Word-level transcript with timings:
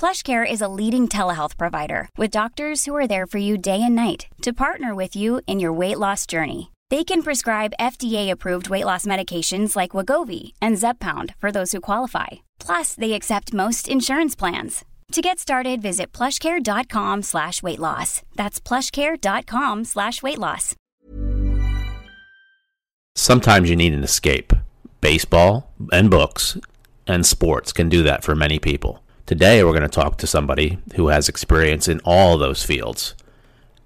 PlushCare 0.00 0.50
is 0.50 0.62
a 0.62 0.68
leading 0.80 1.08
telehealth 1.08 1.58
provider 1.58 2.08
with 2.16 2.30
doctors 2.30 2.86
who 2.86 2.96
are 2.96 3.06
there 3.06 3.26
for 3.26 3.36
you 3.36 3.58
day 3.58 3.82
and 3.82 3.94
night 3.94 4.28
to 4.40 4.54
partner 4.54 4.94
with 4.94 5.14
you 5.14 5.42
in 5.46 5.60
your 5.60 5.74
weight 5.74 5.98
loss 5.98 6.24
journey. 6.24 6.72
They 6.88 7.04
can 7.04 7.22
prescribe 7.22 7.74
FDA-approved 7.78 8.70
weight 8.70 8.86
loss 8.86 9.04
medications 9.04 9.76
like 9.76 9.90
Wegovy 9.90 10.52
and 10.62 10.78
Zepbound 10.78 11.34
for 11.36 11.52
those 11.52 11.72
who 11.72 11.82
qualify. 11.82 12.28
Plus, 12.58 12.94
they 12.94 13.12
accept 13.12 13.52
most 13.52 13.88
insurance 13.88 14.34
plans. 14.34 14.86
To 15.12 15.20
get 15.20 15.38
started, 15.38 15.82
visit 15.82 16.12
plushcare.com 16.12 17.20
slash 17.20 17.62
weight 17.62 17.78
loss. 17.78 18.22
That's 18.36 18.58
plushcare.com 18.58 19.84
slash 19.84 20.22
weight 20.22 20.38
loss. 20.38 20.76
Sometimes 23.14 23.68
you 23.68 23.76
need 23.76 23.92
an 23.92 24.02
escape. 24.02 24.54
Baseball 25.02 25.70
and 25.92 26.08
books 26.08 26.56
and 27.06 27.26
sports 27.26 27.70
can 27.70 27.90
do 27.90 28.02
that 28.04 28.24
for 28.24 28.34
many 28.34 28.58
people. 28.58 29.02
Today, 29.30 29.62
we're 29.62 29.70
going 29.70 29.82
to 29.82 29.88
talk 29.88 30.16
to 30.16 30.26
somebody 30.26 30.78
who 30.96 31.06
has 31.06 31.28
experience 31.28 31.86
in 31.86 32.00
all 32.04 32.36
those 32.36 32.64
fields. 32.64 33.14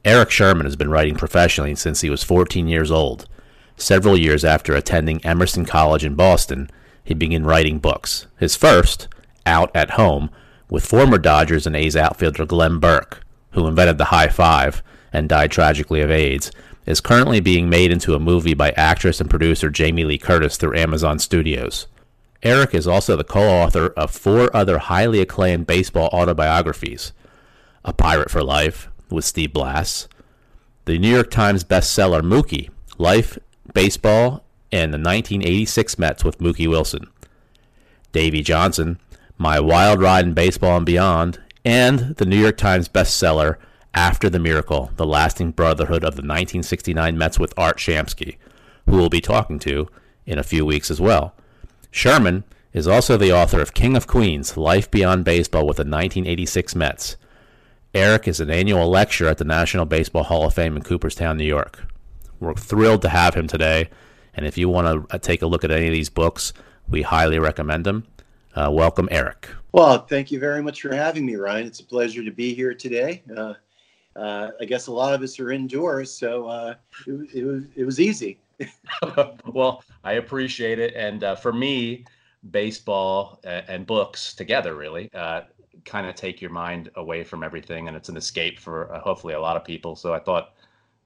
Erik 0.03 0.31
Sherman 0.31 0.64
has 0.64 0.75
been 0.75 0.89
writing 0.89 1.17
professionally 1.17 1.75
since 1.75 2.00
he 2.00 2.09
was 2.09 2.23
14 2.23 2.67
years 2.67 2.91
old. 2.91 3.28
Several 3.77 4.17
years 4.17 4.42
after 4.42 4.75
attending 4.75 5.22
Emerson 5.22 5.67
College 5.67 6.03
in 6.03 6.15
Boston, 6.15 6.70
he 7.05 7.12
began 7.12 7.45
writing 7.45 7.78
books. 7.78 8.27
His 8.39 8.56
first, 8.56 9.06
Out 9.45 9.70
at 9.75 9.91
Home, 9.91 10.31
with 10.70 10.87
former 10.87 11.19
Dodgers 11.19 11.67
and 11.67 11.77
A's 11.77 11.95
outfielder 11.95 12.47
Glenn 12.47 12.78
Burke, 12.78 13.20
who 13.50 13.67
invented 13.67 13.98
the 13.98 14.06
high 14.06 14.28
five 14.28 14.83
and 15.12 15.28
died 15.28 15.50
tragically 15.50 16.00
of 16.00 16.11
AIDS, 16.11 16.53
is 16.87 17.03
currently 17.03 17.41
being 17.41 17.69
made 17.69 17.92
into 17.92 18.15
a 18.15 18.19
movie 18.19 18.55
by 18.55 18.70
actress 18.78 19.20
and 19.20 19.28
producer 19.28 19.69
Jamie 19.69 20.06
Lee 20.06 20.17
Curtis 20.17 20.56
through 20.56 20.78
Amazon 20.78 21.19
Studios. 21.19 21.87
Erik 22.45 22.75
is 22.75 22.87
also 22.87 23.17
the 23.17 23.25
co 23.25 23.41
author 23.41 23.87
of 23.97 24.11
four 24.11 24.55
other 24.55 24.77
highly 24.77 25.20
acclaimed 25.20 25.67
baseball 25.67 26.11
autobiographies 26.12 27.14
A 27.87 27.95
Pirate 27.95 28.31
for 28.31 28.45
Life 28.45 28.91
with 29.11 29.25
Steve 29.25 29.55
Blass, 29.55 30.09
the 30.84 30.98
New 30.98 31.09
York 31.09 31.31
Times 31.31 31.65
bestseller 31.65 32.20
Mookie 32.20 32.69
Life, 32.98 33.39
Baseball, 33.72 34.45
and 34.70 34.92
the 34.92 34.98
1986 34.98 35.98
Mets 35.98 36.22
with 36.22 36.39
Mookie 36.39 36.69
Wilson, 36.69 37.09
Davey 38.12 38.42
Johnson, 38.42 38.98
My 39.39 39.59
Wild 39.59 40.03
Ride 40.03 40.27
in 40.27 40.34
Baseball 40.34 40.77
and 40.77 40.87
Beyond, 40.87 41.41
and 41.65 42.15
the 42.16 42.27
New 42.27 42.38
York 42.38 42.59
Times 42.59 42.91
bestseller 42.91 43.56
After 43.94 44.28
the 44.28 44.38
Miracle 44.38 44.91
The 44.97 45.06
Lasting 45.06 45.53
Brotherhood 45.53 46.04
of 46.04 46.16
the 46.16 46.21
1969 46.21 47.16
Mets 47.16 47.38
with 47.38 47.54
Art 47.56 47.78
Shamsky, 47.78 48.37
who 48.84 48.99
we'll 48.99 49.09
be 49.09 49.22
talking 49.22 49.59
to 49.60 49.88
in 50.27 50.38
a 50.38 50.43
few 50.43 50.66
weeks 50.66 50.91
as 50.91 51.00
well. 51.00 51.34
Sherman 51.94 52.43
is 52.72 52.88
also 52.88 53.16
the 53.16 53.32
author 53.32 53.60
of 53.60 53.72
King 53.72 53.97
of 53.97 54.09
Queens 54.09 54.56
Life 54.56 54.91
Beyond 54.91 55.25
Baseball 55.25 55.65
with 55.65 55.77
the 55.77 55.82
1986 55.82 56.75
Mets. 56.75 57.16
Erik 57.94 58.27
is 58.27 58.41
an 58.41 58.50
annual 58.50 58.91
lecturer 58.91 59.28
at 59.28 59.38
the 59.38 59.44
National 59.44 59.84
Baseball 59.87 60.25
Hall 60.25 60.44
of 60.44 60.54
Fame 60.54 60.75
in 60.77 60.83
Cooperstown, 60.83 61.37
New 61.37 61.44
York. 61.44 61.84
We're 62.41 62.54
thrilled 62.54 63.03
to 63.03 63.10
have 63.10 63.34
him 63.34 63.47
today, 63.47 63.91
and 64.34 64.44
if 64.44 64.59
you 64.59 64.69
want 64.69 65.09
to 65.09 65.19
take 65.21 65.41
a 65.41 65.47
look 65.47 65.62
at 65.62 65.71
any 65.71 65.87
of 65.87 65.93
these 65.93 66.10
books, 66.10 66.53
we 66.88 67.03
highly 67.03 67.38
recommend 67.38 67.87
them. 67.87 68.09
Uh, 68.56 68.71
welcome, 68.72 69.09
Erik. 69.12 69.49
Well, 69.71 70.04
thank 70.04 70.33
you 70.33 70.41
very 70.41 70.65
much 70.65 70.83
for 70.83 70.93
having 70.93 71.25
me, 71.25 71.37
Ryan. 71.37 71.69
It's 71.69 71.78
a 71.78 71.84
pleasure 71.84 72.25
to 72.25 72.33
be 72.33 72.54
here 72.54 72.75
today. 72.75 73.22
Uh, 73.34 73.54
uh, 74.16 74.50
I 74.60 74.65
guess 74.65 74.88
a 74.88 74.93
lot 74.93 75.15
of 75.15 75.22
us 75.22 75.38
are 75.38 75.53
indoors, 75.53 76.12
so 76.12 76.49
uh, 76.49 76.75
it, 77.06 77.28
it, 77.34 77.44
was 77.44 77.65
it 77.77 77.84
was 77.84 78.00
easy. 78.00 78.41
well, 79.47 79.82
I 80.03 80.15
appreciate 80.15 80.78
it. 80.78 80.94
And 80.94 81.25
uh, 81.25 81.37
for 81.37 81.53
me, 81.53 82.04
baseball 82.50 83.41
and 83.44 83.87
books 83.87 84.34
together 84.34 84.75
really 84.75 85.10
uh, 85.15 85.42
kind 85.84 86.06
of 86.06 86.15
take 86.15 86.41
your 86.41 86.50
mind 86.50 86.91
away 86.97 87.25
from 87.25 87.42
everything, 87.42 87.88
and 87.88 87.97
it's 87.97 88.09
an 88.09 88.16
escape 88.16 88.59
for 88.59 88.92
uh, 88.94 89.00
hopefully 89.00 89.34
a 89.34 89.41
lot 89.41 89.56
of 89.56 89.65
people. 89.65 89.97
So 89.97 90.15
I 90.15 90.19
thought, 90.19 90.54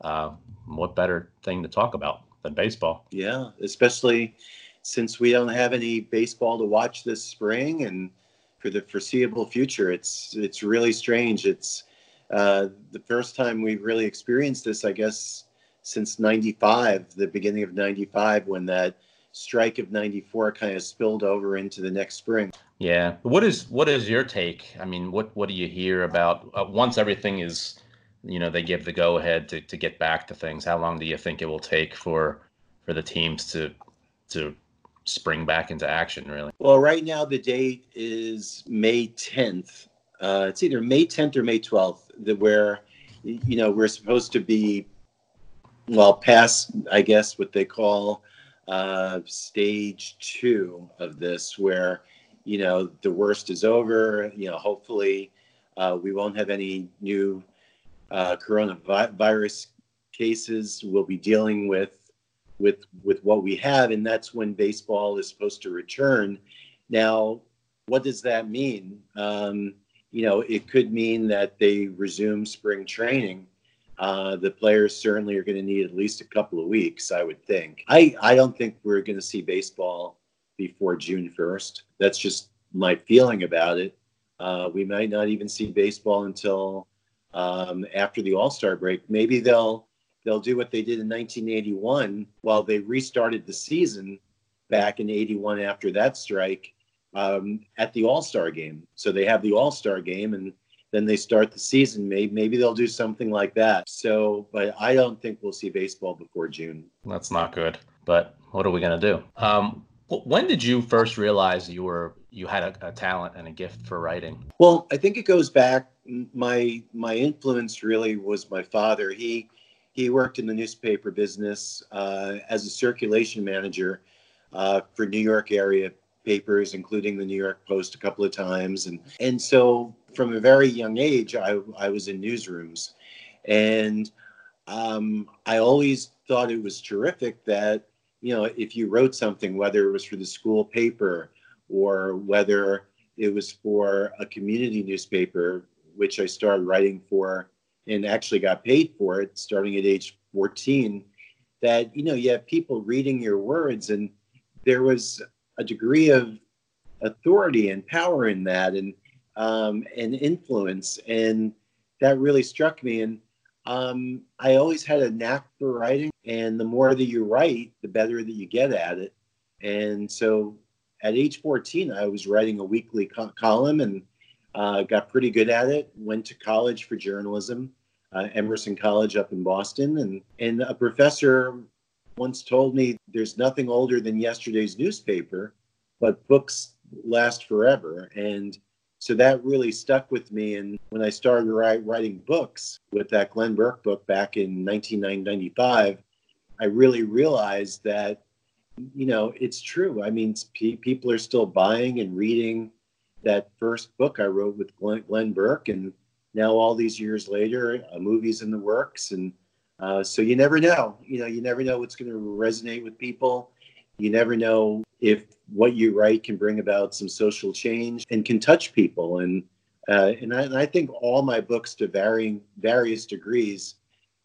uh, 0.02 0.30
what 0.66 0.94
better 0.94 1.30
thing 1.42 1.62
to 1.62 1.68
talk 1.68 1.94
about 1.94 2.22
than 2.42 2.54
baseball? 2.54 3.06
Yeah, 3.10 3.50
especially 3.62 4.36
since 4.82 5.18
we 5.20 5.32
don't 5.32 5.48
have 5.48 5.72
any 5.72 6.00
baseball 6.00 6.58
to 6.58 6.64
watch 6.64 7.04
this 7.04 7.22
spring, 7.22 7.84
and 7.84 8.10
for 8.58 8.70
the 8.70 8.82
foreseeable 8.82 9.46
future, 9.46 9.92
it's 9.92 10.34
it's 10.36 10.62
really 10.62 10.92
strange. 10.92 11.46
It's 11.46 11.84
uh, 12.30 12.68
the 12.92 13.00
first 13.00 13.36
time 13.36 13.62
we've 13.62 13.82
really 13.82 14.04
experienced 14.04 14.64
this, 14.64 14.84
I 14.84 14.92
guess 14.92 15.44
since 15.88 16.18
95, 16.18 17.14
the 17.14 17.26
beginning 17.26 17.62
of 17.62 17.72
95, 17.72 18.46
when 18.46 18.66
that 18.66 18.98
strike 19.32 19.78
of 19.78 19.90
94 19.90 20.52
kind 20.52 20.76
of 20.76 20.82
spilled 20.82 21.22
over 21.22 21.56
into 21.56 21.80
the 21.80 21.90
next 21.90 22.16
spring. 22.16 22.52
Yeah. 22.78 23.16
What 23.22 23.42
is 23.42 23.68
what 23.70 23.88
is 23.88 24.08
your 24.08 24.22
take? 24.22 24.76
I 24.78 24.84
mean, 24.84 25.10
what 25.10 25.34
what 25.34 25.48
do 25.48 25.54
you 25.54 25.66
hear 25.66 26.04
about 26.04 26.50
uh, 26.54 26.64
once 26.68 26.98
everything 26.98 27.40
is 27.40 27.80
you 28.24 28.38
know, 28.38 28.50
they 28.50 28.62
give 28.62 28.84
the 28.84 28.92
go 28.92 29.18
ahead 29.18 29.48
to 29.48 29.60
to 29.62 29.76
get 29.76 29.98
back 29.98 30.26
to 30.28 30.34
things. 30.34 30.64
How 30.64 30.78
long 30.78 30.98
do 30.98 31.06
you 31.06 31.16
think 31.16 31.40
it 31.40 31.46
will 31.46 31.58
take 31.58 31.94
for 31.94 32.42
for 32.84 32.92
the 32.92 33.02
teams 33.02 33.50
to 33.52 33.72
to 34.30 34.54
spring 35.04 35.46
back 35.46 35.70
into 35.70 35.88
action 35.88 36.30
really? 36.30 36.52
Well, 36.58 36.78
right 36.78 37.04
now 37.04 37.24
the 37.24 37.38
date 37.38 37.86
is 37.94 38.62
May 38.68 39.08
10th. 39.08 39.88
Uh, 40.20 40.46
it's 40.48 40.62
either 40.62 40.82
May 40.82 41.06
10th 41.06 41.36
or 41.36 41.42
May 41.42 41.60
12th 41.60 42.10
that 42.24 42.38
where 42.38 42.80
you 43.22 43.56
know, 43.56 43.70
we're 43.70 43.88
supposed 43.88 44.32
to 44.32 44.40
be 44.40 44.86
well 45.88 46.14
past 46.14 46.70
i 46.90 47.00
guess 47.00 47.38
what 47.38 47.52
they 47.52 47.64
call 47.64 48.22
uh, 48.68 49.20
stage 49.24 50.16
two 50.20 50.88
of 50.98 51.18
this 51.18 51.58
where 51.58 52.02
you 52.44 52.58
know 52.58 52.90
the 53.02 53.10
worst 53.10 53.48
is 53.48 53.64
over 53.64 54.30
you 54.36 54.50
know 54.50 54.58
hopefully 54.58 55.30
uh, 55.78 55.96
we 56.00 56.12
won't 56.12 56.36
have 56.36 56.50
any 56.50 56.88
new 57.00 57.42
uh, 58.10 58.36
coronavirus 58.36 59.68
cases. 60.12 60.82
We'll 60.84 61.04
be 61.04 61.16
dealing 61.16 61.68
with 61.68 62.10
with 62.58 62.84
with 63.04 63.22
what 63.24 63.44
we 63.44 63.54
have 63.56 63.92
and 63.92 64.04
that's 64.04 64.34
when 64.34 64.52
baseball 64.52 65.16
is 65.18 65.28
supposed 65.28 65.62
to 65.62 65.70
return. 65.70 66.38
Now 66.90 67.40
what 67.86 68.02
does 68.02 68.20
that 68.22 68.50
mean? 68.50 69.00
Um, 69.16 69.74
you 70.10 70.22
know 70.22 70.40
it 70.40 70.68
could 70.68 70.92
mean 70.92 71.28
that 71.28 71.58
they 71.58 71.86
resume 71.86 72.44
spring 72.44 72.84
training 72.84 73.46
uh, 73.98 74.36
the 74.36 74.50
players 74.50 74.96
certainly 74.96 75.36
are 75.36 75.42
going 75.42 75.56
to 75.56 75.62
need 75.62 75.84
at 75.84 75.96
least 75.96 76.20
a 76.20 76.24
couple 76.24 76.60
of 76.60 76.68
weeks, 76.68 77.10
I 77.10 77.22
would 77.22 77.44
think. 77.44 77.84
I, 77.88 78.14
I 78.20 78.34
don't 78.34 78.56
think 78.56 78.76
we're 78.84 79.02
going 79.02 79.18
to 79.18 79.22
see 79.22 79.42
baseball 79.42 80.18
before 80.56 80.96
June 80.96 81.32
1st. 81.36 81.82
That's 81.98 82.18
just 82.18 82.50
my 82.72 82.94
feeling 82.94 83.42
about 83.42 83.78
it. 83.78 83.96
Uh, 84.38 84.68
we 84.72 84.84
might 84.84 85.10
not 85.10 85.28
even 85.28 85.48
see 85.48 85.72
baseball 85.72 86.24
until 86.24 86.86
um, 87.34 87.84
after 87.94 88.22
the 88.22 88.34
All 88.34 88.50
Star 88.50 88.76
break. 88.76 89.02
Maybe 89.10 89.40
they'll 89.40 89.86
they'll 90.24 90.40
do 90.40 90.56
what 90.56 90.70
they 90.70 90.82
did 90.82 91.00
in 91.00 91.08
1981 91.08 92.26
while 92.42 92.62
they 92.62 92.78
restarted 92.78 93.46
the 93.46 93.52
season 93.52 94.18
back 94.70 95.00
in 95.00 95.10
81 95.10 95.60
after 95.60 95.90
that 95.92 96.16
strike 96.16 96.72
um, 97.14 97.60
at 97.78 97.92
the 97.94 98.04
All 98.04 98.22
Star 98.22 98.50
game. 98.50 98.86
So 98.94 99.10
they 99.10 99.24
have 99.24 99.42
the 99.42 99.52
All 99.52 99.72
Star 99.72 100.00
game 100.00 100.34
and 100.34 100.52
then 100.90 101.04
they 101.04 101.16
start 101.16 101.52
the 101.52 101.58
season. 101.58 102.08
Maybe 102.08 102.32
maybe 102.32 102.56
they'll 102.56 102.74
do 102.74 102.86
something 102.86 103.30
like 103.30 103.54
that. 103.54 103.88
So, 103.88 104.48
but 104.52 104.74
I 104.78 104.94
don't 104.94 105.20
think 105.20 105.38
we'll 105.42 105.52
see 105.52 105.70
baseball 105.70 106.14
before 106.14 106.48
June. 106.48 106.84
That's 107.04 107.30
not 107.30 107.54
good. 107.54 107.78
But 108.04 108.36
what 108.52 108.66
are 108.66 108.70
we 108.70 108.80
gonna 108.80 108.98
do? 108.98 109.22
Um, 109.36 109.84
when 110.08 110.46
did 110.46 110.62
you 110.62 110.80
first 110.80 111.18
realize 111.18 111.68
you 111.68 111.82
were 111.82 112.14
you 112.30 112.46
had 112.46 112.62
a, 112.62 112.88
a, 112.88 112.92
talent 112.92 113.34
and 113.36 113.48
a 113.48 113.50
gift 113.50 113.86
for 113.86 114.00
writing? 114.00 114.50
Well, 114.58 114.86
I 114.90 114.96
think 114.96 115.16
it 115.16 115.24
goes 115.24 115.50
back. 115.50 115.90
My 116.32 116.82
my 116.92 117.14
influence 117.14 117.82
really 117.82 118.16
was 118.16 118.50
my 118.50 118.62
father. 118.62 119.10
He 119.10 119.48
he 119.92 120.10
worked 120.10 120.38
in 120.38 120.46
the 120.46 120.54
newspaper 120.54 121.10
business 121.10 121.82
uh, 121.92 122.36
as 122.48 122.64
a 122.64 122.70
circulation 122.70 123.44
manager 123.44 124.02
uh, 124.52 124.82
for 124.94 125.06
New 125.06 125.18
York 125.18 125.52
area 125.52 125.90
papers, 126.24 126.74
including 126.74 127.16
the 127.16 127.24
New 127.24 127.36
York 127.36 127.66
Post 127.66 127.94
a 127.94 127.98
couple 127.98 128.24
of 128.24 128.30
times. 128.30 128.86
And, 128.86 129.00
and 129.18 129.40
so 129.40 129.94
from 130.14 130.34
a 130.34 130.40
very 130.40 130.68
young 130.68 130.98
age, 130.98 131.34
I, 131.34 131.58
I 131.76 131.88
was 131.88 132.08
in 132.08 132.20
newsrooms. 132.20 132.92
And 133.44 134.10
um, 134.66 135.28
I 135.46 135.58
always 135.58 136.10
thought 136.26 136.50
it 136.50 136.62
was 136.62 136.80
terrific 136.80 137.44
that, 137.44 137.88
you 138.20 138.34
know, 138.34 138.44
if 138.44 138.76
you 138.76 138.88
wrote 138.88 139.14
something, 139.14 139.56
whether 139.56 139.88
it 139.88 139.92
was 139.92 140.04
for 140.04 140.16
the 140.16 140.24
school 140.24 140.64
paper 140.64 141.30
or 141.68 142.16
whether 142.16 142.88
it 143.16 143.32
was 143.32 143.52
for 143.52 144.12
a 144.18 144.26
community 144.26 144.82
newspaper, 144.82 145.64
which 145.96 146.20
I 146.20 146.26
started 146.26 146.64
writing 146.64 147.00
for 147.08 147.50
and 147.86 148.04
actually 148.04 148.40
got 148.40 148.64
paid 148.64 148.92
for 148.98 149.20
it 149.20 149.38
starting 149.38 149.76
at 149.76 149.86
age 149.86 150.18
14, 150.34 151.04
that, 151.62 151.94
you 151.96 152.04
know, 152.04 152.14
you 152.14 152.30
have 152.30 152.46
people 152.46 152.82
reading 152.82 153.20
your 153.20 153.38
words 153.38 153.90
and 153.90 154.10
there 154.64 154.82
was 154.82 155.22
a 155.58 155.64
degree 155.64 156.10
of 156.10 156.38
authority 157.02 157.70
and 157.70 157.86
power 157.86 158.28
in 158.28 158.44
that 158.44 158.74
and 158.74 158.94
um, 159.38 159.84
and 159.96 160.14
influence. 160.14 160.98
And 161.08 161.54
that 162.00 162.18
really 162.18 162.42
struck 162.42 162.82
me. 162.82 163.00
And 163.00 163.20
um, 163.64 164.22
i 164.38 164.56
always 164.56 164.84
had 164.84 165.00
a 165.00 165.10
knack 165.10 165.46
for 165.58 165.72
writing. 165.72 166.10
And 166.26 166.60
the 166.60 166.64
more 166.64 166.94
that 166.94 167.04
you 167.04 167.24
write 167.24 167.72
the 167.80 167.88
better 167.88 168.22
that 168.22 168.32
you 168.32 168.46
get 168.46 168.72
at 168.72 168.98
it. 168.98 169.14
And 169.62 170.10
so 170.10 170.56
at 171.02 171.14
age 171.14 171.40
14 171.40 171.92
i 171.92 172.06
was 172.06 172.26
writing 172.26 172.58
a 172.58 172.64
weekly 172.64 173.06
co- 173.06 173.32
column 173.38 173.80
and 173.80 174.02
uh, 174.54 174.82
got 174.82 175.08
pretty 175.08 175.30
good 175.30 175.48
at 175.48 175.68
it. 175.68 175.90
Went 175.96 176.26
to 176.26 176.34
college 176.34 176.84
for 176.84 176.96
journalism 176.96 177.72
uh, 178.12 178.28
emerson 178.34 178.76
college 178.76 179.16
up 179.16 179.32
in 179.32 179.42
boston. 179.42 179.98
And, 179.98 180.22
and 180.38 180.62
a 180.62 180.74
professor 180.74 181.60
once 182.16 182.42
told 182.42 182.74
me 182.74 182.96
there's 183.12 183.38
nothing 183.38 183.68
older 183.68 184.00
than 184.00 184.18
yesterday's 184.18 184.78
newspaper, 184.78 185.54
but 186.00 186.26
books 186.26 186.74
last 187.04 187.46
forever. 187.46 188.10
And 188.16 188.58
so 188.98 189.14
that 189.14 189.44
really 189.44 189.70
stuck 189.70 190.10
with 190.10 190.32
me. 190.32 190.56
And 190.56 190.78
when 190.90 191.02
I 191.02 191.10
started 191.10 191.50
writing 191.50 192.22
books 192.26 192.80
with 192.90 193.08
that 193.10 193.30
Glenn 193.30 193.54
Burke 193.54 193.82
book 193.82 194.06
back 194.06 194.36
in 194.36 194.64
1995, 194.64 196.02
I 196.60 196.64
really 196.64 197.04
realized 197.04 197.84
that, 197.84 198.22
you 198.94 199.06
know, 199.06 199.32
it's 199.40 199.60
true. 199.60 200.02
I 200.02 200.10
mean, 200.10 200.34
people 200.52 201.12
are 201.12 201.18
still 201.18 201.46
buying 201.46 202.00
and 202.00 202.16
reading 202.16 202.72
that 203.22 203.50
first 203.58 203.96
book 203.98 204.18
I 204.18 204.24
wrote 204.24 204.56
with 204.56 204.74
Glenn, 204.76 205.04
Glenn 205.06 205.32
Burke. 205.32 205.68
And 205.68 205.92
now, 206.34 206.52
all 206.52 206.74
these 206.74 206.98
years 206.98 207.28
later, 207.28 207.82
a 207.92 207.98
movie's 207.98 208.42
in 208.42 208.50
the 208.50 208.58
works. 208.58 209.12
And 209.12 209.32
uh, 209.80 210.02
so 210.02 210.22
you 210.22 210.34
never 210.34 210.58
know. 210.58 210.96
You 211.04 211.20
know, 211.20 211.26
you 211.26 211.40
never 211.40 211.62
know 211.62 211.78
what's 211.78 211.96
going 211.96 212.10
to 212.10 212.18
resonate 212.18 212.82
with 212.82 212.98
people. 212.98 213.50
You 213.98 214.10
never 214.10 214.36
know 214.36 214.82
if 215.00 215.24
what 215.52 215.74
you 215.74 215.98
write 215.98 216.24
can 216.24 216.36
bring 216.36 216.60
about 216.60 216.94
some 216.94 217.08
social 217.08 217.52
change 217.52 218.06
and 218.10 218.24
can 218.24 218.38
touch 218.38 218.72
people. 218.72 219.20
And 219.20 219.42
uh, 219.88 220.12
and, 220.20 220.34
I, 220.34 220.42
and 220.42 220.56
I 220.56 220.66
think 220.66 220.90
all 221.02 221.22
my 221.22 221.40
books, 221.40 221.74
to 221.76 221.86
varying 221.86 222.42
various 222.60 223.06
degrees, 223.06 223.76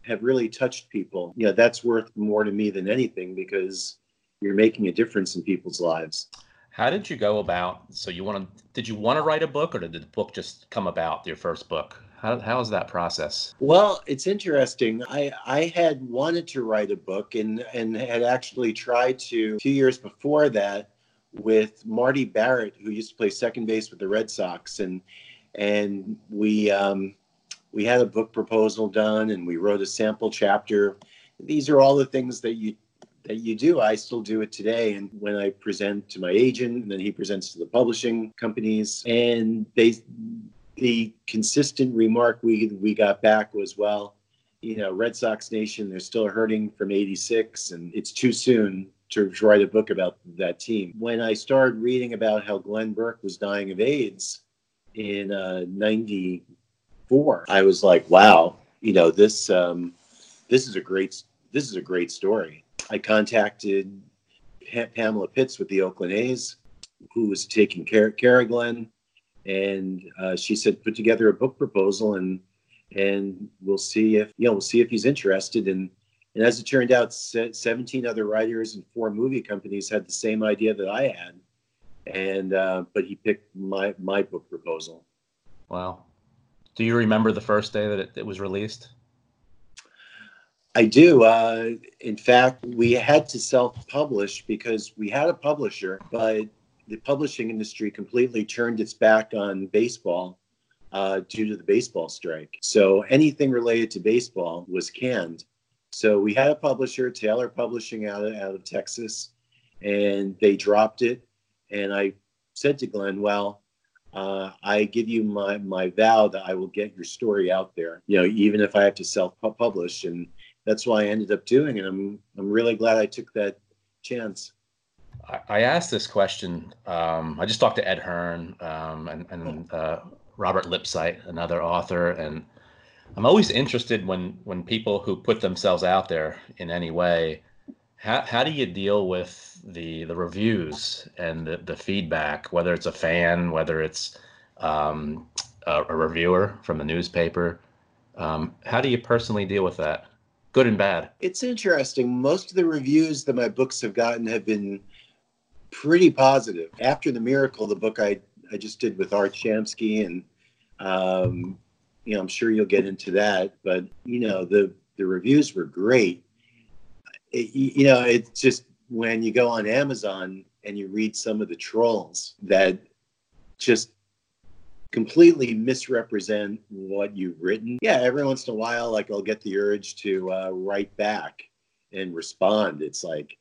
have 0.02 0.22
really 0.22 0.50
touched 0.50 0.90
people. 0.90 1.34
You 1.38 1.46
know, 1.46 1.54
that's 1.54 1.86
worth 1.86 2.12
more 2.18 2.44
to 2.44 2.52
me 2.52 2.70
than 2.70 2.90
anything 2.90 3.34
because 3.34 3.98
you're 4.42 4.56
making 4.56 4.90
a 4.90 4.92
difference 4.92 5.38
in 5.38 5.42
people's 5.42 5.80
lives. 5.80 6.28
How 6.70 6.90
did 6.90 7.10
you 7.10 7.16
go 7.16 7.40
about? 7.40 7.84
So 7.92 8.12
you 8.12 8.26
want 8.26 8.58
to? 8.58 8.64
Did 8.74 8.88
you 8.88 8.96
want 8.96 9.18
to 9.18 9.22
write 9.22 9.44
a 9.44 9.48
book, 9.48 9.74
or 9.74 9.80
did 9.80 9.94
the 9.94 10.02
book 10.08 10.34
just 10.34 10.70
come 10.70 10.88
about? 10.88 11.26
Your 11.26 11.38
first 11.38 11.70
book? 11.70 12.03
How 12.24 12.40
how 12.40 12.62
is 12.62 12.70
that 12.70 12.88
process? 12.88 13.54
Well, 13.60 14.02
it's 14.08 14.28
interesting. 14.28 15.04
I 15.10 15.34
I 15.46 15.66
had 15.76 16.02
wanted 16.02 16.48
to 16.48 16.64
write 16.64 16.90
a 16.90 16.96
book, 16.96 17.36
and 17.36 17.66
and 17.74 17.98
had 17.98 18.24
actually 18.24 18.72
tried 18.72 19.20
to 19.20 19.60
two 19.60 19.70
years 19.70 19.98
before 19.98 20.48
that 20.50 20.92
with 21.34 21.86
Marty 21.86 22.24
Barrett, 22.24 22.76
who 22.82 22.92
used 22.92 23.10
to 23.10 23.16
play 23.18 23.30
second 23.30 23.66
base 23.66 23.90
with 23.90 24.00
the 24.00 24.08
Red 24.08 24.32
Sox, 24.32 24.80
and 24.80 25.02
and 25.56 26.16
we 26.30 26.72
um, 26.72 27.14
we 27.74 27.84
had 27.84 28.00
a 28.00 28.06
book 28.06 28.32
proposal 28.32 28.88
done, 28.88 29.32
and 29.32 29.46
we 29.46 29.58
wrote 29.58 29.82
a 29.82 29.86
sample 29.86 30.32
chapter. 30.32 30.96
These 31.42 31.68
are 31.68 31.82
all 31.82 31.98
the 31.98 32.06
things 32.06 32.40
that 32.40 32.54
you 32.54 32.74
that 33.24 33.38
you 33.38 33.54
do. 33.56 33.82
I 33.82 33.96
still 33.96 34.22
do 34.22 34.40
it 34.42 34.52
today. 34.54 34.94
And 34.94 35.10
when 35.20 35.36
I 35.36 35.50
present 35.50 36.08
to 36.12 36.22
my 36.22 36.30
agent, 36.30 36.84
and 36.84 36.92
then 36.92 37.02
he 37.02 37.12
presents 37.12 37.52
to 37.52 37.60
the 37.60 37.66
publishing 37.66 38.32
companies, 38.38 39.04
and 39.06 39.66
they, 39.76 39.96
the 40.76 41.14
consistent 41.28 41.96
remark 41.96 42.40
we 42.42 42.68
we 42.82 42.94
got 42.94 43.22
back 43.22 43.54
was, 43.54 43.78
well, 43.78 44.16
you 44.62 44.78
know, 44.78 44.92
Red 44.92 45.16
Sox 45.16 45.52
Nation, 45.52 45.90
they're 45.90 46.00
still 46.00 46.28
hurting 46.28 46.72
from 46.72 46.92
'86, 46.92 47.72
and 47.72 47.94
it's 47.94 48.12
too 48.12 48.32
soon 48.32 48.88
to 49.10 49.32
write 49.42 49.62
a 49.62 49.68
book 49.68 49.90
about 49.90 50.18
that 50.38 50.60
team. 50.60 50.94
When 50.98 51.22
I 51.22 51.34
started 51.34 51.82
reading 51.82 52.14
about 52.14 52.44
how 52.44 52.58
Glenn 52.58 52.94
Burke 52.94 53.22
was 53.22 53.38
dying 53.38 53.72
of 53.72 53.80
AIDS 53.80 54.42
in 54.96 55.28
'94, 55.28 57.46
uh, 57.48 57.52
I 57.52 57.62
was 57.62 57.84
like, 57.84 58.10
wow, 58.10 58.56
you 58.82 58.94
know, 58.94 59.12
this 59.12 59.50
um, 59.50 59.94
this 60.50 60.68
is 60.68 60.76
a 60.76 60.82
great 60.82 61.24
this 61.52 61.70
is 61.70 61.76
a 61.76 61.82
great 61.82 62.12
story 62.12 62.64
I 62.90 62.98
contacted 62.98 64.02
pa- 64.72 64.88
Pamela 64.96 65.28
Pitts 65.28 65.60
with 65.60 65.68
the 65.70 65.82
Oakland 65.82 66.14
A's, 66.14 66.58
who 67.14 67.30
was 67.30 67.46
taking 67.46 67.86
care, 67.86 68.12
care 68.12 68.42
of 68.42 68.48
Glenn, 68.48 68.90
and 69.46 70.02
uh, 70.20 70.36
she 70.36 70.56
said 70.56 70.84
put 70.84 70.96
together 70.96 71.30
a 71.30 71.34
book 71.34 71.58
proposal 71.58 72.16
and 72.16 72.40
and 72.96 73.50
we'll 73.62 73.78
see 73.78 74.18
if 74.18 74.32
you 74.38 74.48
know 74.48 74.54
we'll 74.54 74.62
see 74.62 74.82
if 74.82 74.90
he's 74.90 75.06
interested. 75.06 75.68
And 75.68 75.90
and 76.36 76.44
as 76.44 76.60
it 76.60 76.64
turned 76.64 76.92
out 76.92 77.14
17 77.14 78.06
other 78.06 78.26
writers 78.26 78.76
and 78.76 78.84
four 78.94 79.12
movie 79.12 79.42
companies 79.42 79.90
had 79.90 80.08
the 80.08 80.12
same 80.12 80.44
idea 80.44 80.74
that 80.74 80.90
i 80.90 81.04
had. 81.04 81.40
And 82.08 82.54
uh, 82.54 82.86
but 82.94 83.06
he 83.06 83.16
picked 83.16 83.56
my 83.56 83.94
my 83.98 84.24
book 84.24 84.50
proposal. 84.50 85.06
Wow. 85.70 86.04
Do 86.76 86.84
you 86.84 86.96
remember 86.96 87.32
the 87.32 87.42
first 87.42 87.72
day 87.72 87.88
that 87.88 88.00
it, 88.00 88.12
it 88.16 88.26
was 88.26 88.40
released? 88.40 88.90
I 90.76 90.86
do. 90.86 91.24
Uh, 91.24 91.72
in 92.00 92.18
fact, 92.18 92.66
we 92.66 92.94
had 92.94 93.30
to 93.30 93.40
self 93.40 93.88
publish 93.88 94.46
because 94.46 94.94
we 94.98 95.10
had 95.10 95.30
a 95.30 95.34
publisher, 95.34 96.00
but 96.12 96.48
the 96.88 96.98
publishing 96.98 97.50
industry 97.50 97.90
completely 97.92 98.46
turned 98.46 98.80
its 98.80 98.94
back 98.94 99.34
on 99.36 99.68
baseball 99.68 100.40
uh, 100.92 101.22
due 101.28 101.48
to 101.48 101.56
the 101.56 101.64
baseball 101.64 102.10
strike. 102.10 102.58
So 102.62 103.02
anything 103.04 103.52
related 103.52 103.90
to 103.92 104.00
baseball 104.00 104.66
was 104.70 104.90
canned. 104.90 105.46
So 105.92 106.20
we 106.20 106.34
had 106.34 106.52
a 106.52 106.56
publisher, 106.56 107.10
Taylor 107.10 107.48
Publishing, 107.48 108.08
out 108.08 108.26
of, 108.26 108.36
out 108.36 108.56
of 108.56 108.64
Texas, 108.64 109.32
and 109.82 110.36
they 110.42 110.56
dropped 110.56 111.02
it. 111.02 111.24
And 111.72 111.94
I 111.94 112.14
said 112.54 112.78
to 112.80 112.88
Glenn, 112.88 113.22
well, 113.22 113.62
uh, 114.14 114.52
I 114.64 114.84
give 114.84 115.10
you 115.10 115.24
my, 115.24 115.58
my 115.58 115.90
vow 115.90 116.28
that 116.28 116.44
I 116.46 116.54
will 116.54 116.68
get 116.68 116.96
your 116.96 117.04
story 117.04 117.52
out 117.52 117.76
there, 117.76 118.02
you 118.08 118.20
know, 118.20 118.26
even 118.26 118.62
if 118.62 118.76
I 118.76 118.84
have 118.84 118.96
to 118.96 119.04
self 119.04 119.34
publish. 119.42 120.04
And 120.04 120.28
that's 120.66 120.86
why 120.86 121.04
I 121.04 121.08
ended 121.08 121.32
up 121.32 121.46
doing 121.46 121.78
it. 121.78 121.86
I'm 121.86 122.20
I'm 122.38 122.50
really 122.50 122.76
glad 122.76 122.98
I 122.98 123.06
took 123.06 123.34
that 123.34 123.60
chance. 124.02 124.54
I, 125.30 125.62
asked 125.62 125.92
this 125.92 126.08
question. 126.08 126.74
Um, 126.86 127.40
I 127.40 127.46
just 127.46 127.60
talked 127.60 127.78
to 127.78 127.88
Ed 127.88 128.00
Hearn 128.00 128.56
um, 128.60 129.08
and, 129.08 129.26
and 129.30 129.74
uh, 129.74 130.00
Robert 130.38 130.66
Lipsyte, 130.66 131.26
another 131.28 131.64
author, 131.64 132.12
and 132.12 132.46
I'm 133.16 133.26
always 133.26 133.52
interested 133.52 134.06
when 134.06 134.38
when 134.44 134.64
people 134.64 135.00
who 135.00 135.16
put 135.16 135.40
themselves 135.40 135.84
out 135.84 136.10
there 136.10 136.38
in 136.58 136.72
any 136.72 136.92
way. 136.92 137.44
How, 137.96 138.22
how 138.22 138.44
do 138.44 138.52
you 138.52 138.66
deal 138.66 139.08
with 139.08 139.62
the 139.64 140.04
the 140.06 140.16
reviews 140.16 141.08
and 141.18 141.46
the, 141.48 141.58
the 141.58 141.76
feedback, 141.76 142.52
whether 142.52 142.74
it's 142.74 142.88
a 142.88 142.92
fan, 142.92 143.52
whether 143.52 143.82
it's 143.82 144.18
um, 144.58 145.28
a, 145.68 145.84
a, 145.90 145.96
reviewer 145.96 146.58
from 146.64 146.78
the 146.78 146.84
newspaper? 146.84 147.60
Um, 148.18 148.56
how 148.66 148.82
do 148.82 148.90
you 148.90 148.98
personally 148.98 149.46
deal 149.46 149.64
with 149.64 149.78
that? 149.78 150.06
good 150.54 150.68
and 150.68 150.78
bad. 150.78 151.10
It's 151.20 151.44
interesting. 151.44 152.22
Most 152.22 152.52
of 152.52 152.56
the 152.56 152.66
reviews 152.66 153.24
that 153.26 153.36
my 153.36 153.50
books 153.50 153.82
have 153.82 153.94
gotten 153.94 154.26
have 154.28 154.46
been 154.46 154.80
pretty 155.74 156.12
positive. 156.12 156.70
After 156.80 157.12
the 157.12 157.20
Miracle, 157.20 157.68
the 157.68 157.76
book 157.76 158.00
I 158.00 158.20
I 158.52 158.58
just 158.58 158.80
did 158.80 158.98
with 158.98 159.14
Art 159.14 159.34
Shamsky, 159.34 160.06
and 160.06 160.24
um, 160.80 161.58
you 162.06 162.14
know, 162.14 162.22
I'm 162.22 162.28
sure 162.28 162.52
you'll 162.52 162.66
get 162.66 162.86
into 162.86 163.12
that. 163.12 163.56
But 163.64 163.86
you 164.06 164.20
know, 164.22 164.46
the 164.46 164.72
the 164.98 165.06
reviews 165.06 165.54
were 165.56 165.66
great. 165.66 166.24
It, 167.32 167.54
you 167.54 167.86
know, 167.86 168.02
it's 168.02 168.40
just 168.40 168.66
when 168.90 169.24
you 169.24 169.32
go 169.32 169.50
on 169.50 169.66
Amazon 169.66 170.46
and 170.64 170.78
you 170.78 170.88
read 170.88 171.16
some 171.16 171.42
of 171.42 171.50
the 171.50 171.56
trolls 171.56 172.36
that 172.44 172.78
just 173.58 173.92
completely 174.92 175.56
misrepresent 175.56 176.62
what 176.70 177.18
you've 177.18 177.42
written. 177.42 177.80
Yeah, 177.82 178.00
every 178.02 178.24
once 178.24 178.48
in 178.48 178.54
a 178.54 178.58
while, 178.58 178.92
like 178.92 179.10
I'll 179.10 179.24
get 179.24 179.42
the 179.42 179.58
urge 179.58 179.96
to 179.98 180.32
uh, 180.32 180.50
write 180.52 180.96
back 180.96 181.44
and 181.92 182.14
respond. 182.14 182.84
It's 182.84 183.04
like, 183.04 183.36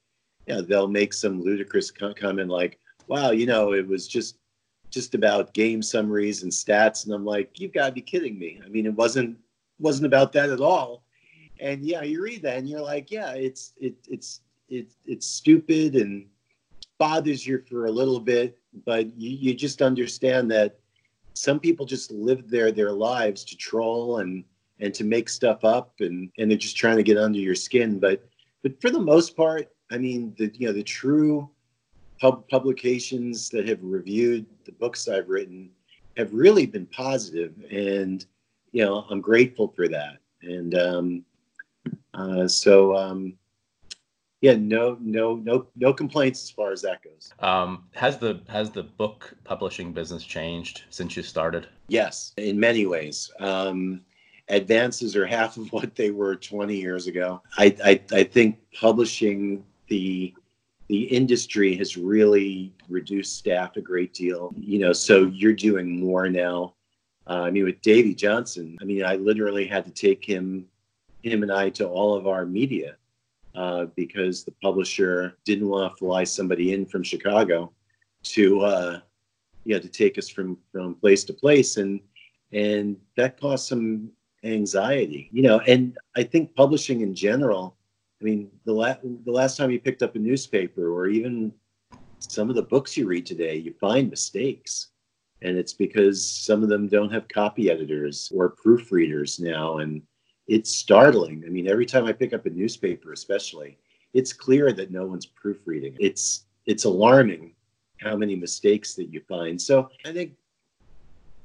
know, 0.48 0.62
they'll 0.62 0.88
make 0.88 1.12
some 1.12 1.42
ludicrous 1.42 1.90
comment 1.90 2.48
like, 2.50 2.78
"Wow, 3.08 3.30
you 3.30 3.46
know, 3.46 3.72
it 3.72 3.86
was 3.86 4.08
just 4.08 4.38
just 4.90 5.14
about 5.14 5.54
game 5.54 5.82
summaries 5.82 6.42
and 6.42 6.52
stats," 6.52 7.04
and 7.04 7.14
I'm 7.14 7.24
like, 7.24 7.58
"You've 7.60 7.72
got 7.72 7.86
to 7.86 7.92
be 7.92 8.02
kidding 8.02 8.38
me!" 8.38 8.60
I 8.64 8.68
mean, 8.68 8.86
it 8.86 8.94
wasn't 8.94 9.38
wasn't 9.78 10.06
about 10.06 10.32
that 10.32 10.50
at 10.50 10.60
all. 10.60 11.04
and 11.60 11.84
yeah, 11.84 12.02
you 12.02 12.22
read 12.22 12.42
that 12.42 12.58
and 12.58 12.68
you're 12.68 12.80
like, 12.80 13.10
yeah, 13.10 13.32
it's 13.32 13.72
it 13.80 13.94
it's 14.08 14.40
it, 14.68 14.92
it's 15.06 15.26
stupid 15.26 15.94
and 15.96 16.26
bothers 16.98 17.46
you 17.46 17.62
for 17.68 17.86
a 17.86 17.90
little 17.90 18.20
bit, 18.20 18.58
but 18.86 19.14
you, 19.18 19.30
you 19.30 19.54
just 19.54 19.82
understand 19.82 20.50
that 20.50 20.78
some 21.34 21.60
people 21.60 21.86
just 21.86 22.10
live 22.10 22.48
their 22.48 22.72
their 22.72 22.92
lives 22.92 23.44
to 23.44 23.56
troll 23.56 24.18
and 24.18 24.44
and 24.80 24.92
to 24.94 25.04
make 25.04 25.28
stuff 25.28 25.64
up 25.64 25.94
and 26.00 26.30
and 26.38 26.50
they're 26.50 26.58
just 26.58 26.76
trying 26.76 26.96
to 26.96 27.02
get 27.02 27.18
under 27.18 27.38
your 27.38 27.54
skin. 27.54 27.98
But 27.98 28.28
but 28.62 28.80
for 28.80 28.90
the 28.90 29.00
most 29.00 29.36
part, 29.36 29.68
I 29.92 29.98
mean, 29.98 30.34
the 30.38 30.50
you 30.54 30.66
know 30.66 30.72
the 30.72 30.82
true 30.82 31.48
pub 32.20 32.48
publications 32.48 33.48
that 33.50 33.68
have 33.68 33.80
reviewed 33.82 34.46
the 34.64 34.72
books 34.72 35.08
I've 35.08 35.28
written 35.28 35.70
have 36.16 36.32
really 36.32 36.66
been 36.66 36.86
positive, 36.86 37.52
and 37.70 38.24
you 38.72 38.84
know 38.84 39.04
I'm 39.10 39.20
grateful 39.20 39.68
for 39.68 39.88
that. 39.88 40.18
And 40.42 40.74
um, 40.74 41.24
uh, 42.14 42.48
so 42.48 42.96
um, 42.96 43.34
yeah, 44.42 44.56
no, 44.58 44.98
no, 45.00 45.36
no, 45.36 45.68
no 45.76 45.92
complaints 45.92 46.42
as 46.42 46.50
far 46.50 46.72
as 46.72 46.82
that 46.82 47.02
goes. 47.02 47.32
Um, 47.38 47.84
has 47.92 48.18
the 48.18 48.40
has 48.48 48.70
the 48.70 48.82
book 48.82 49.34
publishing 49.44 49.92
business 49.92 50.24
changed 50.24 50.82
since 50.90 51.16
you 51.16 51.22
started? 51.22 51.68
Yes, 51.88 52.32
in 52.38 52.58
many 52.58 52.86
ways. 52.86 53.30
Um, 53.38 54.00
advances 54.48 55.14
are 55.14 55.26
half 55.26 55.56
of 55.56 55.72
what 55.72 55.94
they 55.94 56.10
were 56.10 56.34
20 56.36 56.76
years 56.76 57.06
ago. 57.06 57.40
I, 57.56 57.76
I, 57.84 58.00
I 58.12 58.24
think 58.24 58.58
publishing 58.78 59.64
the 59.92 60.34
the 60.88 61.04
industry 61.04 61.76
has 61.76 61.96
really 61.96 62.72
reduced 62.88 63.36
staff 63.36 63.76
a 63.76 63.80
great 63.80 64.12
deal. 64.14 64.54
You 64.58 64.78
know, 64.78 64.92
so 64.92 65.26
you're 65.26 65.52
doing 65.68 66.00
more 66.00 66.28
now. 66.28 66.74
Uh, 67.28 67.42
I 67.42 67.50
mean, 67.50 67.64
with 67.64 67.80
Davey 67.82 68.14
Johnson, 68.14 68.76
I 68.80 68.84
mean, 68.84 69.04
I 69.04 69.16
literally 69.16 69.66
had 69.66 69.84
to 69.84 69.90
take 69.90 70.24
him, 70.24 70.66
him 71.22 71.42
and 71.42 71.52
I 71.52 71.70
to 71.78 71.86
all 71.86 72.16
of 72.16 72.26
our 72.26 72.44
media 72.44 72.96
uh, 73.54 73.86
because 73.94 74.44
the 74.44 74.54
publisher 74.62 75.36
didn't 75.44 75.68
want 75.68 75.92
to 75.92 75.98
fly 75.98 76.24
somebody 76.24 76.72
in 76.74 76.84
from 76.84 77.02
Chicago 77.02 77.70
to, 78.34 78.60
uh, 78.60 79.00
you 79.64 79.74
know, 79.74 79.80
to 79.80 79.88
take 79.88 80.18
us 80.18 80.28
from 80.28 80.58
from 80.72 80.94
place 80.96 81.22
to 81.24 81.34
place, 81.34 81.76
and 81.76 82.00
and 82.52 82.96
that 83.16 83.40
caused 83.40 83.68
some 83.68 84.10
anxiety, 84.42 85.28
you 85.32 85.42
know. 85.42 85.60
And 85.60 85.96
I 86.16 86.22
think 86.22 86.54
publishing 86.54 87.02
in 87.02 87.14
general 87.14 87.76
I 88.22 88.24
mean, 88.24 88.50
the, 88.64 88.72
la- 88.72 88.94
the 89.02 89.32
last 89.32 89.56
time 89.56 89.72
you 89.72 89.80
picked 89.80 90.02
up 90.02 90.14
a 90.14 90.18
newspaper 90.18 90.92
or 90.92 91.08
even 91.08 91.52
some 92.20 92.48
of 92.48 92.54
the 92.54 92.62
books 92.62 92.96
you 92.96 93.06
read 93.08 93.26
today, 93.26 93.56
you 93.56 93.74
find 93.80 94.08
mistakes. 94.08 94.88
And 95.42 95.58
it's 95.58 95.72
because 95.72 96.24
some 96.24 96.62
of 96.62 96.68
them 96.68 96.86
don't 96.86 97.12
have 97.12 97.26
copy 97.26 97.68
editors 97.68 98.30
or 98.32 98.54
proofreaders 98.54 99.40
now. 99.40 99.78
And 99.78 100.02
it's 100.46 100.70
startling. 100.70 101.42
I 101.44 101.50
mean, 101.50 101.66
every 101.66 101.84
time 101.84 102.04
I 102.04 102.12
pick 102.12 102.32
up 102.32 102.46
a 102.46 102.50
newspaper, 102.50 103.12
especially, 103.12 103.76
it's 104.14 104.32
clear 104.32 104.72
that 104.72 104.92
no 104.92 105.04
one's 105.04 105.26
proofreading. 105.26 105.96
It's 105.98 106.46
it's 106.66 106.84
alarming 106.84 107.54
how 107.98 108.16
many 108.16 108.36
mistakes 108.36 108.94
that 108.94 109.06
you 109.06 109.20
find. 109.28 109.60
So 109.60 109.88
I 110.04 110.12
think 110.12 110.34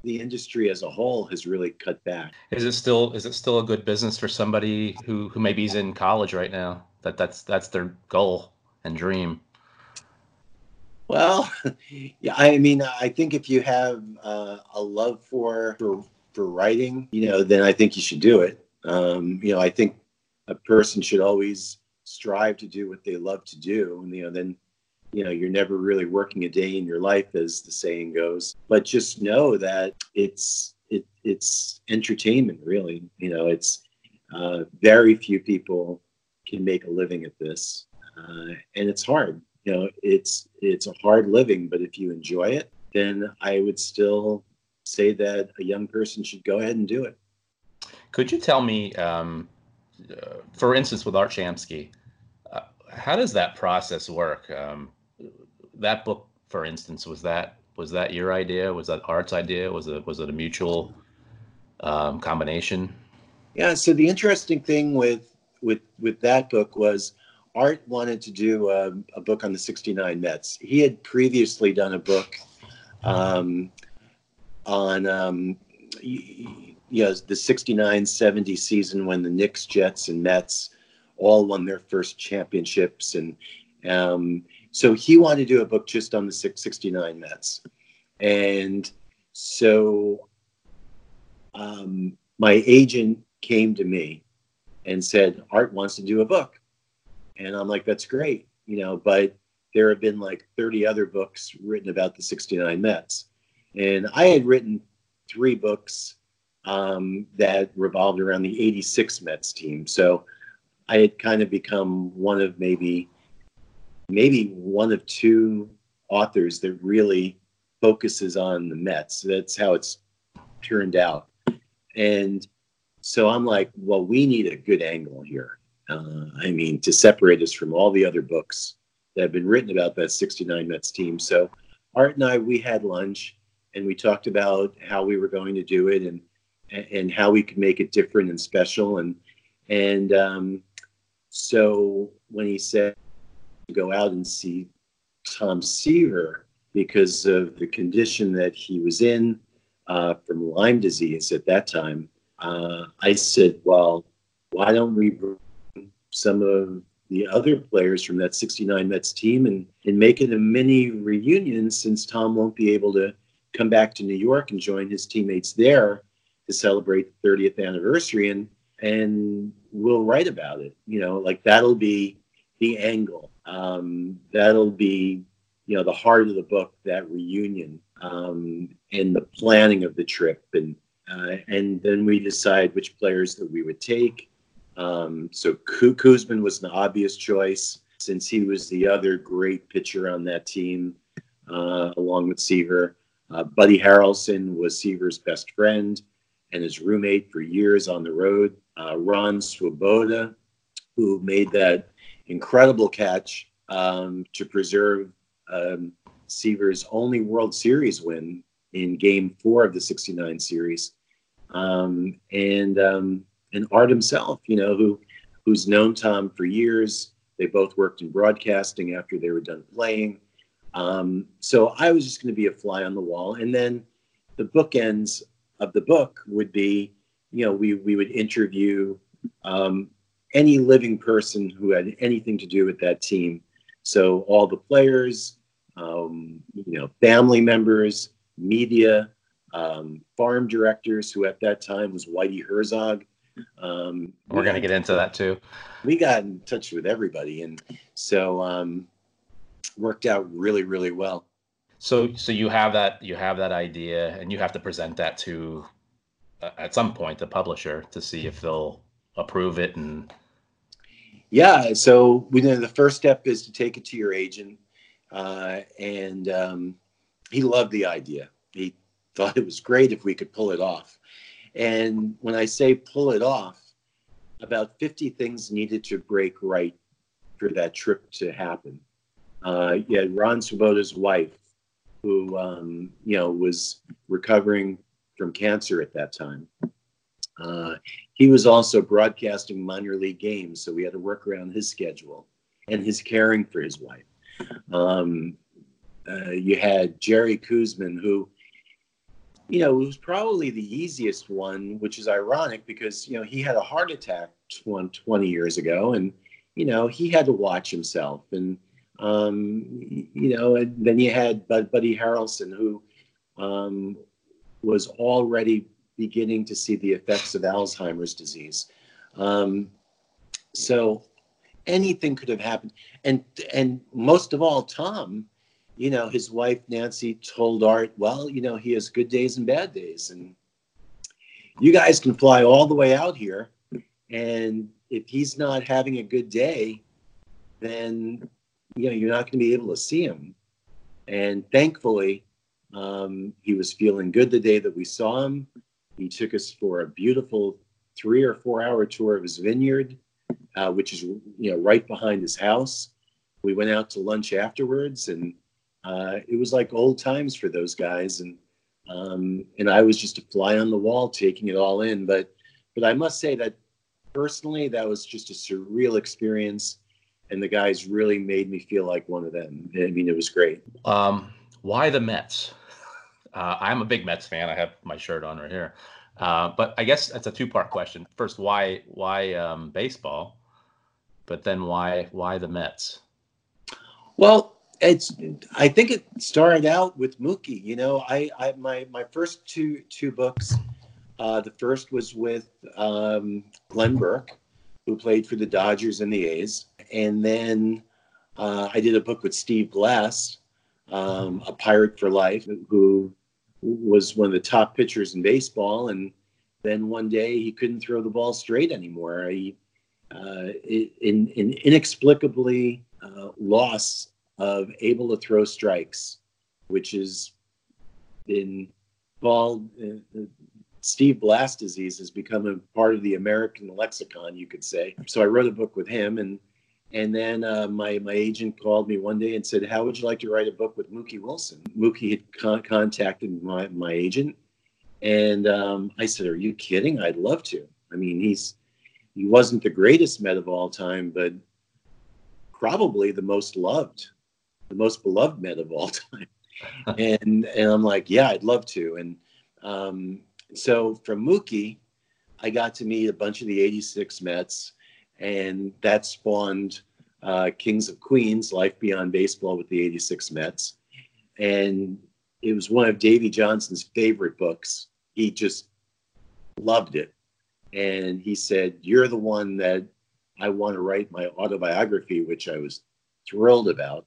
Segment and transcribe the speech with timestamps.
[0.08, 2.34] the industry as a whole has really cut back.
[2.52, 5.76] Is it still is it still a good business for somebody who who maybe is
[5.76, 6.86] in college right now?
[7.02, 8.54] That that's that's their goal
[8.86, 9.42] and dream.
[11.10, 11.52] Well,
[12.22, 17.10] yeah, I mean, I think if you have uh, a love for, for for writing,
[17.12, 18.66] you know, then I think you should do it.
[18.86, 19.98] Um, you know, I think
[20.48, 24.30] a person should always strive to do what they love to do, and you know,
[24.30, 24.56] then
[25.14, 28.56] you know you're never really working a day in your life as the saying goes.
[28.68, 33.04] But just know that it's it, it's entertainment really.
[33.18, 33.84] You know it's
[34.36, 36.02] uh, very few people
[36.48, 37.88] can make a living at this
[38.18, 39.42] uh, and it's hard.
[39.64, 43.78] You know it's it's a hard living but if you enjoy it then i would
[43.78, 44.46] still
[44.86, 47.18] say that a young person should go ahead and do it.
[48.14, 49.50] Could you tell me um,
[50.10, 51.90] uh, for instance with art shamsky
[52.52, 54.50] uh, how does that process work?
[54.50, 54.90] Um,
[55.80, 58.74] that book, for instance, was that was that your idea?
[58.74, 59.72] Was that Art's idea?
[59.72, 60.94] Was it was it a mutual
[61.82, 62.94] um, combination?
[63.54, 63.74] Yeah.
[63.74, 67.14] So the interesting thing with with with that book was
[67.56, 70.58] Art wanted to do a, a book on the '69 Mets.
[70.62, 72.36] He had previously done a book
[73.04, 73.72] um,
[74.66, 75.58] on um,
[76.02, 80.72] you know the 69-70 season when the Knicks, Jets, and Mets
[81.18, 83.36] all won their first championships and
[83.88, 84.44] um,
[84.78, 87.62] so he wanted to do a book just on the 669 Mets.
[88.20, 88.90] And
[89.34, 90.28] so
[91.56, 94.24] um, my agent came to me
[94.86, 96.60] and said, Art wants to do a book.
[97.40, 99.36] And I'm like, that's great, you know, but
[99.74, 103.30] there have been like 30 other books written about the 69 Mets.
[103.76, 104.80] And I had written
[105.28, 106.18] three books
[106.66, 109.88] um, that revolved around the 86 Mets team.
[109.88, 110.26] So
[110.88, 113.10] I had kind of become one of maybe
[114.10, 115.70] maybe one of two
[116.10, 117.40] authors that really
[117.82, 119.22] focuses on the Mets.
[119.22, 120.00] That's how it's
[120.62, 121.28] turned out.
[121.96, 122.48] And
[123.02, 125.60] so I'm like, well, we need a good angle here.
[125.90, 128.76] Uh, I mean, to separate us from all the other books
[129.16, 131.18] that have been written about that 69 Mets team.
[131.18, 131.50] So
[131.96, 133.38] Art and I, we had lunch
[133.76, 136.22] and we talked about how we were going to do it and
[136.92, 138.98] and how we could make it different and special.
[138.98, 139.16] And
[139.70, 140.64] and um,
[141.30, 142.94] so when he said
[143.74, 144.68] go out and see
[145.26, 149.40] Tom Seaver because of the condition that he was in
[149.88, 152.10] uh, from Lyme disease at that time.
[152.40, 154.06] Uh, I said, well,
[154.52, 155.38] why don't we bring
[156.12, 160.38] some of the other players from that 69 Mets team and, and make it a
[160.38, 163.14] mini reunion since Tom won't be able to
[163.54, 166.04] come back to New York and join his teammates there
[166.46, 168.48] to celebrate the 30th anniversary and
[168.80, 170.76] and we'll write about it.
[170.86, 172.20] You know, like that'll be
[172.60, 173.32] the angle.
[173.46, 175.24] Um, that'll be
[175.66, 180.04] you know the heart of the book that reunion um, and the planning of the
[180.04, 180.46] trip.
[180.54, 180.76] And
[181.12, 184.30] uh, and then we decide which players that we would take.
[184.76, 190.24] Um, so Koosman was an obvious choice since he was the other great pitcher on
[190.26, 190.96] that team
[191.52, 192.98] uh, along with Seaver.
[193.32, 196.02] Uh, Buddy Harrelson was Seaver's best friend
[196.54, 200.36] and his roommate for years on the road, uh, Ron Swoboda,
[200.96, 201.90] who made that
[202.28, 205.12] incredible catch um, to preserve
[205.52, 205.92] um,
[206.28, 208.44] Seaver's only World Series win
[208.74, 210.94] in Game Four of the '69 series,
[211.52, 215.00] um, and um, and Art himself, you know, who
[215.46, 217.12] who's known Tom for years.
[217.38, 220.20] They both worked in broadcasting after they were done playing.
[220.74, 223.84] Um, so I was just going to be a fly on the wall, and then
[224.36, 225.24] the bookends
[225.60, 226.94] of the book would be,
[227.32, 228.98] you know, we we would interview
[229.44, 229.90] um,
[230.34, 233.42] any living person who had anything to do with that team.
[233.84, 235.38] So all the players,
[235.78, 239.10] um, you know, family members, media,
[239.54, 243.06] um, farm directors, who at that time was Whitey Herzog.
[243.62, 245.40] Um, We're going to get into that too.
[245.86, 247.62] We got in touch with everybody, and
[247.94, 248.88] so um,
[249.78, 251.26] worked out really, really well.
[251.80, 255.18] So, so you have that you have that idea, and you have to present that
[255.20, 255.66] to
[256.42, 258.82] uh, at some point the publisher to see if they'll
[259.18, 260.12] approve it and.
[261.30, 264.58] Yeah, so we know the first step is to take it to your agent,
[265.12, 266.76] uh, and um,
[267.30, 268.30] he loved the idea.
[268.54, 268.76] He
[269.14, 270.98] thought it was great if we could pull it off.
[271.54, 273.60] And when I say pull it off,
[274.42, 276.76] about 50 things needed to break right
[277.38, 278.80] for that trip to happen.
[279.44, 281.38] Uh, you had Ron Swoboda's wife,
[282.02, 284.78] who um, you know was recovering
[285.18, 286.48] from cancer at that time.
[287.40, 287.76] Uh,
[288.14, 292.26] he was also broadcasting minor league games, so we had to work around his schedule
[292.68, 294.04] and his caring for his wife.
[294.72, 295.38] Um,
[296.10, 298.30] uh, you had Jerry Koosman, who,
[299.50, 303.56] you know, was probably the easiest one, which is ironic because, you know, he had
[303.56, 304.30] a heart attack
[304.64, 306.14] 20 years ago and,
[306.56, 308.22] you know, he had to watch himself.
[308.32, 308.58] And,
[309.00, 309.66] um,
[310.14, 312.82] you know, and then you had Buddy Harrelson, who
[313.38, 313.98] um,
[314.64, 315.66] was already
[315.98, 318.68] beginning to see the effects of Alzheimer's disease.
[319.16, 319.70] Um,
[320.54, 321.04] so
[321.66, 322.74] anything could have happened.
[323.04, 323.24] And
[323.54, 325.26] and most of all, Tom,
[325.76, 329.46] you know, his wife Nancy told Art, well, you know, he has good days and
[329.46, 330.34] bad days, and
[331.60, 333.50] you guys can fly all the way out here,
[334.10, 336.82] and if he's not having a good day,
[337.60, 338.30] then
[338.76, 340.34] you know you're not going to be able to see him.
[341.08, 342.24] And thankfully,
[342.74, 345.48] um, he was feeling good the day that we saw him.
[345.98, 347.58] He took us for a beautiful
[347.98, 349.98] three or four hour tour of his vineyard,
[350.56, 352.90] uh, which is you know right behind his house.
[353.42, 355.34] We went out to lunch afterwards, and
[355.84, 358.22] uh, it was like old times for those guys.
[358.22, 358.38] And
[358.90, 362.06] um, and I was just a fly on the wall, taking it all in.
[362.06, 362.34] But
[362.76, 363.56] but I must say that
[364.14, 366.80] personally, that was just a surreal experience,
[367.32, 369.70] and the guys really made me feel like one of them.
[369.76, 370.62] I mean, it was great.
[370.86, 371.34] Um,
[371.64, 372.54] why the Mets?
[373.34, 374.50] Uh, I'm a big Mets fan.
[374.50, 375.74] I have my shirt on right here.
[376.18, 378.08] Uh, but I guess that's a two-part question.
[378.16, 380.38] First, why why um, baseball?
[381.26, 383.00] But then why why the Mets?
[384.16, 385.16] Well, it's
[385.56, 387.64] I think it started out with Mookie.
[387.64, 390.56] You know, I, I my my first two two books.
[391.20, 394.38] Uh, the first was with um, Glenn Burke,
[394.86, 397.82] who played for the Dodgers and the A's, and then
[398.38, 400.38] uh, I did a book with Steve Blass,
[400.92, 403.14] um, a Pirate for Life, who
[403.62, 405.90] was one of the top pitchers in baseball.
[405.90, 406.12] And
[406.64, 409.30] then one day he couldn't throw the ball straight anymore.
[409.30, 409.58] He,
[410.12, 416.20] uh, in, in inexplicably uh, loss of able to throw strikes,
[416.68, 417.32] which has
[418.26, 418.68] been
[419.22, 420.22] called uh,
[420.82, 424.96] Steve Blass disease has become a part of the American lexicon, you could say.
[425.06, 426.40] So I wrote a book with him, and
[426.94, 430.06] and then uh, my my agent called me one day and said, "How would you
[430.06, 434.36] like to write a book with Mookie Wilson?" Mookie had con- contacted my my agent,
[435.02, 437.02] and um, I said, "Are you kidding?
[437.02, 437.68] I'd love to.
[437.92, 438.56] I mean, he's
[439.16, 441.34] he wasn't the greatest Met of all time, but
[442.54, 444.08] probably the most loved,
[444.70, 446.28] the most beloved Met of all time."
[446.98, 449.18] and and I'm like, "Yeah, I'd love to." And
[449.62, 450.22] um,
[450.54, 451.80] so from Mookie,
[452.40, 454.72] I got to meet a bunch of the '86 Mets
[455.20, 456.82] and that spawned
[457.24, 460.74] uh, Kings of Queens, Life Beyond Baseball with the 86 Mets.
[461.40, 461.98] And
[462.42, 464.88] it was one of Davey Johnson's favorite books.
[465.14, 465.68] He just
[466.60, 467.14] loved it.
[467.74, 469.86] And he said, You're the one that
[470.40, 472.82] I want to write my autobiography, which I was
[473.28, 474.06] thrilled about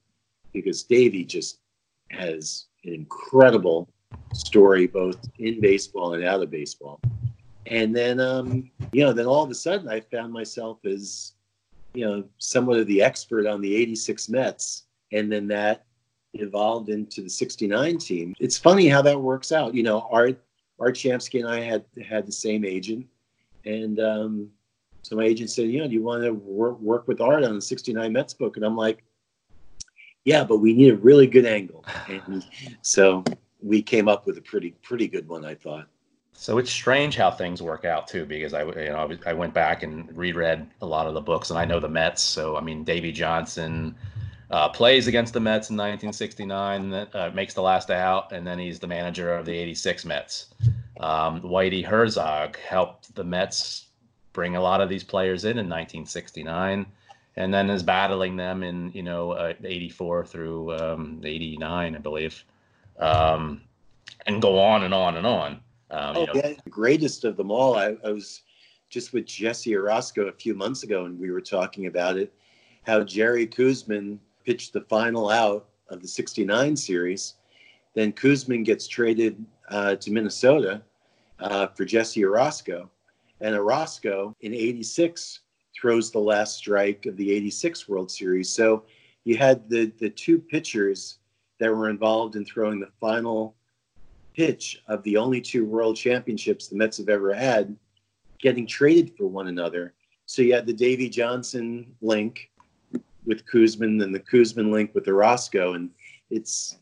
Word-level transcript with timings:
because 0.53 0.83
Davey 0.83 1.23
just 1.23 1.59
has 2.09 2.65
an 2.85 2.93
incredible 2.93 3.89
story 4.33 4.87
both 4.87 5.29
in 5.39 5.61
baseball 5.61 6.13
and 6.13 6.23
out 6.23 6.41
of 6.41 6.49
baseball 6.49 6.99
and 7.67 7.95
then 7.95 8.19
um, 8.19 8.69
you 8.91 9.03
know 9.03 9.13
then 9.13 9.25
all 9.25 9.43
of 9.43 9.51
a 9.51 9.55
sudden 9.55 9.87
i 9.87 9.99
found 9.99 10.33
myself 10.33 10.79
as 10.85 11.33
you 11.93 12.05
know 12.05 12.23
somewhat 12.37 12.79
of 12.79 12.87
the 12.87 13.01
expert 13.01 13.47
on 13.47 13.61
the 13.61 13.75
86 13.75 14.29
mets. 14.29 14.83
And 15.11 15.31
then 15.31 15.47
that 15.47 15.85
evolved 16.33 16.89
into 16.89 17.21
the 17.21 17.29
69 17.29 17.97
team. 17.97 18.33
It's 18.39 18.57
funny 18.57 18.87
how 18.87 19.01
that 19.01 19.19
works 19.19 19.51
out. 19.51 19.75
You 19.75 19.83
know 19.83 20.07
art 20.11 20.41
Art 20.79 20.95
Shamsky 20.95 21.39
and 21.39 21.49
I 21.49 21.59
had 21.59 21.85
had 22.03 22.25
the 22.25 22.31
same 22.31 22.65
agent, 22.65 23.05
and 23.65 23.99
um, 23.99 24.49
so 25.03 25.15
my 25.15 25.25
agent 25.25 25.51
said, 25.51 25.67
you 25.67 25.79
know, 25.79 25.87
do 25.87 25.93
you 25.93 26.01
want 26.01 26.23
to 26.23 26.31
work, 26.31 26.79
work 26.79 27.07
with 27.07 27.21
Art 27.21 27.43
on 27.43 27.53
the 27.53 27.61
'69 27.61 28.11
Mets 28.11 28.33
book? 28.33 28.55
And 28.55 28.65
I'm 28.65 28.75
like, 28.75 29.03
yeah, 30.25 30.43
but 30.43 30.57
we 30.57 30.73
need 30.73 30.93
a 30.93 30.97
really 30.97 31.27
good 31.27 31.45
angle, 31.45 31.85
and 32.07 32.43
so 32.81 33.23
we 33.61 33.83
came 33.83 34.07
up 34.07 34.25
with 34.25 34.39
a 34.39 34.41
pretty 34.41 34.71
pretty 34.81 35.07
good 35.07 35.27
one, 35.27 35.45
I 35.45 35.53
thought. 35.53 35.87
So 36.41 36.57
it's 36.57 36.71
strange 36.71 37.17
how 37.17 37.29
things 37.29 37.61
work 37.61 37.85
out 37.85 38.07
too, 38.07 38.25
because 38.25 38.55
I, 38.55 38.63
you 38.63 38.89
know, 38.89 39.15
I 39.27 39.33
went 39.33 39.53
back 39.53 39.83
and 39.83 40.09
reread 40.17 40.67
a 40.81 40.87
lot 40.87 41.05
of 41.05 41.13
the 41.13 41.21
books, 41.21 41.51
and 41.51 41.59
I 41.59 41.65
know 41.65 41.79
the 41.79 41.87
Mets. 41.87 42.23
So 42.23 42.57
I 42.57 42.61
mean, 42.61 42.83
Davey 42.83 43.11
Johnson 43.11 43.93
uh, 44.49 44.69
plays 44.69 45.05
against 45.05 45.33
the 45.33 45.39
Mets 45.39 45.69
in 45.69 45.77
1969, 45.77 46.93
uh, 46.93 47.29
makes 47.35 47.53
the 47.53 47.61
last 47.61 47.91
out, 47.91 48.31
and 48.31 48.45
then 48.47 48.57
he's 48.57 48.79
the 48.79 48.87
manager 48.87 49.31
of 49.35 49.45
the 49.45 49.55
'86 49.55 50.03
Mets. 50.03 50.47
Um, 50.99 51.41
Whitey 51.41 51.85
Herzog 51.85 52.57
helped 52.57 53.13
the 53.13 53.23
Mets 53.23 53.89
bring 54.33 54.55
a 54.55 54.61
lot 54.61 54.81
of 54.81 54.89
these 54.89 55.03
players 55.03 55.45
in 55.45 55.59
in 55.59 55.69
1969, 55.69 56.87
and 57.35 57.53
then 57.53 57.69
is 57.69 57.83
battling 57.83 58.35
them 58.35 58.63
in 58.63 58.91
you 58.93 59.03
know 59.03 59.33
uh, 59.33 59.53
'84 59.63 60.25
through 60.25 60.75
um, 60.75 61.21
'89, 61.23 61.95
I 61.95 61.99
believe, 61.99 62.43
um, 62.97 63.61
and 64.25 64.41
go 64.41 64.57
on 64.57 64.81
and 64.81 64.95
on 64.95 65.17
and 65.17 65.27
on. 65.27 65.59
Um, 65.91 66.15
oh, 66.15 66.19
you 66.21 66.25
know. 66.27 66.33
yeah, 66.35 66.53
the 66.63 66.69
greatest 66.69 67.25
of 67.25 67.35
them 67.35 67.51
all. 67.51 67.75
I, 67.75 67.95
I, 68.05 68.11
was 68.11 68.43
just 68.89 69.11
with 69.11 69.25
Jesse 69.25 69.71
Orosco 69.71 70.29
a 70.29 70.31
few 70.31 70.53
months 70.53 70.83
ago, 70.83 71.05
and 71.05 71.19
we 71.19 71.31
were 71.31 71.41
talking 71.41 71.87
about 71.87 72.17
it. 72.17 72.33
How 72.83 73.03
Jerry 73.03 73.45
Koosman 73.45 74.17
pitched 74.45 74.73
the 74.73 74.81
final 74.81 75.29
out 75.29 75.67
of 75.89 76.01
the 76.01 76.07
'69 76.07 76.77
series. 76.77 77.35
Then 77.93 78.13
Koosman 78.13 78.63
gets 78.63 78.87
traded 78.87 79.43
uh, 79.69 79.95
to 79.95 80.11
Minnesota 80.11 80.81
uh, 81.39 81.67
for 81.67 81.83
Jesse 81.83 82.21
Orosco, 82.21 82.87
and 83.41 83.53
Orosco 83.53 84.33
in 84.41 84.53
'86 84.53 85.41
throws 85.79 86.09
the 86.09 86.19
last 86.19 86.55
strike 86.55 87.05
of 87.05 87.17
the 87.17 87.31
'86 87.31 87.89
World 87.89 88.09
Series. 88.09 88.49
So 88.49 88.85
you 89.25 89.35
had 89.35 89.69
the 89.69 89.91
the 89.99 90.09
two 90.09 90.39
pitchers 90.39 91.17
that 91.59 91.69
were 91.75 91.89
involved 91.89 92.37
in 92.37 92.45
throwing 92.45 92.79
the 92.79 92.89
final 93.01 93.55
pitch 94.35 94.81
of 94.87 95.03
the 95.03 95.17
only 95.17 95.41
two 95.41 95.65
world 95.65 95.95
championships 95.95 96.67
the 96.67 96.75
Mets 96.75 96.97
have 96.97 97.09
ever 97.09 97.33
had 97.33 97.75
getting 98.39 98.65
traded 98.65 99.15
for 99.17 99.27
one 99.27 99.47
another. 99.47 99.93
So 100.25 100.41
you 100.41 100.53
had 100.53 100.65
the 100.65 100.73
Davey 100.73 101.09
Johnson 101.09 101.93
link 102.01 102.49
with 103.25 103.45
Koosman 103.45 104.03
and 104.03 104.13
the 104.13 104.19
Koosman 104.19 104.71
link 104.71 104.93
with 104.95 105.05
Orosco. 105.05 105.75
And 105.75 105.89
it's, 106.29 106.77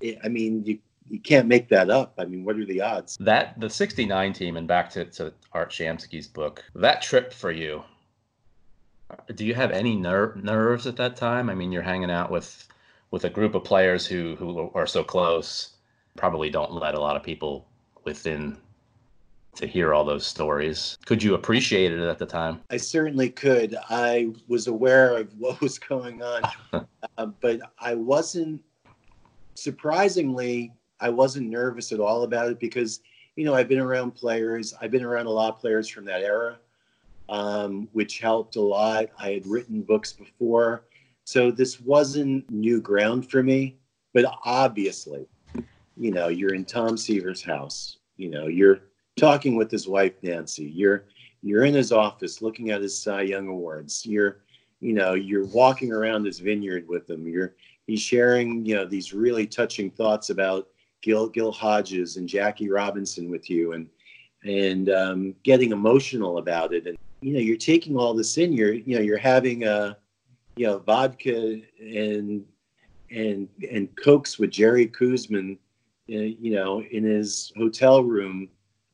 it, 0.00 0.18
I 0.22 0.28
mean, 0.28 0.64
you, 0.64 0.78
you 1.08 1.18
can't 1.18 1.48
make 1.48 1.68
that 1.70 1.90
up. 1.90 2.14
I 2.18 2.24
mean, 2.24 2.44
what 2.44 2.56
are 2.56 2.64
the 2.64 2.80
odds? 2.80 3.16
That 3.18 3.58
the 3.58 3.68
69 3.68 4.32
team, 4.32 4.56
and 4.56 4.68
back 4.68 4.90
to, 4.90 5.04
to 5.06 5.32
Art 5.52 5.70
Shamsky's 5.70 6.28
book, 6.28 6.64
that 6.74 7.02
trip 7.02 7.32
for 7.32 7.50
you, 7.50 7.82
do 9.34 9.44
you 9.44 9.54
have 9.54 9.72
any 9.72 9.96
ner- 9.96 10.36
nerves 10.36 10.86
at 10.86 10.96
that 10.96 11.16
time? 11.16 11.50
I 11.50 11.54
mean, 11.54 11.72
you're 11.72 11.82
hanging 11.82 12.10
out 12.10 12.30
with 12.30 12.68
with 13.10 13.24
a 13.24 13.30
group 13.30 13.56
of 13.56 13.64
players 13.64 14.06
who 14.06 14.36
who 14.36 14.70
are 14.72 14.86
so 14.86 15.02
close 15.02 15.72
probably 16.16 16.50
don't 16.50 16.72
let 16.72 16.94
a 16.94 17.00
lot 17.00 17.16
of 17.16 17.22
people 17.22 17.66
within 18.04 18.56
to 19.56 19.66
hear 19.66 19.92
all 19.92 20.04
those 20.04 20.26
stories. 20.26 20.98
Could 21.04 21.22
you 21.22 21.34
appreciate 21.34 21.92
it 21.92 22.00
at 22.00 22.18
the 22.18 22.26
time? 22.26 22.60
I 22.70 22.76
certainly 22.76 23.30
could. 23.30 23.76
I 23.88 24.32
was 24.48 24.66
aware 24.66 25.16
of 25.16 25.32
what 25.38 25.60
was 25.60 25.78
going 25.78 26.22
on, 26.22 26.42
uh, 27.18 27.26
but 27.40 27.60
I 27.78 27.94
wasn't, 27.94 28.62
surprisingly, 29.54 30.72
I 31.00 31.10
wasn't 31.10 31.48
nervous 31.48 31.92
at 31.92 32.00
all 32.00 32.22
about 32.22 32.50
it 32.50 32.60
because, 32.60 33.00
you 33.36 33.44
know, 33.44 33.54
I've 33.54 33.68
been 33.68 33.80
around 33.80 34.12
players, 34.12 34.74
I've 34.80 34.90
been 34.90 35.04
around 35.04 35.26
a 35.26 35.30
lot 35.30 35.54
of 35.54 35.60
players 35.60 35.88
from 35.88 36.04
that 36.06 36.22
era, 36.22 36.58
um, 37.28 37.88
which 37.92 38.18
helped 38.18 38.56
a 38.56 38.60
lot. 38.60 39.06
I 39.18 39.30
had 39.30 39.46
written 39.46 39.82
books 39.82 40.12
before. 40.12 40.84
So 41.24 41.50
this 41.50 41.80
wasn't 41.80 42.50
new 42.50 42.80
ground 42.80 43.30
for 43.30 43.42
me, 43.42 43.76
but 44.12 44.24
obviously, 44.44 45.26
you 46.00 46.10
know, 46.10 46.28
you're 46.28 46.54
in 46.54 46.64
Tom 46.64 46.96
Seaver's 46.96 47.42
house. 47.42 47.98
You 48.16 48.30
know, 48.30 48.46
you're 48.46 48.80
talking 49.16 49.54
with 49.54 49.70
his 49.70 49.86
wife 49.86 50.14
Nancy. 50.22 50.64
You're 50.64 51.04
you're 51.42 51.64
in 51.64 51.74
his 51.74 51.92
office 51.92 52.40
looking 52.40 52.70
at 52.70 52.80
his 52.80 53.00
Cy 53.00 53.22
Young 53.22 53.48
awards. 53.48 54.06
You're, 54.06 54.38
you 54.80 54.94
know, 54.94 55.12
you're 55.12 55.46
walking 55.46 55.92
around 55.92 56.24
his 56.24 56.38
vineyard 56.38 56.88
with 56.88 57.08
him. 57.08 57.28
You're 57.28 57.54
he's 57.86 58.00
sharing, 58.00 58.64
you 58.64 58.76
know, 58.76 58.86
these 58.86 59.12
really 59.12 59.46
touching 59.46 59.90
thoughts 59.90 60.30
about 60.30 60.68
Gil 61.02 61.28
Gil 61.28 61.52
Hodges 61.52 62.16
and 62.16 62.26
Jackie 62.26 62.70
Robinson 62.70 63.30
with 63.30 63.50
you, 63.50 63.72
and 63.74 63.86
and 64.42 64.88
um, 64.88 65.34
getting 65.42 65.70
emotional 65.70 66.38
about 66.38 66.72
it. 66.72 66.86
And 66.86 66.96
you 67.20 67.34
know, 67.34 67.40
you're 67.40 67.58
taking 67.58 67.98
all 67.98 68.14
this 68.14 68.38
in. 68.38 68.54
You're 68.54 68.72
you 68.72 68.96
know, 68.96 69.02
you're 69.02 69.18
having 69.18 69.64
a 69.64 69.98
you 70.56 70.66
know 70.66 70.78
vodka 70.78 71.60
and 71.78 72.42
and 73.10 73.48
and 73.70 73.94
cokes 74.02 74.38
with 74.38 74.50
Jerry 74.50 74.86
Koosman 74.86 75.58
you 76.18 76.52
know, 76.52 76.82
in 76.82 77.04
his 77.04 77.52
hotel 77.56 78.02
room 78.02 78.48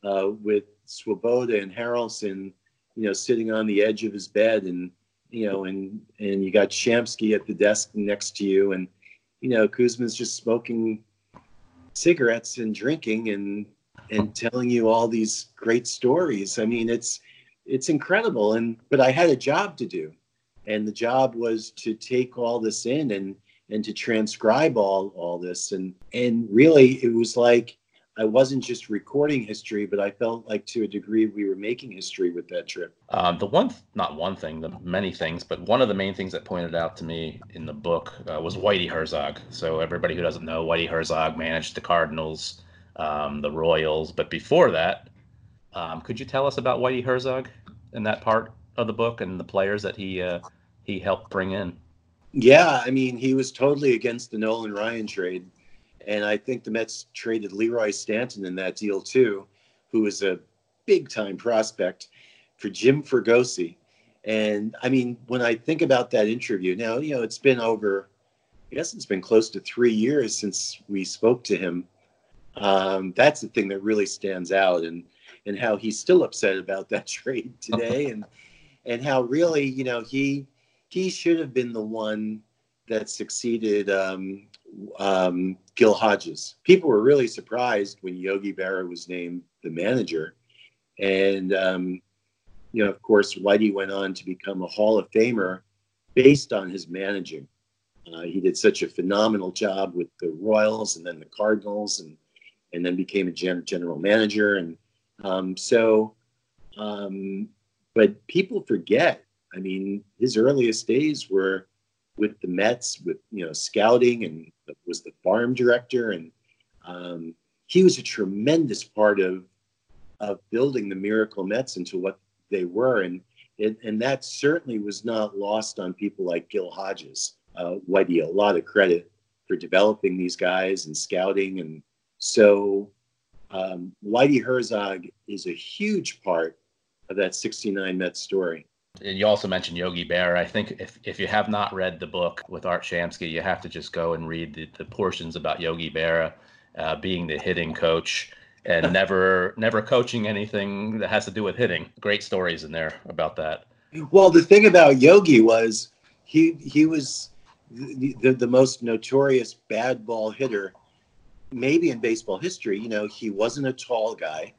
uh, 0.05 0.31
with 0.43 0.65
Swoboda 0.85 1.61
and 1.61 1.73
Harrelson, 1.73 2.53
you 2.95 3.05
know, 3.05 3.13
sitting 3.13 3.51
on 3.51 3.67
the 3.67 3.83
edge 3.83 4.05
of 4.05 4.13
his 4.13 4.29
bed, 4.29 4.65
and 4.65 4.91
you 5.31 5.49
know, 5.49 5.65
and 5.65 6.01
and 6.19 6.45
you 6.45 6.51
got 6.51 6.69
Shamsky 6.69 7.35
at 7.35 7.47
the 7.47 7.55
desk 7.55 7.91
next 7.95 8.37
to 8.37 8.45
you, 8.45 8.73
and 8.73 8.89
you 9.41 9.51
know, 9.51 9.67
Koosman's 9.69 10.15
just 10.15 10.37
smoking 10.37 11.03
cigarettes 11.95 12.59
and 12.59 12.75
drinking 12.75 13.31
and 13.31 13.67
and 14.11 14.35
telling 14.35 14.71
you 14.71 14.89
all 14.89 15.09
these 15.09 15.47
great 15.57 15.87
stories. 15.87 16.59
I 16.59 16.67
mean, 16.67 16.89
it's 16.89 17.21
it's 17.65 17.89
incredible. 17.89 18.55
And 18.55 18.77
but 18.91 19.01
I 19.01 19.11
had 19.11 19.31
a 19.31 19.37
job 19.37 19.77
to 19.79 19.87
do, 19.87 20.13
and 20.67 20.87
the 20.87 20.93
job 20.93 21.35
was 21.35 21.71
to 21.73 21.95
take 21.95 22.39
all 22.39 22.61
this 22.61 22.87
in 22.87 23.11
and 23.13 23.37
and 23.71 23.85
to 23.85 23.93
transcribe 23.93 24.77
all 24.77 25.13
all 25.17 25.39
this 25.39 25.73
and 25.73 25.95
and 26.13 26.47
really 26.51 27.03
it 27.05 27.13
was 27.13 27.37
like 27.37 27.77
I 28.19 28.25
wasn't 28.25 28.65
just 28.65 28.89
recording 28.89 29.43
history, 29.43 29.85
but 29.85 30.01
I 30.01 30.11
felt 30.11 30.49
like 30.49 30.65
to 30.67 30.85
a 30.85 30.89
degree 30.89 31.27
we 31.27 31.47
were 31.47 31.55
making 31.55 31.93
history 31.93 32.31
with 32.31 32.49
that 32.49 32.67
trip. 32.67 32.97
Um, 33.11 33.37
the 33.37 33.45
one, 33.45 33.75
not 33.95 34.17
one 34.17 34.35
thing, 34.35 34.63
the 34.63 34.71
many 34.81 35.13
things, 35.13 35.45
but 35.45 35.61
one 35.61 35.83
of 35.83 35.89
the 35.89 35.95
main 35.95 36.15
things 36.15 36.33
that 36.33 36.43
pointed 36.43 36.75
out 36.75 36.97
to 36.97 37.05
me 37.05 37.43
in 37.51 37.67
the 37.67 37.75
book 37.75 38.15
uh, 38.27 38.41
was 38.41 38.57
Whitey 38.57 38.89
Herzog. 38.89 39.41
So 39.51 39.81
everybody 39.81 40.15
who 40.15 40.23
doesn't 40.23 40.47
know, 40.47 40.65
Whitey 40.65 40.89
Herzog 40.89 41.37
managed 41.37 41.75
the 41.75 41.83
Cardinals, 41.83 42.63
um, 42.97 43.43
the 43.43 43.51
Royals, 43.51 44.13
but 44.13 44.31
before 44.31 44.71
that, 44.71 45.11
um, 45.75 46.01
could 46.01 46.19
you 46.19 46.25
tell 46.25 46.47
us 46.47 46.57
about 46.57 46.81
Whitey 46.81 47.05
Herzog 47.05 47.51
in 47.93 48.03
that 48.05 48.23
part 48.23 48.51
of 48.79 48.87
the 48.87 48.95
book 48.95 49.21
and 49.21 49.39
the 49.39 49.45
players 49.45 49.83
that 49.83 49.95
he 49.95 50.23
uh, 50.23 50.41
he 50.85 50.99
helped 50.99 51.31
bring 51.31 51.51
in? 51.51 51.77
Yeah, 52.39 52.83
I 52.85 52.91
mean, 52.91 53.17
he 53.17 53.33
was 53.33 53.51
totally 53.51 53.95
against 53.95 54.31
the 54.31 54.37
Nolan 54.37 54.75
Ryan 54.75 55.07
trade. 55.07 55.47
And 56.07 56.23
I 56.23 56.37
think 56.37 56.65
the 56.65 56.71
Mets 56.71 57.07
traded 57.15 57.51
Leroy 57.53 57.91
Stanton 57.91 58.45
in 58.45 58.55
that 58.57 58.77
deal 58.77 59.01
too, 59.01 59.47
who 59.91 60.03
was 60.03 60.23
a 60.23 60.39
big 60.85 61.09
time 61.09 61.39
prospect 61.39 62.09
for 62.59 62.69
Jim 62.69 63.03
Fregosi. 63.03 63.77
And 64.25 64.77
I 64.83 64.91
mean, 64.91 65.17
when 65.29 65.41
I 65.41 65.55
think 65.55 65.81
about 65.81 66.11
that 66.11 66.29
interview, 66.29 66.77
now, 66.77 66.99
you 66.99 67.15
know, 67.15 67.23
it's 67.23 67.39
been 67.39 67.59
over, 67.59 68.11
I 68.71 68.75
guess 68.75 68.93
it's 68.93 69.07
been 69.07 69.23
close 69.23 69.49
to 69.51 69.61
three 69.61 69.95
years 69.95 70.37
since 70.37 70.83
we 70.89 71.05
spoke 71.05 71.43
to 71.45 71.57
him. 71.57 71.89
Um, 72.57 73.15
that's 73.17 73.41
the 73.41 73.49
thing 73.49 73.69
that 73.69 73.83
really 73.83 74.07
stands 74.07 74.53
out 74.53 74.83
and, 74.85 75.05
and 75.47 75.59
how 75.59 75.79
he's 75.79 75.99
still 75.99 76.23
upset 76.23 76.59
about 76.59 76.91
that 76.91 77.07
trade 77.07 77.55
today 77.63 78.11
and, 78.11 78.27
and 78.85 79.03
how 79.03 79.23
really, 79.23 79.65
you 79.65 79.85
know, 79.85 80.03
he, 80.03 80.47
he 80.89 81.11
should 81.11 81.39
have 81.39 81.53
been 81.53 81.73
the 81.73 81.83
one 81.83 82.43
that 82.89 83.11
succeeded 83.11 83.91
um, 83.91 84.47
um, 84.99 85.57
Gil 85.75 85.95
Hodges. 85.95 86.57
People 86.65 86.89
were 86.89 87.03
really 87.03 87.27
surprised 87.27 87.99
when 88.03 88.17
Yogi 88.17 88.53
Berra 88.53 88.89
was 88.89 89.09
named 89.09 89.43
the 89.63 89.71
manager. 89.71 90.35
And, 90.99 91.53
um, 91.53 92.01
you 92.73 92.85
know, 92.85 92.91
of 92.91 93.03
course, 93.03 93.35
Whitey 93.35 93.73
went 93.73 93.91
on 93.91 94.15
to 94.15 94.25
become 94.25 94.63
a 94.63 94.67
Hall 94.67 94.99
of 94.99 95.11
Famer 95.11 95.61
based 96.15 96.53
on 96.53 96.71
his 96.71 96.89
managing. 96.89 97.49
Uh, 98.13 98.23
he 98.23 98.41
did 98.41 98.57
such 98.57 98.83
a 98.83 98.89
phenomenal 98.89 99.51
job 99.51 99.95
with 99.95 100.09
the 100.21 100.31
Royals 100.41 100.97
and 100.97 101.05
then 101.05 101.19
the 101.19 101.27
Cardinals 101.27 102.01
and, 102.01 102.17
and 102.73 102.87
then 102.87 102.95
became 102.95 103.27
a 103.27 103.33
gen- 103.33 103.65
general 103.65 103.99
manager. 103.99 104.57
And 104.57 104.79
um, 105.25 105.57
so, 105.57 106.15
um, 106.79 107.49
but 107.95 108.25
people 108.29 108.63
forget 108.63 109.26
I 109.57 109.59
mean, 109.59 110.05
his 110.19 110.37
earliest 110.37 110.87
days 110.87 111.31
were 111.31 111.67
with 112.17 112.39
the 112.41 112.49
Mets, 112.49 113.01
with 113.01 113.17
you 113.31 113.47
know 113.47 113.53
scouting, 113.53 114.25
and 114.25 114.53
was 114.87 115.03
the 115.03 115.13
farm 115.25 115.55
director, 115.55 116.11
and 116.11 116.31
um, 116.87 117.35
he 117.67 117.83
was 117.83 117.99
a 117.99 118.03
tremendous 118.03 118.85
part 118.85 119.21
of 119.21 119.45
of 120.21 120.41
building 120.51 120.89
the 120.89 120.95
Miracle 120.95 121.45
Mets 121.45 121.77
into 121.77 121.99
what 121.99 122.19
they 122.51 122.65
were, 122.65 123.03
and 123.03 123.21
it, 123.59 123.79
and 123.83 124.01
that 124.03 124.25
certainly 124.25 124.79
was 124.79 125.05
not 125.05 125.39
lost 125.39 125.79
on 125.79 125.95
people 125.95 126.25
like 126.25 126.49
Gil 126.49 126.71
Hodges. 126.71 127.35
Uh, 127.57 127.77
Whitey 127.89 128.23
a 128.23 128.27
lot 128.27 128.57
of 128.57 128.67
credit 128.67 129.11
for 129.49 129.57
developing 129.57 130.19
these 130.19 130.37
guys 130.37 130.87
and 130.87 130.97
scouting, 130.97 131.61
and 131.61 131.83
so 132.19 132.91
um, 133.51 133.93
Whitey 134.05 134.43
Herzog 134.43 135.07
is 135.29 135.47
a 135.47 135.55
huge 135.55 136.23
part 136.23 136.59
of 137.09 137.17
that 137.17 137.35
69 137.35 137.97
Mets 137.97 138.21
story. 138.21 138.67
And 139.03 139.19
you 139.19 139.27
also 139.27 139.49
mentioned 139.49 139.77
Yogi 139.77 140.05
Berra. 140.05 140.39
I 140.39 140.45
think 140.45 140.77
if, 140.79 140.99
if 141.05 141.19
you 141.21 141.27
have 141.27 141.49
not 141.49 141.75
read 141.75 142.01
the 142.01 142.07
book 142.07 142.43
with 142.49 142.67
Art 142.67 142.83
Shamsky, 142.83 143.31
you 143.31 143.41
have 143.43 143.61
to 143.63 143.69
just 143.69 143.93
go 143.93 144.15
and 144.15 144.27
read 144.29 144.55
the, 144.55 144.69
the 144.79 144.85
portions 144.85 145.37
about 145.37 145.61
Yogi 145.61 145.91
Berra 145.91 146.33
uh, 146.77 146.97
being 146.97 147.27
the 147.27 147.39
hitting 147.39 147.75
coach 147.75 148.33
and 148.65 148.93
never 148.93 149.55
never 149.57 149.83
coaching 149.83 150.27
anything 150.27 150.99
that 150.99 151.09
has 151.09 151.25
to 151.27 151.31
do 151.31 151.43
with 151.43 151.57
hitting. 151.57 151.91
Great 152.01 152.23
stories 152.23 152.65
in 152.65 152.73
there 152.73 152.95
about 153.09 153.37
that. 153.37 153.65
Well, 154.11 154.31
the 154.31 154.43
thing 154.43 154.67
about 154.67 155.01
Yogi 155.01 155.41
was 155.41 155.93
he 156.25 156.53
he 156.55 156.87
was 156.87 157.31
the, 157.71 158.15
the, 158.21 158.33
the 158.33 158.47
most 158.47 158.83
notorious 158.83 159.55
bad 159.55 160.07
ball 160.07 160.31
hitter 160.31 160.73
maybe 161.53 161.91
in 161.91 161.99
baseball 162.01 162.39
history. 162.39 162.79
You 162.79 162.89
know, 162.89 163.07
he 163.07 163.31
wasn't 163.31 163.69
a 163.69 163.73
tall 163.73 164.15
guy. 164.15 164.53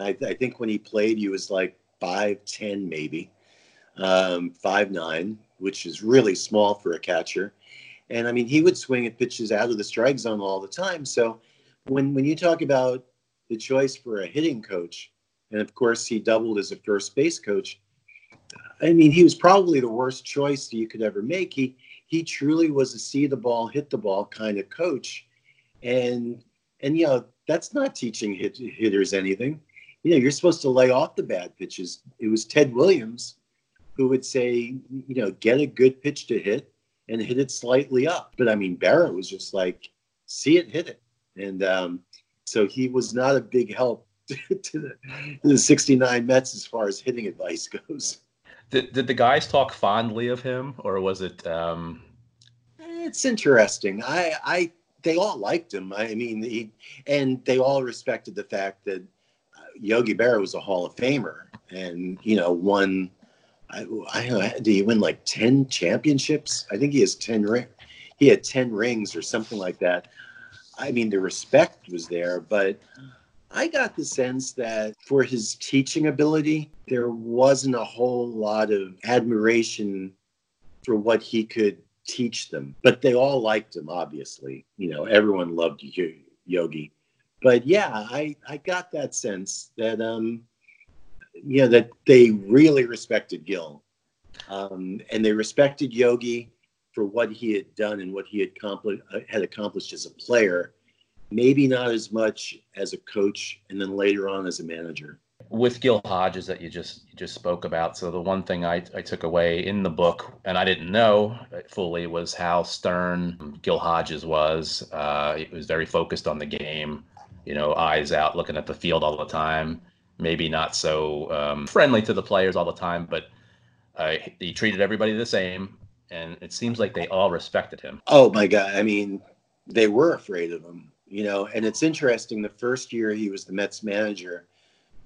I, 0.00 0.16
I 0.24 0.34
think 0.34 0.60
when 0.60 0.68
he 0.68 0.78
played, 0.78 1.18
he 1.18 1.28
was 1.28 1.50
like 1.50 1.76
five 2.00 2.44
ten, 2.44 2.88
maybe 2.88 3.30
um, 3.98 4.50
five 4.50 4.90
nine, 4.90 5.38
which 5.58 5.86
is 5.86 6.02
really 6.02 6.34
small 6.34 6.74
for 6.74 6.92
a 6.92 6.98
catcher. 6.98 7.52
And 8.10 8.26
I 8.26 8.32
mean, 8.32 8.46
he 8.46 8.62
would 8.62 8.76
swing 8.76 9.06
at 9.06 9.18
pitches 9.18 9.52
out 9.52 9.70
of 9.70 9.78
the 9.78 9.84
strike 9.84 10.18
zone 10.18 10.40
all 10.40 10.60
the 10.60 10.68
time. 10.68 11.04
So 11.04 11.40
when 11.86 12.14
when 12.14 12.24
you 12.24 12.36
talk 12.36 12.62
about 12.62 13.04
the 13.48 13.56
choice 13.56 13.96
for 13.96 14.20
a 14.20 14.26
hitting 14.26 14.62
coach, 14.62 15.12
and 15.50 15.60
of 15.60 15.74
course 15.74 16.06
he 16.06 16.18
doubled 16.18 16.58
as 16.58 16.72
a 16.72 16.76
first 16.76 17.14
base 17.14 17.38
coach, 17.38 17.80
I 18.80 18.92
mean, 18.92 19.10
he 19.10 19.24
was 19.24 19.34
probably 19.34 19.80
the 19.80 19.88
worst 19.88 20.24
choice 20.24 20.72
you 20.72 20.86
could 20.86 21.02
ever 21.02 21.22
make. 21.22 21.52
He 21.52 21.76
he 22.06 22.22
truly 22.22 22.70
was 22.70 22.94
a 22.94 22.98
see 22.98 23.26
the 23.26 23.36
ball, 23.36 23.66
hit 23.66 23.90
the 23.90 23.98
ball 23.98 24.26
kind 24.26 24.58
of 24.58 24.70
coach, 24.70 25.26
and 25.82 26.42
and 26.80 26.96
you 26.96 27.06
know 27.06 27.24
that's 27.46 27.74
not 27.74 27.94
teaching 27.94 28.32
hit, 28.32 28.56
hitters 28.56 29.12
anything. 29.12 29.60
You 30.04 30.12
know, 30.12 30.16
you're 30.18 30.30
supposed 30.30 30.62
to 30.62 30.70
lay 30.70 30.90
off 30.90 31.16
the 31.16 31.22
bad 31.24 31.56
pitches. 31.56 32.02
It 32.20 32.28
was 32.28 32.44
Ted 32.44 32.72
Williams 32.72 33.37
who 33.98 34.08
would 34.08 34.24
say, 34.24 34.76
you 35.08 35.14
know, 35.14 35.32
get 35.32 35.60
a 35.60 35.66
good 35.66 36.00
pitch 36.00 36.28
to 36.28 36.38
hit 36.38 36.72
and 37.08 37.20
hit 37.20 37.38
it 37.38 37.50
slightly 37.50 38.06
up. 38.06 38.32
But 38.38 38.48
I 38.48 38.54
mean, 38.54 38.78
Berra 38.78 39.12
was 39.12 39.28
just 39.28 39.52
like, 39.52 39.90
see 40.26 40.56
it, 40.56 40.70
hit 40.70 40.88
it, 40.88 41.02
and 41.36 41.62
um, 41.64 42.00
so 42.44 42.66
he 42.66 42.88
was 42.88 43.12
not 43.12 43.36
a 43.36 43.40
big 43.40 43.74
help 43.74 44.06
to 44.28 44.36
the, 44.72 44.96
to 45.42 45.48
the 45.48 45.58
69 45.58 46.24
Mets 46.24 46.54
as 46.54 46.64
far 46.64 46.86
as 46.88 47.00
hitting 47.00 47.26
advice 47.26 47.68
goes. 47.88 48.18
Did, 48.70 48.92
did 48.92 49.06
the 49.06 49.14
guys 49.14 49.48
talk 49.48 49.72
fondly 49.72 50.28
of 50.28 50.40
him, 50.40 50.74
or 50.78 51.00
was 51.00 51.20
it? 51.20 51.46
Um... 51.46 52.02
It's 52.78 53.24
interesting. 53.24 54.02
I, 54.02 54.34
I, 54.44 54.72
they 55.02 55.16
all 55.16 55.38
liked 55.38 55.72
him. 55.72 55.92
I 55.92 56.14
mean, 56.14 56.42
he, 56.42 56.70
and 57.06 57.44
they 57.44 57.58
all 57.58 57.82
respected 57.82 58.34
the 58.34 58.44
fact 58.44 58.84
that 58.84 59.02
uh, 59.56 59.62
Yogi 59.80 60.14
Berra 60.14 60.40
was 60.40 60.54
a 60.54 60.60
Hall 60.60 60.84
of 60.84 60.94
Famer, 60.94 61.46
and 61.70 62.18
you 62.22 62.36
know, 62.36 62.52
won. 62.52 63.10
I, 63.70 63.86
I. 64.12 64.54
Did 64.56 64.66
he 64.66 64.82
win 64.82 65.00
like 65.00 65.24
ten 65.24 65.66
championships? 65.68 66.66
I 66.70 66.76
think 66.76 66.92
he 66.92 67.00
has 67.00 67.14
ten 67.14 67.42
ring. 67.42 67.66
He 68.16 68.28
had 68.28 68.42
ten 68.42 68.72
rings 68.72 69.14
or 69.14 69.22
something 69.22 69.58
like 69.58 69.78
that. 69.78 70.08
I 70.78 70.92
mean, 70.92 71.10
the 71.10 71.20
respect 71.20 71.88
was 71.88 72.06
there, 72.06 72.40
but 72.40 72.78
I 73.50 73.68
got 73.68 73.96
the 73.96 74.04
sense 74.04 74.52
that 74.52 74.94
for 75.06 75.22
his 75.22 75.56
teaching 75.56 76.06
ability, 76.06 76.70
there 76.86 77.10
wasn't 77.10 77.74
a 77.74 77.84
whole 77.84 78.28
lot 78.28 78.70
of 78.70 78.94
admiration 79.04 80.12
for 80.84 80.94
what 80.94 81.22
he 81.22 81.44
could 81.44 81.78
teach 82.06 82.50
them. 82.50 82.74
But 82.82 83.02
they 83.02 83.14
all 83.14 83.40
liked 83.40 83.76
him, 83.76 83.88
obviously. 83.88 84.64
You 84.76 84.90
know, 84.90 85.04
everyone 85.04 85.56
loved 85.56 85.82
Yogi. 86.46 86.92
But 87.42 87.66
yeah, 87.66 87.90
I, 87.92 88.36
I 88.48 88.56
got 88.58 88.90
that 88.92 89.14
sense 89.14 89.70
that 89.76 90.00
um 90.00 90.42
you 91.46 91.62
know 91.62 91.68
that 91.68 91.90
they 92.06 92.30
really 92.30 92.86
respected 92.86 93.44
Gil. 93.44 93.82
Um, 94.48 95.00
and 95.10 95.24
they 95.24 95.32
respected 95.32 95.92
Yogi 95.92 96.50
for 96.92 97.04
what 97.04 97.30
he 97.30 97.52
had 97.54 97.74
done 97.74 98.00
and 98.00 98.12
what 98.12 98.26
he 98.26 98.40
had 98.40 98.50
accomplished, 98.56 99.02
uh, 99.12 99.20
had 99.28 99.42
accomplished 99.42 99.92
as 99.92 100.06
a 100.06 100.10
player 100.10 100.74
maybe 101.30 101.66
not 101.66 101.90
as 101.90 102.12
much 102.12 102.58
as 102.76 102.92
a 102.92 102.98
coach 102.98 103.60
and 103.70 103.80
then 103.80 103.96
later 103.96 104.28
on 104.28 104.46
as 104.46 104.60
a 104.60 104.64
manager 104.64 105.18
with 105.50 105.80
Gil 105.80 106.00
Hodges 106.04 106.46
that 106.46 106.60
you 106.60 106.68
just 106.68 107.04
you 107.08 107.16
just 107.16 107.34
spoke 107.34 107.64
about. 107.64 107.96
So 107.96 108.10
the 108.10 108.20
one 108.20 108.42
thing 108.42 108.64
I, 108.64 108.82
I 108.94 109.00
took 109.00 109.22
away 109.22 109.64
in 109.64 109.82
the 109.82 109.90
book, 109.90 110.32
and 110.44 110.58
I 110.58 110.64
didn't 110.64 110.90
know 110.90 111.38
fully, 111.68 112.06
was 112.06 112.34
how 112.34 112.64
stern 112.64 113.58
Gil 113.62 113.78
Hodges 113.78 114.26
was. 114.26 114.88
Uh, 114.92 115.36
he 115.36 115.54
was 115.54 115.66
very 115.66 115.86
focused 115.86 116.26
on 116.26 116.38
the 116.38 116.44
game, 116.44 117.04
you 117.46 117.54
know, 117.54 117.72
eyes 117.74 118.12
out, 118.12 118.36
looking 118.36 118.56
at 118.56 118.66
the 118.66 118.74
field 118.74 119.04
all 119.04 119.16
the 119.16 119.24
time. 119.24 119.80
Maybe 120.18 120.48
not 120.48 120.74
so 120.74 121.30
um, 121.30 121.66
friendly 121.66 122.02
to 122.02 122.12
the 122.12 122.22
players 122.22 122.56
all 122.56 122.64
the 122.64 122.72
time, 122.72 123.06
but 123.08 123.28
uh, 123.96 124.16
he 124.40 124.52
treated 124.52 124.80
everybody 124.80 125.16
the 125.16 125.26
same, 125.26 125.76
and 126.10 126.36
it 126.40 126.52
seems 126.52 126.78
like 126.78 126.94
they 126.94 127.06
all 127.08 127.30
respected 127.30 127.80
him. 127.80 128.02
Oh 128.06 128.32
my 128.32 128.46
God! 128.46 128.74
I 128.74 128.82
mean, 128.82 129.22
they 129.66 129.86
were 129.86 130.14
afraid 130.14 130.52
of 130.52 130.64
him 130.64 130.90
you 131.08 131.24
know, 131.24 131.46
and 131.46 131.64
it's 131.64 131.82
interesting. 131.82 132.42
The 132.42 132.48
first 132.48 132.92
year 132.92 133.10
he 133.10 133.30
was 133.30 133.44
the 133.44 133.52
Mets 133.52 133.82
manager, 133.82 134.46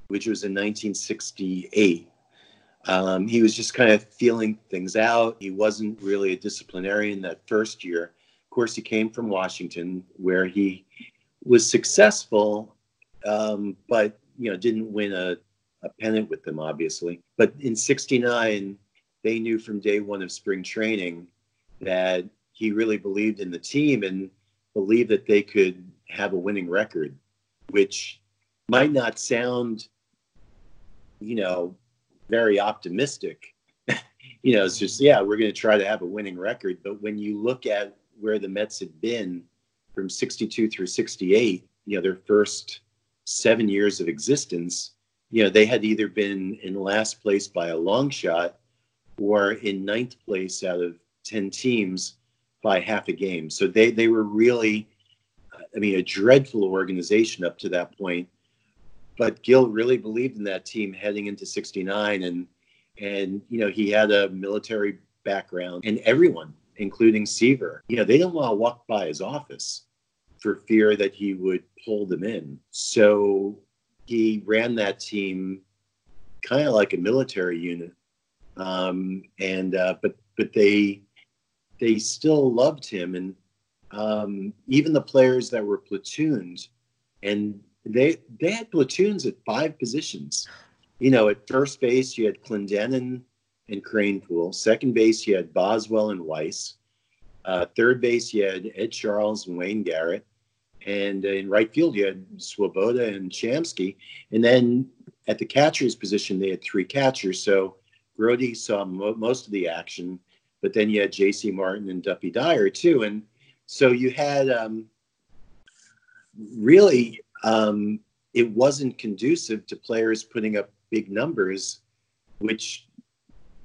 which 0.09 0.27
was 0.27 0.45
in 0.45 0.53
1968, 0.53 2.09
um, 2.87 3.29
he 3.29 3.43
was 3.43 3.55
just 3.55 3.75
kind 3.75 3.91
of 3.91 4.03
feeling 4.03 4.59
things 4.69 4.97
out. 4.97 5.37
He 5.39 5.51
wasn't 5.51 6.03
really 6.03 6.33
a 6.33 6.37
disciplinarian 6.37 7.23
that 7.23 7.47
first 7.47 7.85
year. 7.85 8.13
Of 8.45 8.51
course, 8.51 8.75
he 8.75 8.83
came 8.83 9.09
from 9.09 9.29
Washington, 9.29 10.05
where 10.17 10.47
he 10.47 10.85
was 11.45 11.69
successful, 11.69 12.75
um, 13.25 13.77
but 13.89 14.19
you 14.39 14.51
know 14.51 14.57
didn't 14.57 14.93
win 14.93 15.13
a, 15.13 15.37
a 15.83 15.89
pennant 16.01 16.31
with 16.31 16.43
them, 16.45 16.59
obviously. 16.59 17.21
But 17.37 17.53
in 17.61 17.77
'69, 17.77 18.77
they 19.23 19.39
knew 19.39 19.59
from 19.59 19.81
day 19.81 20.01
one 20.01 20.23
of 20.23 20.33
spring 20.33 20.63
training 20.63 21.27
that 21.81 22.25
he 22.53 22.73
really 22.73 22.97
believed 22.97 23.41
in 23.41 23.51
the 23.51 23.59
team 23.59 24.03
and 24.03 24.31
believed 24.75 25.11
that 25.11 25.27
they 25.27 25.43
could 25.43 25.85
have 26.09 26.33
a 26.33 26.39
winning 26.39 26.69
record, 26.69 27.15
which 27.71 28.21
might 28.69 28.93
not 28.93 29.19
sound, 29.19 29.89
you 31.21 31.35
know, 31.35 31.75
very 32.29 32.61
optimistic. 32.61 33.55
you 34.43 34.55
know, 34.55 34.65
it's 34.65 34.79
just, 34.79 35.01
yeah, 35.01 35.21
we're 35.21 35.37
going 35.37 35.53
to 35.53 35.61
try 35.61 35.77
to 35.77 35.87
have 35.87 36.03
a 36.03 36.07
winning 36.07 36.39
record. 36.39 36.79
But 36.83 37.03
when 37.03 37.19
you 37.19 37.39
look 37.39 37.67
at 37.67 37.97
where 38.21 38.39
the 38.39 38.49
Mets 38.49 38.79
had 38.79 39.01
been 39.01 39.43
from 39.95 40.09
62 40.09 40.69
through 40.69 40.87
68, 40.87 41.67
you 41.87 41.97
know, 41.97 42.03
their 42.03 42.17
first 42.27 42.81
seven 43.25 43.69
years 43.69 44.01
of 44.01 44.09
existence, 44.09 44.93
you 45.31 45.43
know, 45.43 45.51
they 45.51 45.67
had 45.67 45.85
either 45.85 46.09
been 46.09 46.59
in 46.63 46.75
last 46.75 47.23
place 47.23 47.49
by 47.49 47.69
a 47.69 47.77
long 47.77 48.11
shot 48.11 48.59
or 49.21 49.53
in 49.53 49.85
ninth 49.85 50.17
place 50.25 50.63
out 50.65 50.81
of 50.81 50.97
10 51.25 51.51
teams 51.51 52.17
by 52.63 52.81
half 52.81 53.09
a 53.09 53.13
game. 53.13 53.49
So 53.49 53.67
they, 53.67 53.91
they 53.91 54.09
were 54.09 54.25
really 54.25 54.89
I 55.75 55.79
mean, 55.79 55.97
a 55.97 56.03
dreadful 56.03 56.65
organization 56.65 57.45
up 57.45 57.59
to 57.59 57.69
that 57.71 57.97
point. 57.97 58.29
But 59.19 59.43
Gil 59.43 59.69
really 59.69 59.97
believed 59.97 60.37
in 60.37 60.45
that 60.45 60.65
team 60.65 60.93
heading 60.93 61.27
into 61.27 61.47
'69, 61.47 62.23
and 62.23 62.47
and 63.01 63.43
you 63.49 63.61
know 63.61 63.69
he 63.69 63.91
had 63.91 64.11
a 64.11 64.31
military 64.31 64.99
background, 65.25 65.85
and 65.87 65.99
everyone, 66.01 66.55
including 66.77 67.27
Seaver, 67.27 67.85
you 67.89 67.97
know, 67.97 68.05
they 68.05 68.19
didn't 68.19 68.33
want 68.33 68.51
to 68.51 68.57
walk 68.57 68.87
by 68.87 69.07
his 69.07 69.21
office 69.21 69.83
for 70.43 70.57
fear 70.57 70.97
that 70.97 71.15
he 71.15 71.35
would 71.35 71.63
pull 71.85 72.05
them 72.05 72.25
in. 72.25 72.59
So 72.71 73.59
he 74.07 74.43
ran 74.45 74.75
that 74.75 74.99
team 74.99 75.61
kind 76.43 76.67
of 76.67 76.75
like 76.75 76.93
a 76.93 76.97
military 76.97 77.59
unit, 77.59 77.93
um, 78.57 79.23
and 79.39 79.77
uh, 79.77 79.95
but 80.03 80.17
but 80.37 80.53
they 80.53 81.03
they 81.81 81.99
still 81.99 82.53
loved 82.53 82.85
him, 82.85 83.15
and 83.15 83.35
um, 83.93 84.53
even 84.67 84.93
the 84.93 85.01
players 85.01 85.49
that 85.51 85.65
were 85.65 85.79
platoons, 85.79 86.71
and 87.23 87.61
they 87.87 88.17
they 88.41 88.51
had 88.51 88.71
platoons 88.71 89.25
at 89.27 89.35
five 89.47 89.79
positions. 89.79 90.49
You 90.99 91.11
know, 91.11 91.29
at 91.29 91.49
first 91.49 91.81
base 91.81 92.19
you 92.19 92.27
had 92.27 92.43
Clendenon 92.43 93.23
and 93.69 93.85
Kranepool. 93.85 94.55
Second 94.55 94.95
base 94.95 95.27
you 95.27 95.37
had 95.37 95.55
Boswell 95.55 96.11
and 96.11 96.21
Weiss. 96.21 96.75
Uh, 97.45 97.67
third 97.77 98.01
base 98.01 98.33
you 98.33 98.45
had 98.45 98.71
Ed 98.77 98.93
Charles 98.93 99.49
and 99.49 99.57
Wayne 99.57 99.83
Garrett, 99.83 100.25
and 100.87 101.25
in 101.25 101.49
right 101.49 101.73
field 101.73 101.95
you 101.95 102.07
had 102.07 102.25
Swoboda 102.37 103.15
and 103.15 103.31
Shamsky. 103.31 103.97
And 104.31 104.43
then 104.43 104.89
at 105.29 105.39
the 105.39 105.45
catcher's 105.45 105.95
position 105.95 106.39
they 106.39 106.51
had 106.51 106.63
three 106.63 106.85
catchers. 106.85 107.43
So 107.43 107.77
Grote 108.17 108.57
saw 108.57 108.85
mo- 108.85 109.15
most 109.15 109.47
of 109.47 109.53
the 109.53 109.69
action, 109.69 110.19
but 110.61 110.73
then 110.73 110.91
you 110.91 111.01
had 111.01 111.13
J.C. 111.13 111.51
Martin 111.51 111.91
and 111.91 112.03
Duffy 112.03 112.31
Dyer 112.31 112.71
too. 112.71 113.03
And 113.03 113.23
so 113.67 113.89
you 113.89 114.11
had 114.11 114.51
um, 114.51 114.87
really, 116.57 117.21
um, 117.45 118.01
it 118.35 118.51
wasn't 118.51 118.99
conducive 118.99 119.67
to 119.67 119.77
players 119.77 120.25
putting 120.25 120.57
up 120.57 120.71
big 120.91 121.11
numbers, 121.11 121.81
which 122.39 122.87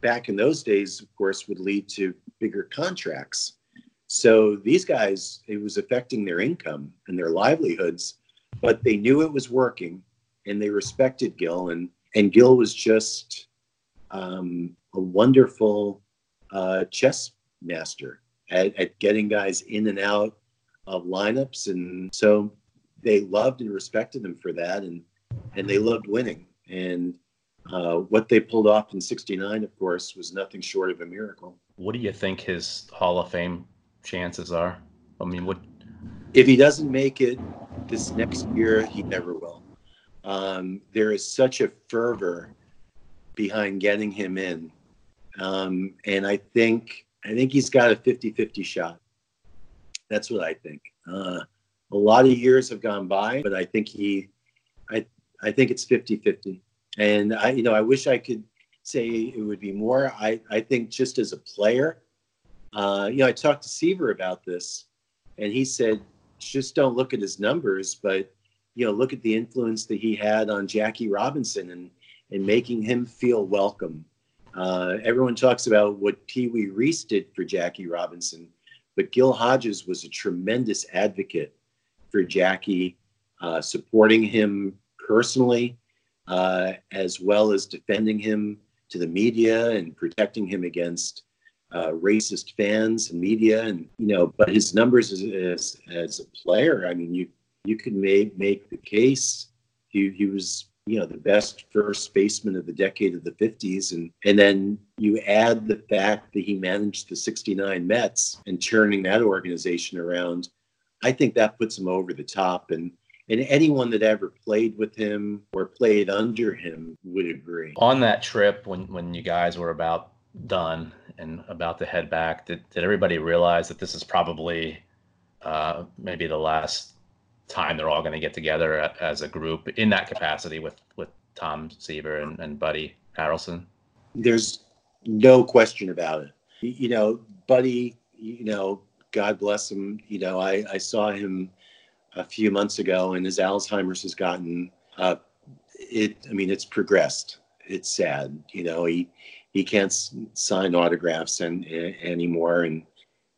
back 0.02 0.30
in 0.30 0.36
those 0.36 0.64
days, 0.64 1.02
of 1.02 1.14
course, 1.16 1.48
would 1.48 1.60
lead 1.60 1.88
to 1.90 2.14
bigger 2.40 2.64
contracts. 2.64 3.54
So 4.08 4.56
these 4.56 4.86
guys, 4.86 5.42
it 5.48 5.62
was 5.62 5.78
affecting 5.78 6.24
their 6.24 6.40
income 6.40 6.92
and 7.08 7.20
their 7.20 7.30
livelihoods. 7.30 8.16
but 8.62 8.82
they 8.84 8.98
knew 8.98 9.22
it 9.22 9.32
was 9.32 9.52
working 9.52 10.02
and 10.48 10.60
they 10.60 10.70
respected 10.70 11.38
Gil. 11.38 11.70
And, 11.70 11.90
and 12.16 12.32
Gil 12.32 12.58
was 12.58 12.74
just 12.74 13.48
um, 14.10 14.76
a 14.96 15.00
wonderful 15.00 16.02
uh, 16.52 16.86
chess 16.86 17.32
master 17.62 18.22
at, 18.50 18.74
at 18.80 18.98
getting 19.00 19.28
guys 19.28 19.62
in 19.64 19.88
and 19.88 20.00
out 20.00 20.38
of 20.88 21.04
lineups. 21.04 21.68
And 21.68 22.10
so 22.16 22.54
they 23.04 23.22
loved 23.22 23.62
and 23.62 23.70
respected 23.70 24.24
him 24.24 24.38
for 24.42 24.54
that. 24.54 24.84
And, 24.84 25.04
and 25.56 25.70
they 25.70 25.78
loved 25.78 26.08
winning. 26.08 26.48
And 26.70 27.20
uh, 27.72 27.98
what 27.98 28.30
they 28.30 28.40
pulled 28.40 28.68
off 28.68 28.94
in 28.94 29.02
69, 29.02 29.64
of 29.64 29.78
course, 29.78 30.16
was 30.16 30.34
nothing 30.34 30.62
short 30.62 30.90
of 30.90 31.02
a 31.02 31.06
miracle. 31.06 31.58
What 31.76 31.94
do 31.94 32.00
you 32.00 32.14
think 32.14 32.40
his 32.40 32.90
Hall 32.94 33.20
of 33.20 33.30
Fame 33.30 33.66
chances 34.08 34.52
are? 34.52 34.78
I 35.20 35.26
mean, 35.26 35.46
what? 35.46 35.60
If 36.34 36.48
he 36.48 36.56
doesn't 36.56 36.90
make 36.90 37.20
it 37.20 37.38
this 37.88 38.12
next 38.12 38.48
year, 38.56 38.86
he 38.86 39.04
never 39.04 39.34
will. 39.34 39.62
Um, 40.24 40.82
there 40.94 41.12
is 41.12 41.30
such 41.30 41.62
a 41.62 41.72
fervor 41.90 42.50
behind 43.36 43.82
getting 43.82 44.12
him 44.12 44.38
in. 44.38 44.72
Um, 45.40 45.94
and 46.06 46.26
I 46.26 46.38
think 46.38 47.06
I 47.26 47.34
think 47.36 47.52
he's 47.52 47.70
got 47.70 47.92
a 47.92 47.96
50-50 47.96 48.66
shot. 48.66 49.00
That's 50.10 50.32
what 50.32 50.44
I 50.44 50.54
think. 50.54 50.82
Uh, 51.12 51.40
a 51.92 51.98
lot 51.98 52.26
of 52.26 52.32
years 52.32 52.70
have 52.70 52.82
gone 52.82 53.08
by, 53.08 53.42
but 53.44 53.54
I 53.54 53.66
think 53.66 53.88
he 53.88 54.30
I 54.90 55.06
I 55.44 55.52
think 55.52 55.70
it's 55.70 55.86
50-50. 55.86 56.62
And 56.98 57.36
I, 57.36 57.52
you 57.52 57.64
know, 57.64 57.74
I 57.74 57.82
wish 57.82 58.08
I 58.08 58.18
could 58.18 58.44
say 58.84 59.06
it 59.08 59.42
would 59.42 59.60
be 59.60 59.72
more. 59.72 60.12
I, 60.18 60.40
I 60.50 60.62
think 60.62 60.90
just 60.90 61.20
as 61.20 61.32
a 61.34 61.38
player, 61.38 62.00
uh, 62.74 63.10
you 63.12 63.18
know, 63.18 63.28
I 63.28 63.32
talked 63.32 63.64
to 63.64 63.70
Seaver 63.70 64.12
about 64.12 64.44
this, 64.46 64.86
and 65.38 65.52
he 65.52 65.66
said, 65.66 66.02
just 66.40 66.76
don't 66.76 66.96
look 66.96 67.14
at 67.14 67.22
his 67.22 67.40
numbers, 67.40 67.96
but 67.96 68.32
you 68.76 68.86
know, 68.86 68.92
look 68.92 69.12
at 69.12 69.22
the 69.22 69.36
influence 69.36 69.86
that 69.88 70.00
he 70.00 70.16
had 70.16 70.50
on 70.50 70.68
Jackie 70.68 71.10
Robinson 71.10 71.72
and 71.72 71.90
and 72.32 72.46
making 72.46 72.82
him 72.82 73.06
feel 73.06 73.46
welcome. 73.46 74.04
Uh, 74.54 74.98
everyone 75.04 75.36
talks 75.36 75.68
about 75.68 75.98
what 75.98 76.26
Pee 76.28 76.48
Wee 76.48 76.68
Reese 76.68 77.04
did 77.04 77.28
for 77.34 77.44
Jackie 77.44 77.88
Robinson, 77.88 78.50
but 78.96 79.12
Gil 79.12 79.32
Hodges 79.32 79.88
was 79.88 80.04
a 80.04 80.10
tremendous 80.10 80.86
advocate 80.94 81.56
for 82.12 82.24
Jackie, 82.24 82.98
uh, 83.42 83.62
supporting 83.62 84.24
him 84.24 84.78
personally, 85.08 85.78
uh, 86.28 86.74
as 86.92 87.22
well 87.22 87.52
as 87.52 87.66
defending 87.66 88.20
him 88.20 88.58
to 88.90 88.98
the 88.98 89.08
media 89.08 89.72
and 89.72 89.96
protecting 89.96 90.46
him 90.46 90.64
against 90.64 91.24
uh, 91.72 91.92
racist 91.92 92.56
fans 92.56 93.12
and 93.12 93.20
media. 93.20 93.64
And 93.64 93.88
you 93.98 94.08
know, 94.08 94.34
but 94.38 94.50
his 94.50 94.74
numbers 94.74 95.12
as, 95.12 95.22
as, 95.22 95.78
as 95.92 96.20
a 96.20 96.26
player, 96.44 96.88
I 96.88 96.94
mean, 96.94 97.14
you 97.14 97.28
you 97.66 97.78
could 97.78 97.94
make 97.94 98.38
make 98.38 98.70
the 98.70 98.78
case 98.78 99.48
he 99.90 100.10
he 100.12 100.26
was 100.26 100.70
you 100.86 101.00
know 101.00 101.06
the 101.06 101.18
best 101.18 101.66
first 101.72 102.14
baseman 102.14 102.56
of 102.56 102.66
the 102.66 102.72
decade 102.74 103.14
of 103.14 103.24
the 103.24 103.32
50s 103.32 103.92
and 103.92 104.10
and 104.26 104.40
then 104.40 104.80
you 104.98 105.20
add 105.20 105.68
the 105.68 105.84
fact 105.90 106.34
that 106.34 106.44
he 106.44 106.56
managed 106.56 107.10
the 107.10 107.16
69 107.16 107.86
Mets 107.86 108.42
and 108.48 108.62
turning 108.62 109.04
that 109.04 109.22
organization 109.22 110.00
around 110.00 110.48
I 111.04 111.12
think 111.12 111.36
that 111.36 111.60
puts 111.60 111.78
him 111.78 111.88
over 111.88 112.14
the 112.14 112.24
top 112.24 112.72
and 112.72 112.92
and 113.30 113.42
anyone 113.42 113.90
that 113.90 114.04
ever 114.04 114.34
played 114.46 114.78
with 114.78 114.96
him 114.96 115.42
or 115.52 115.66
played 115.66 116.10
under 116.10 116.54
him 116.54 116.98
would 117.04 117.26
agree. 117.26 117.74
On 117.76 118.00
that 118.00 118.24
trip, 118.24 118.66
when 118.66 118.88
when 118.88 119.14
you 119.14 119.22
guys 119.22 119.58
were 119.58 119.72
about 119.72 120.14
done 120.48 120.94
and 121.18 121.44
about 121.48 121.78
to 121.80 121.86
head 121.86 122.10
back, 122.10 122.46
did, 122.46 122.68
did 122.70 122.84
everybody 122.84 123.18
realize 123.18 123.68
that 123.68 123.80
this 123.80 123.96
is 123.96 124.04
probably 124.04 124.80
uh, 125.42 125.84
maybe 125.98 126.28
the 126.28 126.38
last 126.38 126.94
time 127.48 127.78
they're 127.78 127.90
all 127.90 128.02
going 128.02 128.14
to 128.14 128.20
get 128.20 128.34
together 128.34 128.92
as 129.00 129.22
a 129.22 129.28
group 129.28 129.70
in 129.70 129.90
that 129.90 130.08
capacity 130.08 130.60
with 130.60 130.76
with 130.96 131.10
Tom 131.36 131.70
Seaver 131.78 132.18
and, 132.18 132.40
and 132.40 132.60
Buddy 132.60 132.96
Harrelson? 133.18 133.66
There's 134.16 134.60
no 135.06 135.44
question 135.44 135.90
about 135.90 136.24
it. 136.24 136.32
You 136.62 136.90
know, 136.90 137.20
Buddy, 137.48 137.96
you 138.18 138.44
know, 138.44 138.82
God 139.12 139.40
bless 139.40 139.72
him. 139.72 140.00
You 140.08 140.20
know, 140.20 140.40
I, 140.40 140.66
I 140.72 140.78
saw 140.78 141.12
him 141.12 141.50
a 142.16 142.24
few 142.24 142.52
months 142.52 142.80
ago, 142.80 143.14
and 143.14 143.26
his 143.26 143.38
Alzheimer's 143.38 144.02
has 144.02 144.16
gotten 144.16 144.72
uh, 144.98 145.16
it. 145.76 146.18
I 146.30 146.34
mean, 146.34 146.50
it's 146.50 146.66
progressed. 146.66 147.38
It's 147.66 147.90
sad. 147.90 148.38
You 148.52 148.64
know, 148.64 148.86
he 148.86 149.10
he 149.58 149.64
can't 149.64 149.92
sign 150.34 150.76
autographs 150.76 151.40
and, 151.42 151.66
and 151.66 151.96
anymore, 152.04 152.66
and 152.66 152.84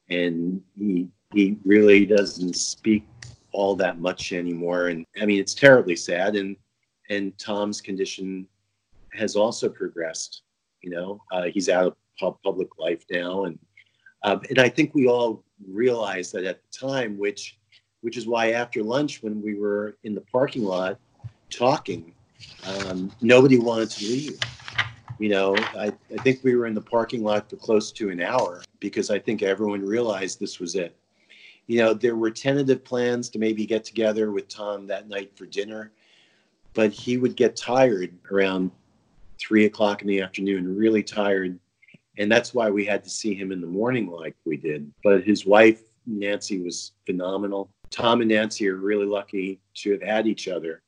and 0.09 0.61
he 0.77 1.07
he 1.33 1.57
really 1.63 2.05
doesn't 2.05 2.57
speak 2.57 3.05
all 3.53 3.73
that 3.77 3.99
much 3.99 4.33
anymore. 4.33 4.89
And 4.89 5.05
I 5.21 5.25
mean, 5.25 5.39
it's 5.39 5.53
terribly 5.53 5.95
sad. 5.95 6.35
And 6.35 6.57
and 7.09 7.37
Tom's 7.37 7.79
condition 7.79 8.45
has 9.13 9.37
also 9.37 9.69
progressed. 9.69 10.41
You 10.81 10.89
know, 10.89 11.21
uh, 11.31 11.43
he's 11.53 11.69
out 11.69 11.97
of 12.21 12.41
public 12.43 12.67
life 12.77 13.05
now, 13.09 13.45
and 13.45 13.57
um, 14.25 14.41
and 14.49 14.59
I 14.59 14.67
think 14.67 14.93
we 14.93 15.07
all 15.07 15.45
realized 15.71 16.33
that 16.33 16.43
at 16.43 16.59
the 16.61 16.87
time, 16.87 17.17
which 17.17 17.57
which 18.01 18.17
is 18.17 18.27
why 18.27 18.51
after 18.51 18.83
lunch, 18.83 19.23
when 19.23 19.41
we 19.41 19.55
were 19.55 19.95
in 20.03 20.15
the 20.15 20.25
parking 20.33 20.65
lot 20.65 20.99
talking, 21.49 22.13
um, 22.67 23.09
nobody 23.21 23.57
wanted 23.57 23.89
to 23.91 24.05
leave. 24.05 24.37
You 25.19 25.29
know, 25.29 25.55
I, 25.57 25.91
I 26.11 26.17
think 26.23 26.43
we 26.43 26.55
were 26.55 26.65
in 26.65 26.73
the 26.73 26.81
parking 26.81 27.23
lot 27.23 27.49
for 27.49 27.57
close 27.57 27.91
to 27.91 28.09
an 28.09 28.21
hour 28.21 28.63
because 28.79 29.09
I 29.09 29.19
think 29.19 29.43
everyone 29.43 29.85
realized 29.85 30.39
this 30.39 30.59
was 30.59 30.75
it. 30.75 30.95
You 31.67 31.79
know, 31.79 31.93
there 31.93 32.15
were 32.15 32.31
tentative 32.31 32.83
plans 32.85 33.29
to 33.29 33.39
maybe 33.39 33.65
get 33.65 33.83
together 33.83 34.31
with 34.31 34.47
Tom 34.47 34.87
that 34.87 35.09
night 35.09 35.35
for 35.35 35.45
dinner, 35.45 35.91
but 36.73 36.91
he 36.91 37.17
would 37.17 37.35
get 37.35 37.57
tired 37.57 38.17
around 38.31 38.71
three 39.39 39.65
o'clock 39.65 40.01
in 40.01 40.07
the 40.07 40.21
afternoon, 40.21 40.75
really 40.75 41.03
tired. 41.03 41.59
And 42.17 42.31
that's 42.31 42.53
why 42.53 42.69
we 42.69 42.85
had 42.85 43.03
to 43.03 43.09
see 43.09 43.33
him 43.33 43.51
in 43.51 43.61
the 43.61 43.67
morning 43.67 44.09
like 44.09 44.35
we 44.45 44.55
did. 44.57 44.89
But 45.03 45.23
his 45.23 45.45
wife, 45.45 45.81
Nancy, 46.07 46.59
was 46.61 46.93
phenomenal. 47.05 47.69
Tom 47.89 48.21
and 48.21 48.29
Nancy 48.29 48.69
are 48.69 48.75
really 48.75 49.05
lucky 49.05 49.59
to 49.75 49.91
have 49.91 50.01
had 50.01 50.27
each 50.27 50.47
other 50.47 50.81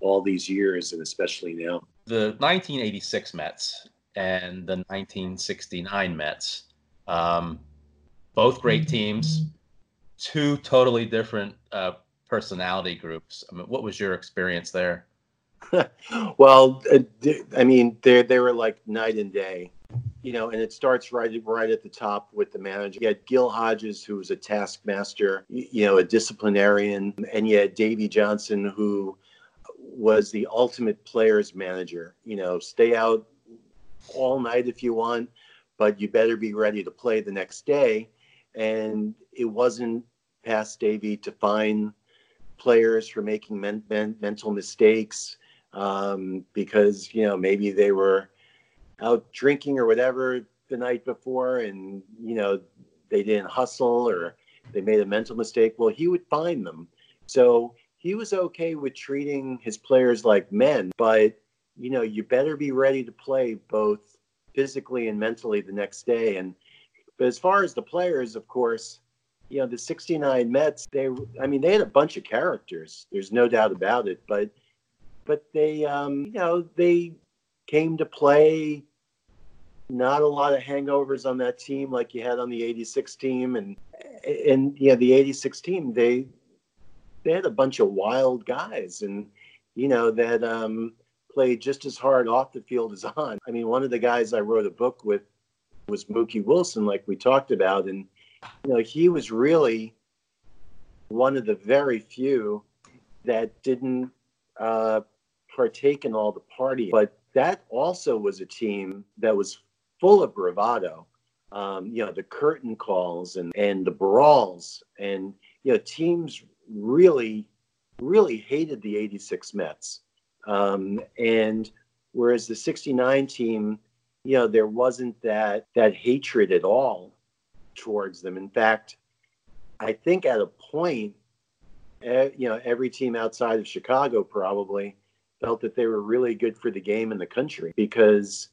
all 0.00 0.20
these 0.20 0.48
years, 0.48 0.92
and 0.92 1.02
especially 1.02 1.54
now. 1.54 1.82
The 2.06 2.36
1986 2.38 3.34
Mets 3.34 3.88
and 4.14 4.66
the 4.66 4.76
1969 4.88 6.16
Mets, 6.16 6.62
um, 7.08 7.58
both 8.34 8.60
great 8.60 8.86
teams, 8.86 9.44
two 10.18 10.56
totally 10.58 11.04
different 11.04 11.54
uh, 11.72 11.92
personality 12.28 12.94
groups. 12.94 13.44
I 13.50 13.56
mean, 13.56 13.66
what 13.66 13.82
was 13.82 13.98
your 13.98 14.14
experience 14.14 14.70
there? 14.70 15.06
well, 16.38 16.82
uh, 16.92 17.00
I 17.56 17.64
mean, 17.64 17.96
they 18.02 18.22
they 18.22 18.38
were 18.38 18.52
like 18.52 18.86
night 18.86 19.16
and 19.16 19.32
day 19.32 19.72
you 20.26 20.32
know, 20.32 20.50
and 20.50 20.60
it 20.60 20.72
starts 20.72 21.12
right 21.12 21.30
right 21.44 21.70
at 21.70 21.84
the 21.84 21.88
top 21.88 22.30
with 22.32 22.50
the 22.50 22.58
manager. 22.58 22.98
You 23.00 23.06
had 23.06 23.24
Gil 23.26 23.48
Hodges, 23.48 24.02
who 24.02 24.16
was 24.16 24.32
a 24.32 24.36
taskmaster, 24.36 25.44
you 25.48 25.86
know, 25.86 25.98
a 25.98 26.04
disciplinarian, 26.04 27.14
and 27.32 27.48
you 27.48 27.58
had 27.58 27.76
Davey 27.76 28.08
Johnson, 28.08 28.72
who 28.76 29.16
was 29.96 30.30
the 30.30 30.46
ultimate 30.50 31.02
players 31.04 31.54
manager. 31.54 32.14
You 32.24 32.36
know, 32.36 32.58
stay 32.58 32.94
out 32.94 33.26
all 34.14 34.38
night 34.38 34.68
if 34.68 34.82
you 34.82 34.94
want, 34.94 35.30
but 35.78 36.00
you 36.00 36.08
better 36.08 36.36
be 36.36 36.54
ready 36.54 36.84
to 36.84 36.90
play 36.90 37.20
the 37.20 37.32
next 37.32 37.66
day. 37.66 38.10
And 38.54 39.14
it 39.32 39.46
wasn't 39.46 40.04
past 40.44 40.80
Davey 40.80 41.16
to 41.18 41.32
find 41.32 41.92
players 42.58 43.08
for 43.08 43.22
making 43.22 43.60
men- 43.60 43.82
men- 43.88 44.16
mental 44.20 44.50
mistakes 44.50 45.36
um, 45.72 46.44
because 46.52 47.14
you 47.14 47.22
know 47.22 47.36
maybe 47.36 47.70
they 47.70 47.92
were 47.92 48.30
out 49.00 49.30
drinking 49.32 49.78
or 49.78 49.86
whatever 49.86 50.40
the 50.68 50.76
night 50.76 51.04
before 51.04 51.58
and 51.58 52.02
you 52.18 52.34
know 52.34 52.58
they 53.10 53.22
didn't 53.22 53.50
hustle 53.50 54.08
or 54.08 54.36
they 54.72 54.80
made 54.80 55.00
a 55.00 55.06
mental 55.06 55.36
mistake 55.36 55.74
well 55.76 55.90
he 55.90 56.08
would 56.08 56.26
find 56.28 56.66
them 56.66 56.88
so 57.26 57.74
he 58.06 58.14
was 58.14 58.32
okay 58.32 58.74
with 58.74 58.94
treating 58.94 59.58
his 59.62 59.76
players 59.76 60.24
like 60.24 60.50
men 60.52 60.90
but 60.96 61.38
you 61.76 61.90
know 61.90 62.02
you 62.02 62.22
better 62.22 62.56
be 62.56 62.70
ready 62.70 63.02
to 63.02 63.12
play 63.12 63.54
both 63.68 64.16
physically 64.54 65.08
and 65.08 65.18
mentally 65.18 65.60
the 65.60 65.72
next 65.72 66.06
day 66.06 66.36
and 66.36 66.54
but 67.18 67.26
as 67.26 67.38
far 67.38 67.62
as 67.62 67.74
the 67.74 67.82
players 67.82 68.36
of 68.36 68.46
course 68.48 69.00
you 69.48 69.58
know 69.58 69.66
the 69.66 69.78
69 69.78 70.50
mets 70.50 70.86
they 70.92 71.08
i 71.42 71.46
mean 71.46 71.60
they 71.60 71.72
had 71.72 71.80
a 71.80 71.86
bunch 71.86 72.16
of 72.16 72.24
characters 72.24 73.06
there's 73.12 73.32
no 73.32 73.48
doubt 73.48 73.72
about 73.72 74.08
it 74.08 74.22
but 74.26 74.50
but 75.24 75.44
they 75.52 75.84
um 75.84 76.26
you 76.26 76.32
know 76.32 76.64
they 76.76 77.12
came 77.66 77.96
to 77.96 78.06
play. 78.06 78.84
Not 79.88 80.22
a 80.22 80.26
lot 80.26 80.52
of 80.52 80.60
hangovers 80.60 81.28
on 81.28 81.38
that 81.38 81.58
team 81.58 81.92
like 81.92 82.14
you 82.14 82.22
had 82.22 82.38
on 82.38 82.50
the 82.50 82.62
86 82.62 83.14
team. 83.16 83.56
And, 83.56 83.76
and 84.26 84.76
yeah, 84.78 84.96
the 84.96 85.12
86 85.12 85.60
team, 85.60 85.92
they, 85.92 86.26
they 87.26 87.32
had 87.32 87.44
a 87.44 87.50
bunch 87.50 87.80
of 87.80 87.92
wild 87.92 88.46
guys 88.46 89.02
and, 89.02 89.26
you 89.74 89.88
know, 89.88 90.10
that 90.12 90.44
um, 90.44 90.92
played 91.34 91.60
just 91.60 91.84
as 91.84 91.98
hard 91.98 92.28
off 92.28 92.52
the 92.52 92.60
field 92.62 92.92
as 92.92 93.04
on. 93.04 93.38
I 93.46 93.50
mean, 93.50 93.66
one 93.66 93.82
of 93.82 93.90
the 93.90 93.98
guys 93.98 94.32
I 94.32 94.40
wrote 94.40 94.64
a 94.64 94.70
book 94.70 95.04
with 95.04 95.22
was 95.88 96.04
Mookie 96.04 96.44
Wilson, 96.44 96.86
like 96.86 97.02
we 97.06 97.16
talked 97.16 97.50
about. 97.50 97.88
And, 97.88 98.06
you 98.64 98.74
know, 98.74 98.78
he 98.78 99.08
was 99.08 99.32
really 99.32 99.92
one 101.08 101.36
of 101.36 101.46
the 101.46 101.56
very 101.56 101.98
few 101.98 102.62
that 103.24 103.60
didn't 103.62 104.10
uh, 104.58 105.00
partake 105.54 106.04
in 106.04 106.14
all 106.14 106.30
the 106.30 106.40
party. 106.40 106.90
But 106.92 107.18
that 107.34 107.64
also 107.70 108.16
was 108.16 108.40
a 108.40 108.46
team 108.46 109.04
that 109.18 109.36
was 109.36 109.58
full 110.00 110.22
of 110.22 110.32
bravado. 110.32 111.06
Um, 111.52 111.86
you 111.86 112.04
know, 112.04 112.12
the 112.12 112.22
curtain 112.22 112.76
calls 112.76 113.36
and, 113.36 113.52
and 113.56 113.84
the 113.84 113.90
brawls. 113.90 114.82
And, 114.98 115.34
you 115.64 115.72
know, 115.72 115.78
teams 115.78 116.42
really, 116.72 117.46
really 118.00 118.36
hated 118.36 118.82
the 118.82 118.96
86 118.96 119.54
Mets. 119.54 120.00
Um, 120.46 121.00
and 121.18 121.70
whereas 122.12 122.46
the 122.46 122.56
69 122.56 123.26
team, 123.26 123.78
you 124.24 124.36
know, 124.36 124.46
there 124.46 124.66
wasn't 124.66 125.20
that, 125.22 125.66
that 125.74 125.94
hatred 125.94 126.52
at 126.52 126.64
all 126.64 127.14
towards 127.74 128.20
them. 128.22 128.36
In 128.36 128.48
fact, 128.48 128.96
I 129.80 129.92
think 129.92 130.24
at 130.24 130.40
a 130.40 130.46
point, 130.46 131.14
you 132.02 132.48
know, 132.48 132.60
every 132.64 132.90
team 132.90 133.16
outside 133.16 133.58
of 133.58 133.66
Chicago 133.66 134.22
probably 134.22 134.96
felt 135.40 135.60
that 135.60 135.74
they 135.74 135.86
were 135.86 136.00
really 136.00 136.34
good 136.34 136.56
for 136.56 136.70
the 136.70 136.80
game 136.80 137.12
in 137.12 137.18
the 137.18 137.26
country 137.26 137.72
because, 137.76 138.48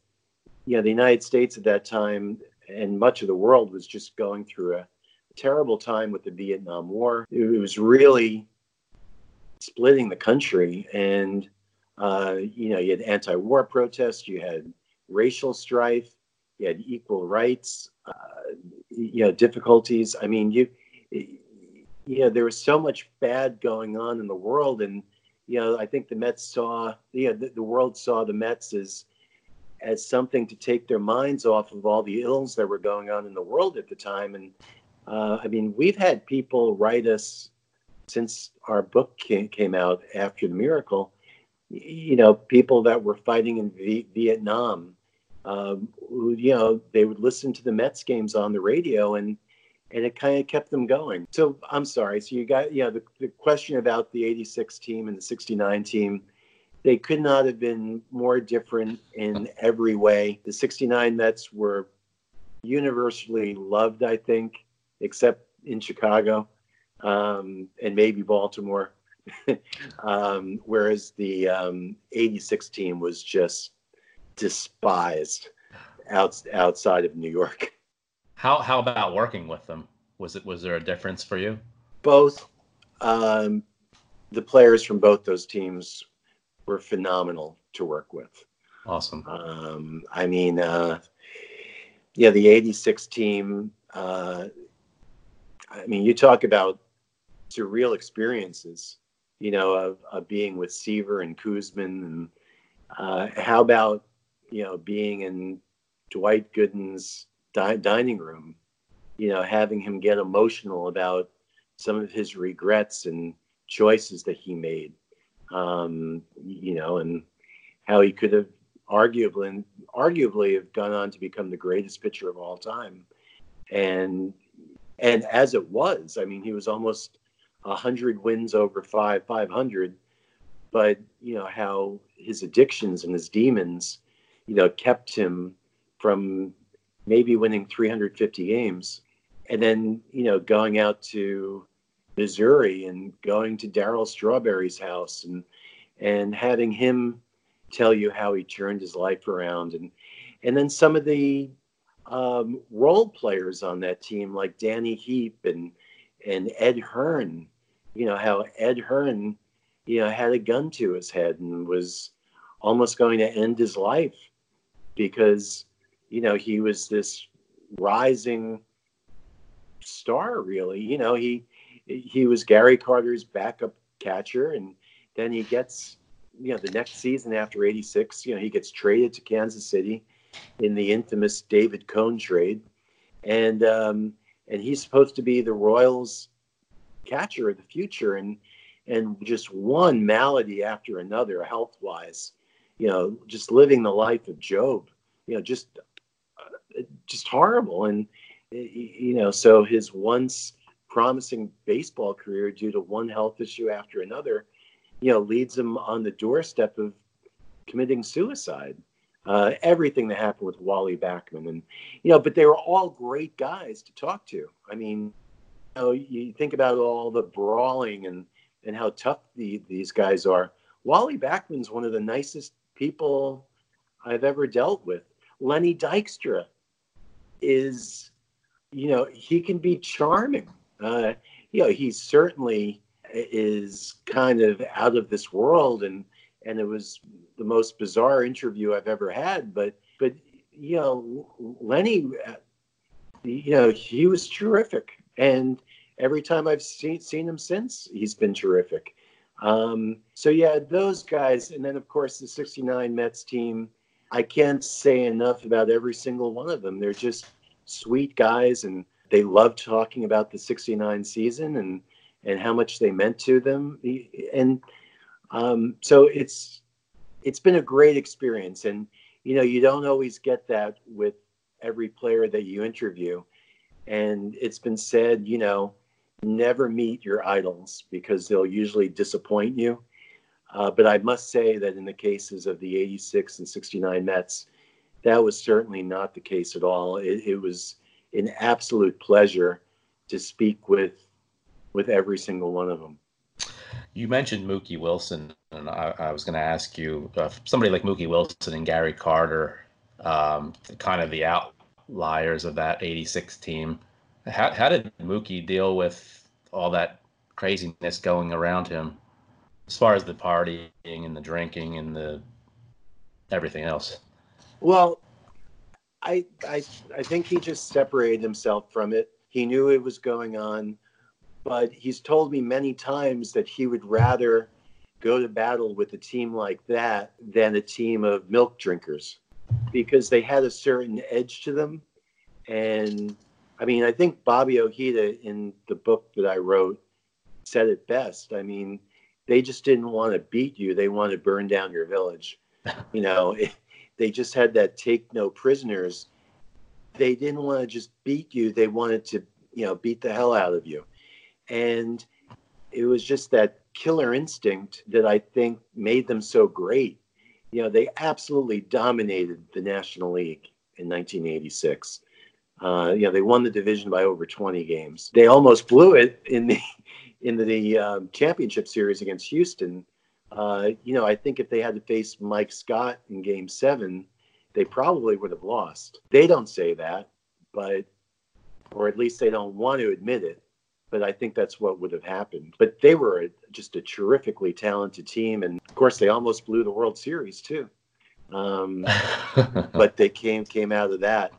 you 0.65 0.75
know, 0.75 0.83
the 0.83 0.89
United 0.89 1.23
States 1.23 1.57
at 1.57 1.63
that 1.63 1.85
time 1.85 2.37
and 2.67 2.97
much 2.97 3.21
of 3.21 3.27
the 3.27 3.35
world 3.35 3.71
was 3.71 3.85
just 3.85 4.15
going 4.15 4.43
through 4.45 4.77
a 4.77 4.87
terrible 5.35 5.77
time 5.77 6.11
with 6.11 6.23
the 6.23 6.31
Vietnam 6.31 6.89
War. 6.89 7.27
It 7.31 7.59
was 7.59 7.77
really 7.77 8.47
splitting 9.59 10.09
the 10.09 10.15
country. 10.15 10.87
And, 10.93 11.49
uh, 11.97 12.35
you 12.39 12.69
know, 12.69 12.79
you 12.79 12.91
had 12.91 13.01
anti 13.01 13.35
war 13.35 13.63
protests, 13.63 14.27
you 14.27 14.41
had 14.41 14.71
racial 15.09 15.53
strife, 15.53 16.09
you 16.59 16.67
had 16.67 16.81
equal 16.85 17.25
rights, 17.25 17.89
uh, 18.05 18.53
you 18.89 19.23
know, 19.25 19.31
difficulties. 19.31 20.15
I 20.21 20.27
mean, 20.27 20.51
you, 20.51 20.67
you 21.11 22.19
know, 22.19 22.29
there 22.29 22.45
was 22.45 22.59
so 22.59 22.79
much 22.79 23.09
bad 23.19 23.61
going 23.61 23.97
on 23.97 24.19
in 24.19 24.27
the 24.27 24.35
world, 24.35 24.81
and 24.81 25.03
you 25.47 25.59
know, 25.59 25.77
I 25.77 25.85
think 25.85 26.07
the 26.07 26.15
Mets 26.15 26.43
saw, 26.43 26.93
you 27.11 27.29
know, 27.29 27.33
the, 27.33 27.49
the 27.49 27.63
world 27.63 27.97
saw 27.97 28.23
the 28.23 28.33
Mets 28.33 28.73
as 28.73 29.05
as 29.81 30.05
something 30.05 30.47
to 30.47 30.55
take 30.55 30.87
their 30.87 30.99
minds 30.99 31.45
off 31.45 31.73
of 31.73 31.85
all 31.85 32.01
the 32.01 32.21
ills 32.21 32.55
that 32.55 32.67
were 32.67 32.77
going 32.77 33.09
on 33.09 33.25
in 33.25 33.33
the 33.33 33.41
world 33.41 33.77
at 33.77 33.89
the 33.89 33.95
time. 33.95 34.33
And 34.33 34.51
uh, 35.07 35.39
I 35.43 35.47
mean, 35.47 35.73
we've 35.75 35.95
had 35.95 36.25
people 36.25 36.75
write 36.75 37.07
us 37.07 37.49
since 38.07 38.51
our 38.67 38.81
book 38.81 39.17
came, 39.17 39.75
out 39.75 40.03
after 40.13 40.47
the 40.47 40.53
miracle. 40.53 41.11
You 41.69 42.15
know, 42.15 42.33
people 42.33 42.83
that 42.83 43.03
were 43.03 43.15
fighting 43.15 43.57
in 43.57 43.71
v- 43.71 44.07
Vietnam, 44.13 44.95
um, 45.45 45.87
who, 46.09 46.31
you 46.31 46.53
know, 46.53 46.81
they 46.91 47.05
would 47.05 47.19
listen 47.19 47.53
to 47.53 47.63
the 47.63 47.71
Mets 47.71 48.03
games 48.03 48.35
on 48.35 48.53
the 48.53 48.61
radio 48.61 49.15
and 49.15 49.37
and 49.91 50.05
it 50.05 50.19
kind 50.19 50.39
of 50.39 50.47
kept 50.47 50.71
them 50.71 50.87
going. 50.87 51.27
So 51.31 51.55
I'm 51.69 51.85
sorry. 51.85 52.19
So 52.19 52.35
you 52.35 52.45
got, 52.45 52.73
you 52.73 52.83
know, 52.83 52.89
the, 52.89 53.03
the 53.19 53.27
question 53.27 53.77
about 53.77 54.11
the 54.11 54.25
86 54.25 54.79
team 54.79 55.07
and 55.07 55.15
the 55.15 55.21
69 55.21 55.83
team, 55.83 56.23
they 56.81 56.97
could 56.97 57.21
not 57.21 57.45
have 57.45 57.59
been 57.59 58.01
more 58.09 58.39
different 58.39 58.99
in 59.13 59.47
every 59.59 59.93
way. 59.93 60.39
The 60.45 60.51
69 60.51 61.15
Mets 61.15 61.53
were 61.53 61.89
universally 62.63 63.53
loved, 63.53 64.01
I 64.01 64.17
think, 64.17 64.65
except 65.01 65.45
in 65.65 65.79
Chicago 65.79 66.47
um, 67.01 67.67
and 67.81 67.95
maybe 67.95 68.21
Baltimore. 68.21 68.93
um, 70.03 70.59
whereas 70.65 71.11
the 71.17 71.47
um, 71.47 71.95
86 72.11 72.69
team 72.69 72.99
was 72.99 73.23
just 73.23 73.71
despised 74.35 75.49
out, 76.09 76.41
outside 76.51 77.05
of 77.05 77.15
New 77.15 77.29
York. 77.29 77.71
How 78.35 78.57
how 78.57 78.79
about 78.79 79.13
working 79.13 79.47
with 79.47 79.65
them? 79.67 79.87
Was 80.17 80.35
it 80.35 80.45
was 80.45 80.61
there 80.61 80.75
a 80.75 80.83
difference 80.83 81.23
for 81.23 81.37
you? 81.37 81.57
Both. 82.01 82.49
Um, 82.99 83.63
the 84.31 84.41
players 84.41 84.83
from 84.83 84.99
both 84.99 85.23
those 85.23 85.45
teams 85.45 86.03
were 86.65 86.79
phenomenal 86.79 87.57
to 87.73 87.85
work 87.85 88.11
with. 88.11 88.45
Awesome. 88.85 89.25
Um, 89.27 90.03
I 90.11 90.27
mean, 90.27 90.59
uh, 90.59 90.99
yeah, 92.15 92.31
the 92.31 92.47
'86 92.49 93.07
team. 93.07 93.71
Uh, 93.93 94.47
I 95.73 95.85
mean, 95.87 96.03
you 96.03 96.13
talk 96.13 96.43
about 96.43 96.79
surreal 97.49 97.95
experiences. 97.95 98.97
You 99.39 99.51
know, 99.51 99.73
of, 99.73 99.97
of 100.09 100.27
being 100.27 100.55
with 100.55 100.71
Seaver 100.71 101.21
and 101.21 101.37
Koosman, 101.37 101.85
and 102.05 102.29
uh, 102.97 103.27
how 103.35 103.59
about 103.59 104.05
you 104.49 104.63
know 104.63 104.77
being 104.77 105.21
in 105.21 105.59
Dwight 106.11 106.53
Gooden's 106.53 107.27
di- 107.53 107.77
dining 107.77 108.19
room, 108.19 108.55
you 109.17 109.29
know, 109.29 109.41
having 109.41 109.81
him 109.81 109.99
get 109.99 110.17
emotional 110.17 110.87
about 110.87 111.29
some 111.75 111.97
of 111.97 112.11
his 112.11 112.35
regrets 112.35 113.05
and 113.05 113.33
choices 113.67 114.23
that 114.23 114.37
he 114.37 114.53
made, 114.53 114.93
um, 115.51 116.21
you 116.41 116.75
know, 116.75 116.97
and 116.99 117.23
how 117.83 117.99
he 117.99 118.11
could 118.11 118.31
have 118.31 118.47
arguably 118.89 119.63
arguably 119.95 120.55
have 120.55 120.71
gone 120.71 120.93
on 120.93 121.09
to 121.11 121.19
become 121.19 121.49
the 121.49 121.57
greatest 121.57 122.01
pitcher 122.01 122.29
of 122.29 122.37
all 122.37 122.57
time, 122.57 123.05
and 123.71 124.33
and 124.99 125.25
as 125.25 125.53
it 125.53 125.69
was, 125.69 126.17
I 126.19 126.25
mean, 126.25 126.43
he 126.43 126.53
was 126.53 126.67
almost 126.67 127.17
a 127.65 127.75
hundred 127.75 128.21
wins 128.23 128.53
over 128.53 128.81
five 128.81 129.25
five 129.25 129.49
hundred, 129.49 129.95
but 130.71 130.99
you 131.21 131.35
know 131.35 131.45
how 131.45 131.99
his 132.15 132.43
addictions 132.43 133.03
and 133.03 133.13
his 133.13 133.29
demons, 133.29 133.99
you 134.47 134.55
know, 134.55 134.69
kept 134.69 135.15
him 135.15 135.55
from 135.99 136.53
maybe 137.05 137.35
winning 137.35 137.65
350 137.65 138.45
games, 138.45 139.01
and 139.49 139.61
then 139.61 140.01
you 140.11 140.23
know 140.23 140.39
going 140.39 140.79
out 140.79 141.01
to 141.01 141.65
Missouri 142.17 142.85
and 142.85 143.13
going 143.21 143.57
to 143.57 143.67
Darryl 143.67 144.07
Strawberry's 144.07 144.77
house 144.79 145.23
and 145.23 145.43
and 145.99 146.35
having 146.35 146.71
him 146.71 147.21
tell 147.71 147.93
you 147.93 148.11
how 148.11 148.33
he 148.33 148.43
turned 148.43 148.81
his 148.81 148.95
life 148.95 149.27
around 149.27 149.73
and 149.73 149.91
and 150.43 150.55
then 150.55 150.69
some 150.69 150.95
of 150.95 151.05
the 151.05 151.49
um, 152.07 152.59
role 152.71 153.07
players 153.09 153.63
on 153.63 153.79
that 153.81 154.01
team 154.01 154.33
like 154.33 154.57
Danny 154.57 154.95
Heep 154.95 155.45
and 155.45 155.71
and 156.25 156.51
Ed 156.57 156.79
Hearn, 156.79 157.47
you 157.93 158.05
know 158.05 158.17
how 158.17 158.45
Ed 158.57 158.79
Hearn, 158.79 159.37
you 159.85 159.99
know, 159.99 160.09
had 160.09 160.31
a 160.31 160.39
gun 160.39 160.69
to 160.71 160.93
his 160.93 161.09
head 161.09 161.39
and 161.39 161.67
was 161.67 162.11
almost 162.61 162.97
going 162.97 163.19
to 163.19 163.29
end 163.29 163.57
his 163.57 163.75
life 163.75 164.15
because 164.95 165.65
you 166.13 166.21
know, 166.21 166.35
he 166.35 166.59
was 166.61 166.87
this 166.87 167.25
rising 167.79 168.61
star, 169.79 170.41
really. 170.41 170.79
You 170.79 170.99
know, 170.99 171.15
he 171.15 171.43
he 171.87 172.27
was 172.27 172.43
Gary 172.43 172.77
Carter's 172.77 173.23
backup 173.23 173.73
catcher, 173.97 174.51
and 174.51 174.75
then 175.15 175.31
he 175.31 175.41
gets, 175.41 175.97
you 176.39 176.51
know, 176.51 176.59
the 176.59 176.69
next 176.69 176.97
season 176.97 177.33
after 177.33 177.65
'86, 177.65 178.27
you 178.27 178.35
know, 178.35 178.41
he 178.41 178.51
gets 178.51 178.69
traded 178.69 179.11
to 179.13 179.21
Kansas 179.21 179.65
City 179.65 180.03
in 180.59 180.75
the 180.75 180.91
infamous 180.91 181.41
David 181.41 181.87
Cone 181.87 182.17
trade, 182.17 182.61
and 183.23 183.63
um, 183.63 184.13
and 184.47 184.61
he's 184.61 184.81
supposed 184.81 185.15
to 185.15 185.21
be 185.21 185.41
the 185.41 185.53
Royals' 185.53 186.29
catcher 187.05 187.49
of 187.49 187.57
the 187.57 187.63
future, 187.63 188.15
and 188.15 188.37
and 188.87 189.15
just 189.23 189.53
one 189.53 190.05
malady 190.05 190.63
after 190.63 190.99
another, 190.99 191.43
health 191.43 191.77
wise, 191.81 192.33
you 192.77 192.87
know, 192.87 193.17
just 193.27 193.51
living 193.51 193.81
the 193.81 193.93
life 193.93 194.27
of 194.27 194.39
Job, 194.39 194.89
you 195.27 195.35
know, 195.35 195.41
just 195.41 195.67
just 197.05 197.27
horrible. 197.27 197.85
And 197.85 198.07
you 198.51 199.15
know, 199.15 199.31
so 199.31 199.63
his 199.63 199.93
once 199.93 200.53
promising 200.89 201.51
baseball 201.65 202.13
career, 202.13 202.51
due 202.51 202.71
to 202.71 202.79
one 202.79 203.09
health 203.09 203.41
issue 203.41 203.69
after 203.69 204.01
another, 204.01 204.45
you 205.01 205.11
know, 205.11 205.19
leads 205.19 205.57
him 205.57 205.77
on 205.77 206.03
the 206.03 206.11
doorstep 206.11 206.77
of 206.77 206.93
committing 207.67 208.03
suicide. 208.03 208.77
Uh, 209.25 209.51
everything 209.61 210.07
that 210.09 210.17
happened 210.17 210.45
with 210.45 210.59
Wally 210.59 210.97
Backman, 210.97 211.47
and 211.47 211.61
you 212.03 212.11
know, 212.11 212.19
but 212.19 212.35
they 212.35 212.45
were 212.45 212.57
all 212.57 212.89
great 212.89 213.35
guys 213.37 213.81
to 213.81 213.93
talk 213.93 214.25
to. 214.27 214.49
I 214.69 214.75
mean, 214.75 215.13
you 215.75 215.81
know, 215.81 215.91
you 215.91 216.33
think 216.33 216.53
about 216.53 216.77
all 216.77 217.09
the 217.09 217.21
brawling 217.21 218.05
and 218.05 218.25
and 218.65 218.75
how 218.75 218.89
tough 218.91 219.19
the, 219.35 219.61
these 219.67 219.91
guys 219.91 220.25
are. 220.25 220.51
Wally 220.83 221.17
Backman's 221.17 221.69
one 221.69 221.83
of 221.83 221.91
the 221.91 221.99
nicest 221.99 222.53
people 222.75 223.45
I've 224.05 224.23
ever 224.23 224.47
dealt 224.47 224.85
with. 224.85 225.03
Lenny 225.39 225.75
Dykstra 225.75 226.45
is, 227.41 228.11
you 228.71 228.87
know, 228.89 229.07
he 229.13 229.41
can 229.41 229.57
be 229.57 229.77
charming. 229.77 230.47
Uh, 230.81 231.13
you 231.51 231.63
know, 231.63 231.69
he 231.69 231.91
certainly 231.91 232.81
is 233.13 233.95
kind 234.05 234.41
of 234.41 234.61
out 234.75 234.97
of 234.97 235.09
this 235.09 235.31
world, 235.31 235.83
and 235.83 236.03
and 236.45 236.59
it 236.59 236.65
was 236.65 236.99
the 237.37 237.43
most 237.43 237.77
bizarre 237.79 238.23
interview 238.23 238.73
I've 238.73 238.87
ever 238.87 239.09
had. 239.09 239.53
But 239.53 239.75
but 239.99 240.13
you 240.51 240.77
know, 240.77 241.27
Lenny, 241.59 242.09
uh, 242.25 242.35
you 243.23 243.51
know, 243.51 243.71
he 243.71 244.07
was 244.07 244.29
terrific, 244.29 245.03
and 245.17 245.61
every 245.99 246.21
time 246.21 246.47
I've 246.47 246.61
seen 246.61 246.99
seen 246.99 247.27
him 247.27 247.37
since, 247.37 247.89
he's 247.91 248.13
been 248.13 248.33
terrific. 248.33 248.95
Um, 249.41 249.97
so 250.13 250.29
yeah, 250.29 250.59
those 250.59 251.03
guys, 251.03 251.51
and 251.51 251.63
then 251.63 251.75
of 251.75 251.87
course 251.87 252.19
the 252.19 252.27
'69 252.27 252.93
Mets 252.93 253.23
team 253.23 253.69
I 254.13 254.21
can't 254.21 254.63
say 254.63 255.05
enough 255.05 255.43
about 255.43 255.71
every 255.71 255.95
single 255.95 256.33
one 256.33 256.49
of 256.49 256.61
them. 256.61 256.79
They're 256.79 256.93
just 256.93 257.25
sweet 257.65 258.15
guys 258.15 258.63
and 258.63 258.85
they 259.09 259.23
love 259.23 259.55
talking 259.55 260.05
about 260.05 260.29
the 260.29 260.37
69 260.37 261.03
season 261.03 261.57
and 261.57 261.81
and 262.23 262.39
how 262.39 262.53
much 262.53 262.79
they 262.79 262.91
meant 262.91 263.17
to 263.19 263.39
them. 263.39 263.79
And 264.33 264.61
um, 265.31 265.75
so 265.81 266.05
it's 266.05 266.61
it's 267.23 267.39
been 267.39 267.55
a 267.55 267.61
great 267.61 267.97
experience. 267.97 268.65
And 268.65 268.87
you 269.23 269.35
know, 269.35 269.41
you 269.41 269.61
don't 269.61 269.85
always 269.85 270.19
get 270.19 270.47
that 270.47 270.77
with 270.85 271.15
every 271.61 271.89
player 271.89 272.27
that 272.27 272.43
you 272.43 272.63
interview. 272.63 273.23
And 273.87 274.35
it's 274.39 274.59
been 274.59 274.77
said, 274.77 275.27
you 275.27 275.37
know, 275.37 275.73
never 276.23 276.69
meet 276.69 277.03
your 277.03 277.25
idols 277.27 277.85
because 277.91 278.27
they'll 278.27 278.45
usually 278.45 278.89
disappoint 278.89 279.57
you. 279.57 279.81
Uh, 280.53 280.69
but 280.69 280.85
I 280.85 280.99
must 280.99 281.31
say 281.31 281.57
that 281.57 281.75
in 281.77 281.85
the 281.85 281.93
cases 281.93 282.45
of 282.45 282.59
the 282.59 282.77
86 282.77 283.39
and 283.39 283.49
69 283.49 284.05
Mets, 284.05 284.47
that 285.03 285.21
was 285.21 285.41
certainly 285.41 285.81
not 285.81 286.13
the 286.13 286.21
case 286.21 286.55
at 286.55 286.63
all. 286.63 286.97
It, 286.97 287.23
it 287.25 287.37
was 287.37 287.75
an 288.13 288.29
absolute 288.39 288.99
pleasure 288.99 289.61
to 290.09 290.19
speak 290.19 290.69
with 290.69 291.07
with 291.73 291.89
every 291.89 292.19
single 292.19 292.51
one 292.51 292.69
of 292.69 292.79
them. 292.79 292.99
You 293.93 294.07
mentioned 294.07 294.47
Mookie 294.47 294.79
Wilson, 294.79 295.33
and 295.51 295.69
I, 295.69 295.93
I 295.99 296.11
was 296.11 296.23
going 296.23 296.33
to 296.33 296.39
ask 296.39 296.77
you 296.77 297.11
uh, 297.15 297.29
somebody 297.45 297.71
like 297.71 297.83
Mookie 297.83 298.09
Wilson 298.09 298.53
and 298.55 298.65
Gary 298.65 298.93
Carter, 298.93 299.65
um, 299.99 300.53
kind 300.79 301.01
of 301.01 301.11
the 301.11 301.23
outliers 301.25 302.43
of 302.43 302.55
that 302.55 302.81
86 302.81 303.37
team. 303.37 303.79
How, 304.25 304.51
how 304.51 304.69
did 304.69 304.91
Mookie 304.99 305.45
deal 305.45 305.77
with 305.77 306.27
all 306.51 306.71
that 306.71 307.01
craziness 307.35 307.99
going 307.99 308.33
around 308.33 308.67
him 308.67 308.97
as 309.67 309.77
far 309.77 309.93
as 309.93 310.03
the 310.03 310.13
partying 310.13 310.69
and 310.85 311.15
the 311.15 311.21
drinking 311.21 311.77
and 311.77 311.95
the 311.95 312.21
everything 313.31 313.63
else? 313.63 313.97
Well, 314.59 315.01
I, 316.01 316.25
I, 316.47 316.63
I 316.97 317.03
think 317.03 317.27
he 317.27 317.39
just 317.39 317.67
separated 317.67 318.21
himself 318.21 318.71
from 318.71 318.91
it. 318.93 319.09
He 319.29 319.45
knew 319.45 319.69
it 319.69 319.81
was 319.81 319.97
going 319.97 320.37
on 320.37 320.77
but 321.43 321.71
he's 321.71 321.99
told 321.99 322.31
me 322.31 322.41
many 322.41 322.73
times 322.73 323.31
that 323.33 323.47
he 323.47 323.67
would 323.67 323.83
rather 323.85 324.49
go 325.01 325.19
to 325.19 325.27
battle 325.27 325.75
with 325.75 325.93
a 325.93 325.97
team 325.97 326.33
like 326.33 326.65
that 326.67 327.11
than 327.19 327.55
a 327.55 327.61
team 327.61 328.03
of 328.03 328.29
milk 328.29 328.57
drinkers 328.57 329.17
because 329.71 330.09
they 330.09 330.21
had 330.21 330.43
a 330.43 330.49
certain 330.49 331.01
edge 331.09 331.43
to 331.43 331.51
them. 331.51 331.81
And 332.47 333.15
I 333.59 333.65
mean, 333.65 333.83
I 333.83 333.91
think 333.91 334.23
Bobby 334.23 334.59
Ojeda 334.59 335.21
in 335.21 335.53
the 335.67 335.75
book 335.75 336.13
that 336.15 336.25
I 336.25 336.37
wrote 336.37 336.81
said 337.43 337.67
it 337.67 337.85
best. 337.87 338.33
I 338.33 338.43
mean, 338.43 338.79
they 339.27 339.41
just 339.41 339.65
didn't 339.65 339.89
want 339.89 340.13
to 340.13 340.19
beat 340.19 340.57
you, 340.57 340.73
they 340.73 340.87
wanted 340.87 341.11
to 341.11 341.23
burn 341.23 341.47
down 341.47 341.71
your 341.71 341.85
village. 341.85 342.39
you 342.93 343.01
know, 343.01 343.31
it, 343.33 343.53
they 343.97 344.09
just 344.09 344.33
had 344.33 344.53
that 344.53 344.77
take 344.77 345.13
no 345.13 345.29
prisoners. 345.29 346.07
They 346.93 347.15
didn't 347.15 347.43
want 347.43 347.61
to 347.61 347.67
just 347.67 347.91
beat 348.03 348.33
you, 348.33 348.51
they 348.51 348.67
wanted 348.67 349.05
to, 349.05 349.23
you 349.53 349.65
know, 349.65 349.75
beat 349.75 350.01
the 350.01 350.13
hell 350.13 350.33
out 350.33 350.53
of 350.53 350.65
you. 350.65 350.85
And 351.49 352.03
it 352.71 352.85
was 352.85 353.03
just 353.03 353.31
that 353.31 353.59
killer 353.73 354.13
instinct 354.13 354.83
that 354.87 355.05
I 355.05 355.19
think 355.19 355.59
made 355.75 356.07
them 356.07 356.21
so 356.21 356.47
great. 356.47 356.99
You 357.51 357.63
know, 357.63 357.69
they 357.69 357.89
absolutely 357.97 358.61
dominated 358.61 359.43
the 359.53 359.61
National 359.61 360.11
League 360.11 360.47
in 360.77 360.89
1986. 360.89 362.01
Uh, 362.61 362.93
you 362.95 363.03
know, 363.03 363.11
they 363.11 363.21
won 363.21 363.43
the 363.43 363.49
division 363.49 363.89
by 363.89 364.03
over 364.03 364.25
20 364.25 364.63
games. 364.63 365.11
They 365.13 365.27
almost 365.27 365.67
blew 365.67 365.95
it 365.95 366.21
in 366.25 366.47
the 366.47 366.59
in 367.21 367.37
the 367.37 367.77
um, 367.77 368.09
championship 368.11 368.67
series 368.67 369.01
against 369.01 369.27
Houston. 369.27 369.85
Uh, 370.31 370.71
you 370.83 370.93
know, 370.93 371.05
I 371.05 371.15
think 371.15 371.39
if 371.39 371.49
they 371.49 371.61
had 371.61 371.75
to 371.75 371.81
face 371.81 372.17
Mike 372.19 372.51
Scott 372.51 372.99
in 373.09 373.21
Game 373.21 373.47
Seven, 373.47 374.05
they 374.53 374.65
probably 374.65 375.15
would 375.15 375.31
have 375.31 375.43
lost. 375.43 375.99
They 376.09 376.27
don't 376.27 376.49
say 376.49 376.73
that, 376.73 377.09
but 377.53 377.85
or 378.71 378.87
at 378.87 378.97
least 378.97 379.19
they 379.19 379.29
don't 379.29 379.55
want 379.55 379.79
to 379.79 379.91
admit 379.91 380.23
it 380.23 380.42
but 380.93 381.01
I 381.01 381.11
think 381.11 381.33
that's 381.33 381.59
what 381.59 381.79
would 381.79 381.91
have 381.91 382.03
happened. 382.03 382.53
But 382.59 382.79
they 382.79 382.93
were 382.93 383.23
a, 383.23 383.29
just 383.51 383.75
a 383.75 383.81
terrifically 383.81 384.53
talented 384.53 385.07
team, 385.07 385.41
and 385.41 385.59
of 385.67 385.73
course, 385.73 385.97
they 385.97 386.09
almost 386.09 386.45
blew 386.45 386.63
the 386.63 386.69
World 386.69 386.99
Series 386.99 387.41
too. 387.41 387.67
Um, 388.31 388.85
but 389.73 389.97
they 389.97 390.07
came 390.07 390.45
came 390.45 390.71
out 390.71 390.91
of 390.91 390.99
that. 390.99 391.33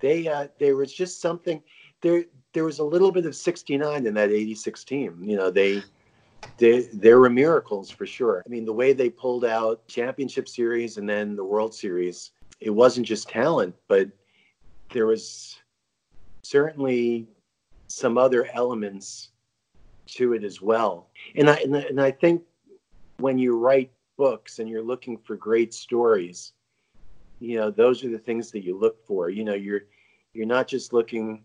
They 0.00 0.26
uh, 0.26 0.48
there 0.58 0.74
was 0.74 0.92
just 0.92 1.20
something 1.20 1.62
there. 2.00 2.24
There 2.52 2.64
was 2.64 2.80
a 2.80 2.84
little 2.84 3.12
bit 3.12 3.26
of 3.26 3.36
'69 3.36 4.06
in 4.08 4.14
that 4.14 4.30
'86 4.30 4.82
team. 4.82 5.22
You 5.22 5.36
know, 5.36 5.50
they. 5.50 5.82
They, 6.56 6.88
there 6.94 7.20
were 7.20 7.28
miracles 7.28 7.90
for 7.90 8.06
sure. 8.06 8.42
I 8.46 8.48
mean, 8.48 8.64
the 8.64 8.72
way 8.72 8.94
they 8.94 9.10
pulled 9.10 9.44
out 9.44 9.86
championship 9.88 10.48
series 10.48 10.96
and 10.96 11.06
then 11.06 11.36
the 11.36 11.44
World 11.44 11.74
Series, 11.74 12.30
it 12.60 12.70
wasn't 12.70 13.06
just 13.06 13.28
talent, 13.28 13.74
but 13.88 14.08
there 14.90 15.04
was 15.04 15.58
certainly 16.42 17.28
some 17.90 18.16
other 18.16 18.48
elements 18.54 19.30
to 20.06 20.32
it 20.32 20.44
as 20.44 20.62
well. 20.62 21.08
And 21.36 21.50
I 21.50 21.56
and, 21.56 21.74
and 21.74 22.00
I 22.00 22.10
think 22.10 22.42
when 23.18 23.38
you 23.38 23.58
write 23.58 23.90
books 24.16 24.58
and 24.58 24.68
you're 24.68 24.82
looking 24.82 25.18
for 25.18 25.36
great 25.36 25.74
stories, 25.74 26.52
you 27.40 27.56
know, 27.56 27.70
those 27.70 28.04
are 28.04 28.10
the 28.10 28.18
things 28.18 28.50
that 28.52 28.64
you 28.64 28.76
look 28.78 29.04
for. 29.06 29.30
You 29.30 29.44
know, 29.44 29.54
you're 29.54 29.82
you're 30.32 30.46
not 30.46 30.68
just 30.68 30.92
looking 30.92 31.44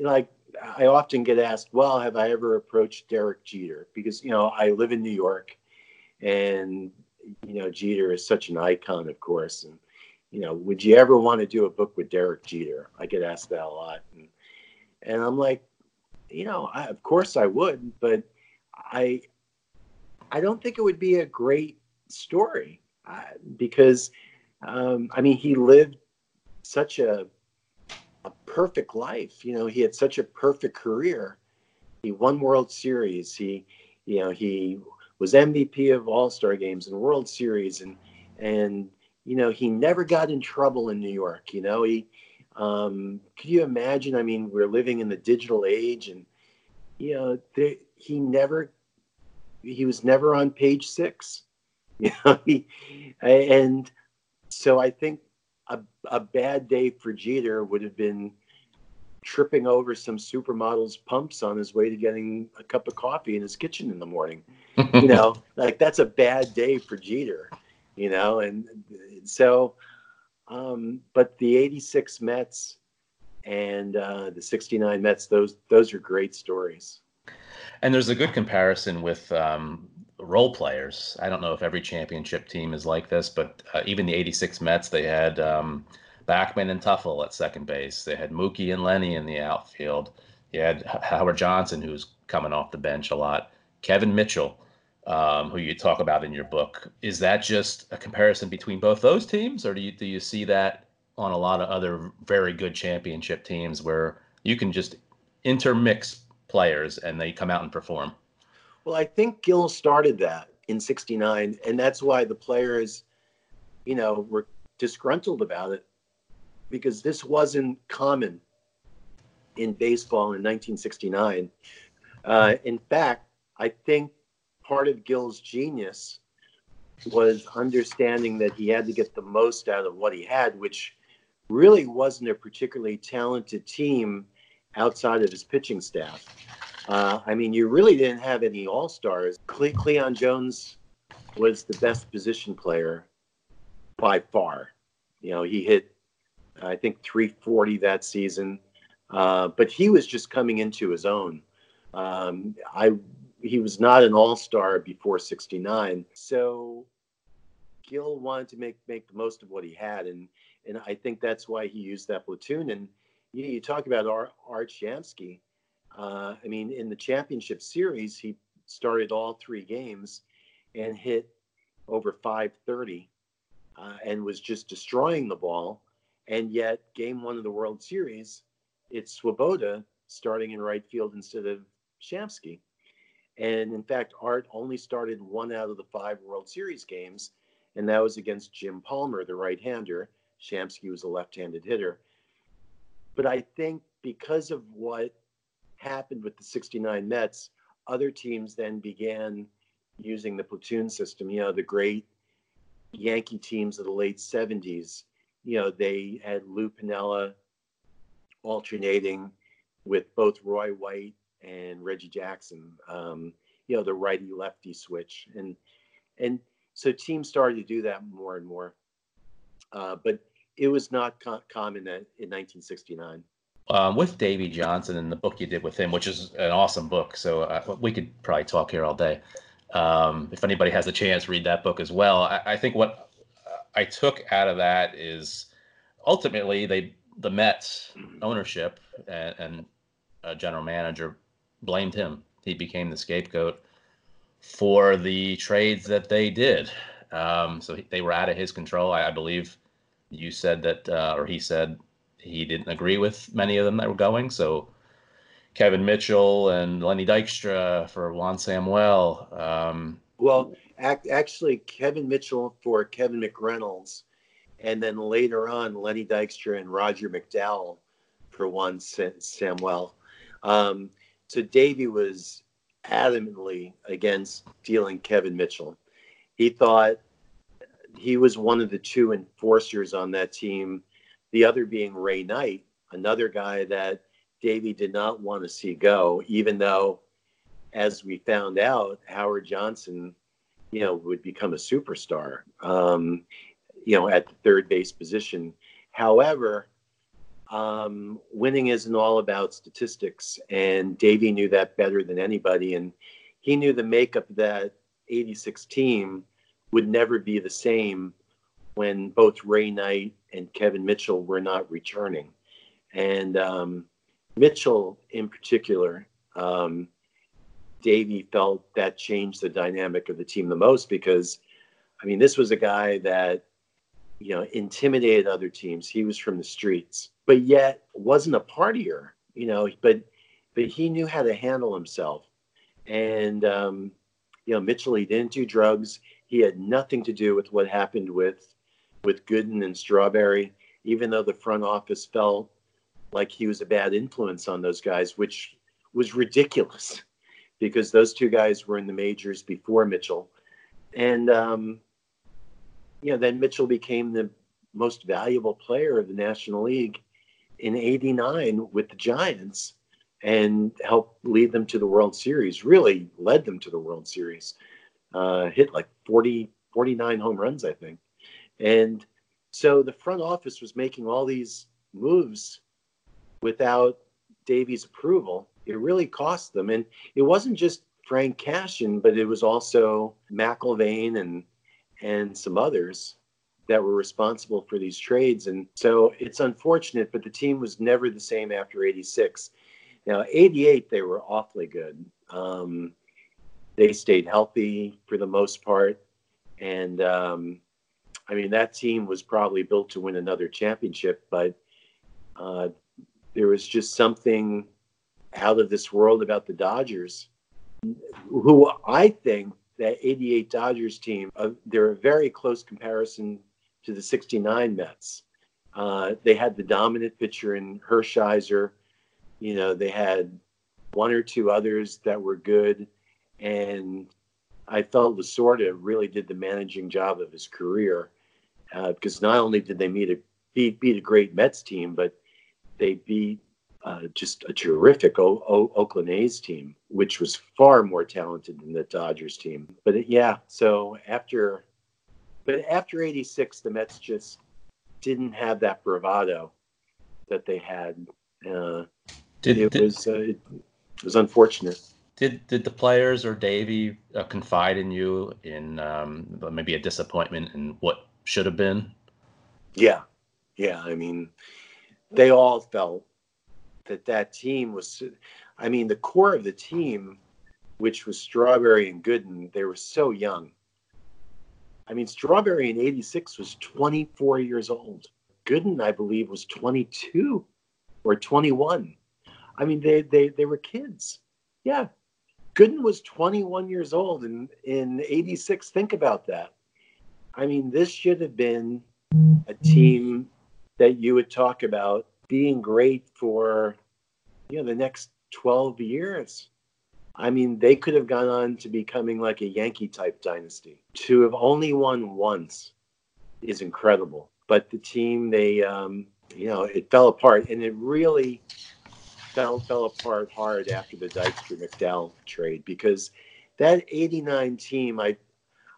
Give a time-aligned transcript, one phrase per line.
[0.00, 0.28] like
[0.62, 3.88] I often get asked, well, have I ever approached Derek Jeter?
[3.94, 5.56] Because, you know, I live in New York
[6.20, 6.90] and,
[7.46, 9.64] you know, Jeter is such an icon, of course.
[9.64, 9.78] And,
[10.30, 12.90] you know, would you ever want to do a book with Derek Jeter?
[12.98, 14.02] I get asked that a lot.
[14.14, 14.28] And,
[15.04, 15.64] and I'm like,
[16.30, 18.22] you know, I, of course I would, but
[18.76, 19.20] I,
[20.32, 21.78] I don't think it would be a great
[22.08, 23.22] story uh,
[23.56, 24.10] because,
[24.66, 25.96] um, I mean, he lived
[26.62, 27.26] such a,
[28.24, 29.44] a perfect life.
[29.44, 31.38] You know, he had such a perfect career.
[32.02, 33.34] He won World Series.
[33.34, 33.66] He,
[34.06, 34.78] you know, he
[35.18, 37.96] was MVP of All Star games and World Series, and
[38.38, 38.88] and
[39.24, 41.54] you know, he never got in trouble in New York.
[41.54, 42.06] You know, he
[42.56, 44.14] um, could you imagine?
[44.14, 46.24] I mean, we're living in the digital age, and
[46.98, 48.72] you know, there, he never,
[49.62, 51.42] he was never on page six.
[52.00, 52.66] You know, he,
[53.22, 53.88] and
[54.48, 55.20] so I think
[55.68, 58.32] a, a bad day for Jeter would have been
[59.24, 63.42] tripping over some supermodel's pumps on his way to getting a cup of coffee in
[63.42, 64.42] his kitchen in the morning.
[64.76, 67.48] you know, like that's a bad day for Jeter,
[67.94, 68.68] you know, and
[69.24, 69.74] so
[70.48, 72.76] um, but the 86 Mets
[73.44, 77.00] and uh, the 69 Mets, those those are great stories.
[77.82, 79.88] And there's a good comparison with um,
[80.18, 81.16] role players.
[81.20, 84.60] I don't know if every championship team is like this, but uh, even the 86
[84.60, 85.84] Mets, they had um,
[86.26, 88.04] Backman and Teufel at second base.
[88.04, 90.12] They had Mookie and Lenny in the outfield.
[90.52, 93.50] You had Howard Johnson, who's coming off the bench a lot.
[93.82, 94.58] Kevin Mitchell
[95.06, 96.90] um, who you talk about in your book.
[97.02, 100.44] Is that just a comparison between both those teams, or do you do you see
[100.44, 104.96] that on a lot of other very good championship teams where you can just
[105.44, 108.12] intermix players and they come out and perform?
[108.84, 113.04] Well, I think Gil started that in '69, and that's why the players,
[113.84, 114.46] you know, were
[114.78, 115.84] disgruntled about it
[116.70, 118.40] because this wasn't common
[119.56, 121.50] in baseball in 1969.
[122.24, 123.26] Uh, in fact,
[123.58, 124.10] I think
[124.64, 126.20] part of Gil's genius
[127.06, 130.96] was understanding that he had to get the most out of what he had, which
[131.48, 134.26] really wasn't a particularly talented team
[134.76, 136.24] outside of his pitching staff.
[136.88, 139.38] Uh, I mean, you really didn't have any all stars.
[139.46, 140.76] Cle- Cleon Jones
[141.36, 143.06] was the best position player
[143.98, 144.68] by far.
[145.20, 145.94] You know, he hit,
[146.62, 148.58] I think, 340 that season,
[149.10, 151.42] uh, but he was just coming into his own.
[151.94, 152.92] Um, I
[153.44, 156.86] he was not an all star before '69, so
[157.86, 160.28] Gil wanted to make make the most of what he had, and
[160.66, 162.70] and I think that's why he used that platoon.
[162.70, 162.88] And
[163.32, 165.40] you, you talk about Art, Art Shamsky.
[165.96, 168.36] Uh, I mean, in the championship series, he
[168.66, 170.22] started all three games
[170.74, 171.28] and hit
[171.86, 173.08] over 530
[173.76, 175.82] uh, and was just destroying the ball.
[176.28, 178.42] And yet, game one of the World Series,
[178.90, 181.60] it's Swoboda starting in right field instead of
[182.02, 182.60] Shamsky.
[183.38, 187.32] And in fact, Art only started one out of the five World Series games,
[187.76, 190.08] and that was against Jim Palmer, the right hander.
[190.40, 191.98] Shamsky was a left handed hitter.
[193.14, 195.14] But I think because of what
[195.76, 197.50] happened with the 69 Mets,
[197.86, 199.46] other teams then began
[199.98, 201.30] using the platoon system.
[201.30, 202.06] You know, the great
[202.92, 205.04] Yankee teams of the late 70s,
[205.44, 207.34] you know, they had Lou Piniella
[208.42, 209.30] alternating
[209.84, 211.14] with both Roy White
[211.44, 213.32] and Reggie Jackson, um,
[213.68, 215.28] you know, the righty lefty switch.
[215.34, 215.56] And,
[216.18, 216.38] and
[216.74, 218.74] so teams started to do that more and more.
[219.72, 220.18] Uh, but
[220.56, 223.24] it was not co- common in 1969
[223.70, 226.88] um, with Davey Johnson and the book you did with him, which is an awesome
[226.88, 227.16] book.
[227.16, 229.20] So uh, we could probably talk here all day.
[229.72, 232.22] Um, if anybody has a chance, read that book as well.
[232.22, 233.10] I, I, think what
[233.74, 235.46] I took out of that is
[236.06, 237.92] ultimately they the Mets
[238.22, 238.78] ownership
[239.08, 241.16] and, and general manager
[241.64, 242.22] blamed him.
[242.44, 243.60] He became the scapegoat
[244.40, 246.70] for the trades that they did.
[247.12, 248.92] Um, so they were out of his control.
[248.92, 249.56] I, I believe
[250.10, 251.78] you said that, uh, or he said
[252.18, 254.30] he didn't agree with many of them that were going.
[254.30, 254.68] So
[255.54, 259.28] Kevin Mitchell and Lenny Dykstra for Juan Samuel.
[259.32, 264.02] Um, well, ac- actually, Kevin Mitchell for Kevin McReynolds,
[264.60, 267.78] and then later on Lenny Dykstra and Roger McDowell
[268.30, 269.94] for Juan Sa- Samuel.
[270.42, 270.90] Um,
[271.28, 272.42] so Davey was
[272.84, 275.76] adamantly against dealing Kevin Mitchell.
[276.34, 276.96] He thought
[277.96, 280.82] he was one of the two enforcers on that team
[281.34, 284.02] the other being Ray Knight, another guy that
[284.40, 287.00] Davey did not want to see go, even though,
[287.72, 290.14] as we found out, Howard Johnson,
[290.70, 293.24] you know, would become a superstar, um,
[293.84, 295.52] you know, at the third base position.
[295.90, 296.68] However,
[297.50, 302.92] um, winning isn't all about statistics, and Davey knew that better than anybody, and
[303.40, 304.74] he knew the makeup of that
[305.08, 306.24] 86 team
[306.72, 308.14] would never be the same
[308.74, 312.32] when both Ray Knight and Kevin Mitchell were not returning.
[312.92, 313.84] And um,
[314.36, 316.88] Mitchell, in particular, um,
[317.82, 321.38] Davey felt that changed the dynamic of the team the most because,
[322.02, 323.44] I mean, this was a guy that,
[324.24, 325.86] you know, intimidated other teams.
[325.86, 330.00] He was from the streets, but yet wasn't a partier, you know, but
[330.54, 332.24] but he knew how to handle himself.
[332.86, 333.92] And um,
[334.46, 336.00] you know, Mitchell, he didn't do drugs.
[336.26, 338.48] He had nothing to do with what happened with
[339.04, 340.54] with Gooden and Strawberry,
[340.84, 342.50] even though the front office felt
[343.12, 345.58] like he was a bad influence on those guys, which
[345.92, 347.02] was ridiculous
[347.58, 350.30] because those two guys were in the majors before Mitchell.
[350.94, 351.80] And, um,
[353.04, 354.30] you know, then Mitchell became the
[354.72, 357.02] most valuable player of the National League
[357.58, 359.74] in 89 with the Giants
[360.22, 364.54] and helped lead them to the World Series, really led them to the World Series.
[365.12, 367.98] Uh, hit like 40, 49 home runs, I think.
[368.58, 369.04] And
[369.50, 372.60] so the front office was making all these moves
[373.42, 373.98] without
[374.46, 375.50] Davey's approval.
[375.66, 376.70] It really cost them.
[376.70, 381.44] And it wasn't just Frank Cashen, but it was also McIlvaine and
[382.04, 383.16] and some others
[383.66, 385.46] that were responsible for these trades.
[385.46, 389.50] And so it's unfortunate, but the team was never the same after 86.
[390.06, 392.04] Now, 88, they were awfully good.
[392.28, 392.92] Um,
[393.76, 395.98] they stayed healthy for the most part.
[396.60, 397.60] And um,
[398.28, 401.54] I mean, that team was probably built to win another championship, but
[402.36, 402.68] uh,
[403.32, 404.66] there was just something
[405.36, 407.28] out of this world about the Dodgers,
[408.28, 413.38] who I think that 88 Dodgers team, uh, they're a very close comparison
[413.84, 415.22] to the 69 Mets.
[415.74, 418.70] Uh, they had the dominant pitcher in Hershiser.
[419.40, 420.38] You know, they had
[420.92, 422.86] one or two others that were good.
[423.40, 424.06] And
[424.68, 428.10] I felt Lasorda really did the managing job of his career
[428.72, 430.18] uh, because not only did they meet a
[430.54, 432.14] beat beat a great Mets team, but
[432.78, 433.40] they beat
[433.84, 438.72] uh, just a terrific o- o- Oakland A's team, which was far more talented than
[438.72, 439.68] the Dodgers team.
[439.84, 441.64] But it, yeah, so after,
[442.46, 444.38] but after '86, the Mets just
[445.02, 446.50] didn't have that bravado
[447.28, 448.06] that they had.
[448.46, 448.84] Uh,
[449.42, 451.80] did, it did, was uh, it, it, was unfortunate.
[452.16, 457.50] Did did the players or Davey uh, confide in you in um, maybe a disappointment
[457.54, 458.90] in what should have been?
[459.74, 460.02] Yeah,
[460.56, 460.80] yeah.
[460.80, 461.28] I mean,
[462.10, 463.04] they all felt
[463.86, 465.02] that that team was.
[465.58, 467.18] I mean, the core of the team,
[467.78, 470.50] which was Strawberry and Gooden, they were so young.
[471.88, 475.06] I mean, Strawberry in '86 was 24 years old.
[475.46, 477.44] Gooden, I believe, was 22
[478.04, 478.96] or 21.
[479.56, 481.20] I mean, they they they were kids.
[481.64, 481.88] Yeah,
[482.54, 485.70] Gooden was 21 years old in in '86.
[485.70, 486.52] Think about that.
[487.34, 488.82] I mean, this should have been
[489.48, 490.28] a team
[490.78, 493.76] that you would talk about being great for
[494.50, 496.48] you know the next 12 years.
[497.16, 500.82] I mean, they could have gone on to becoming like a Yankee type dynasty.
[500.94, 502.72] To have only won once
[503.40, 504.30] is incredible.
[504.48, 508.42] But the team, they, um, you know, it fell apart, and it really
[509.32, 513.10] fell fell apart hard after the Dykstra McDowell trade because
[513.58, 515.16] that '89 team, I,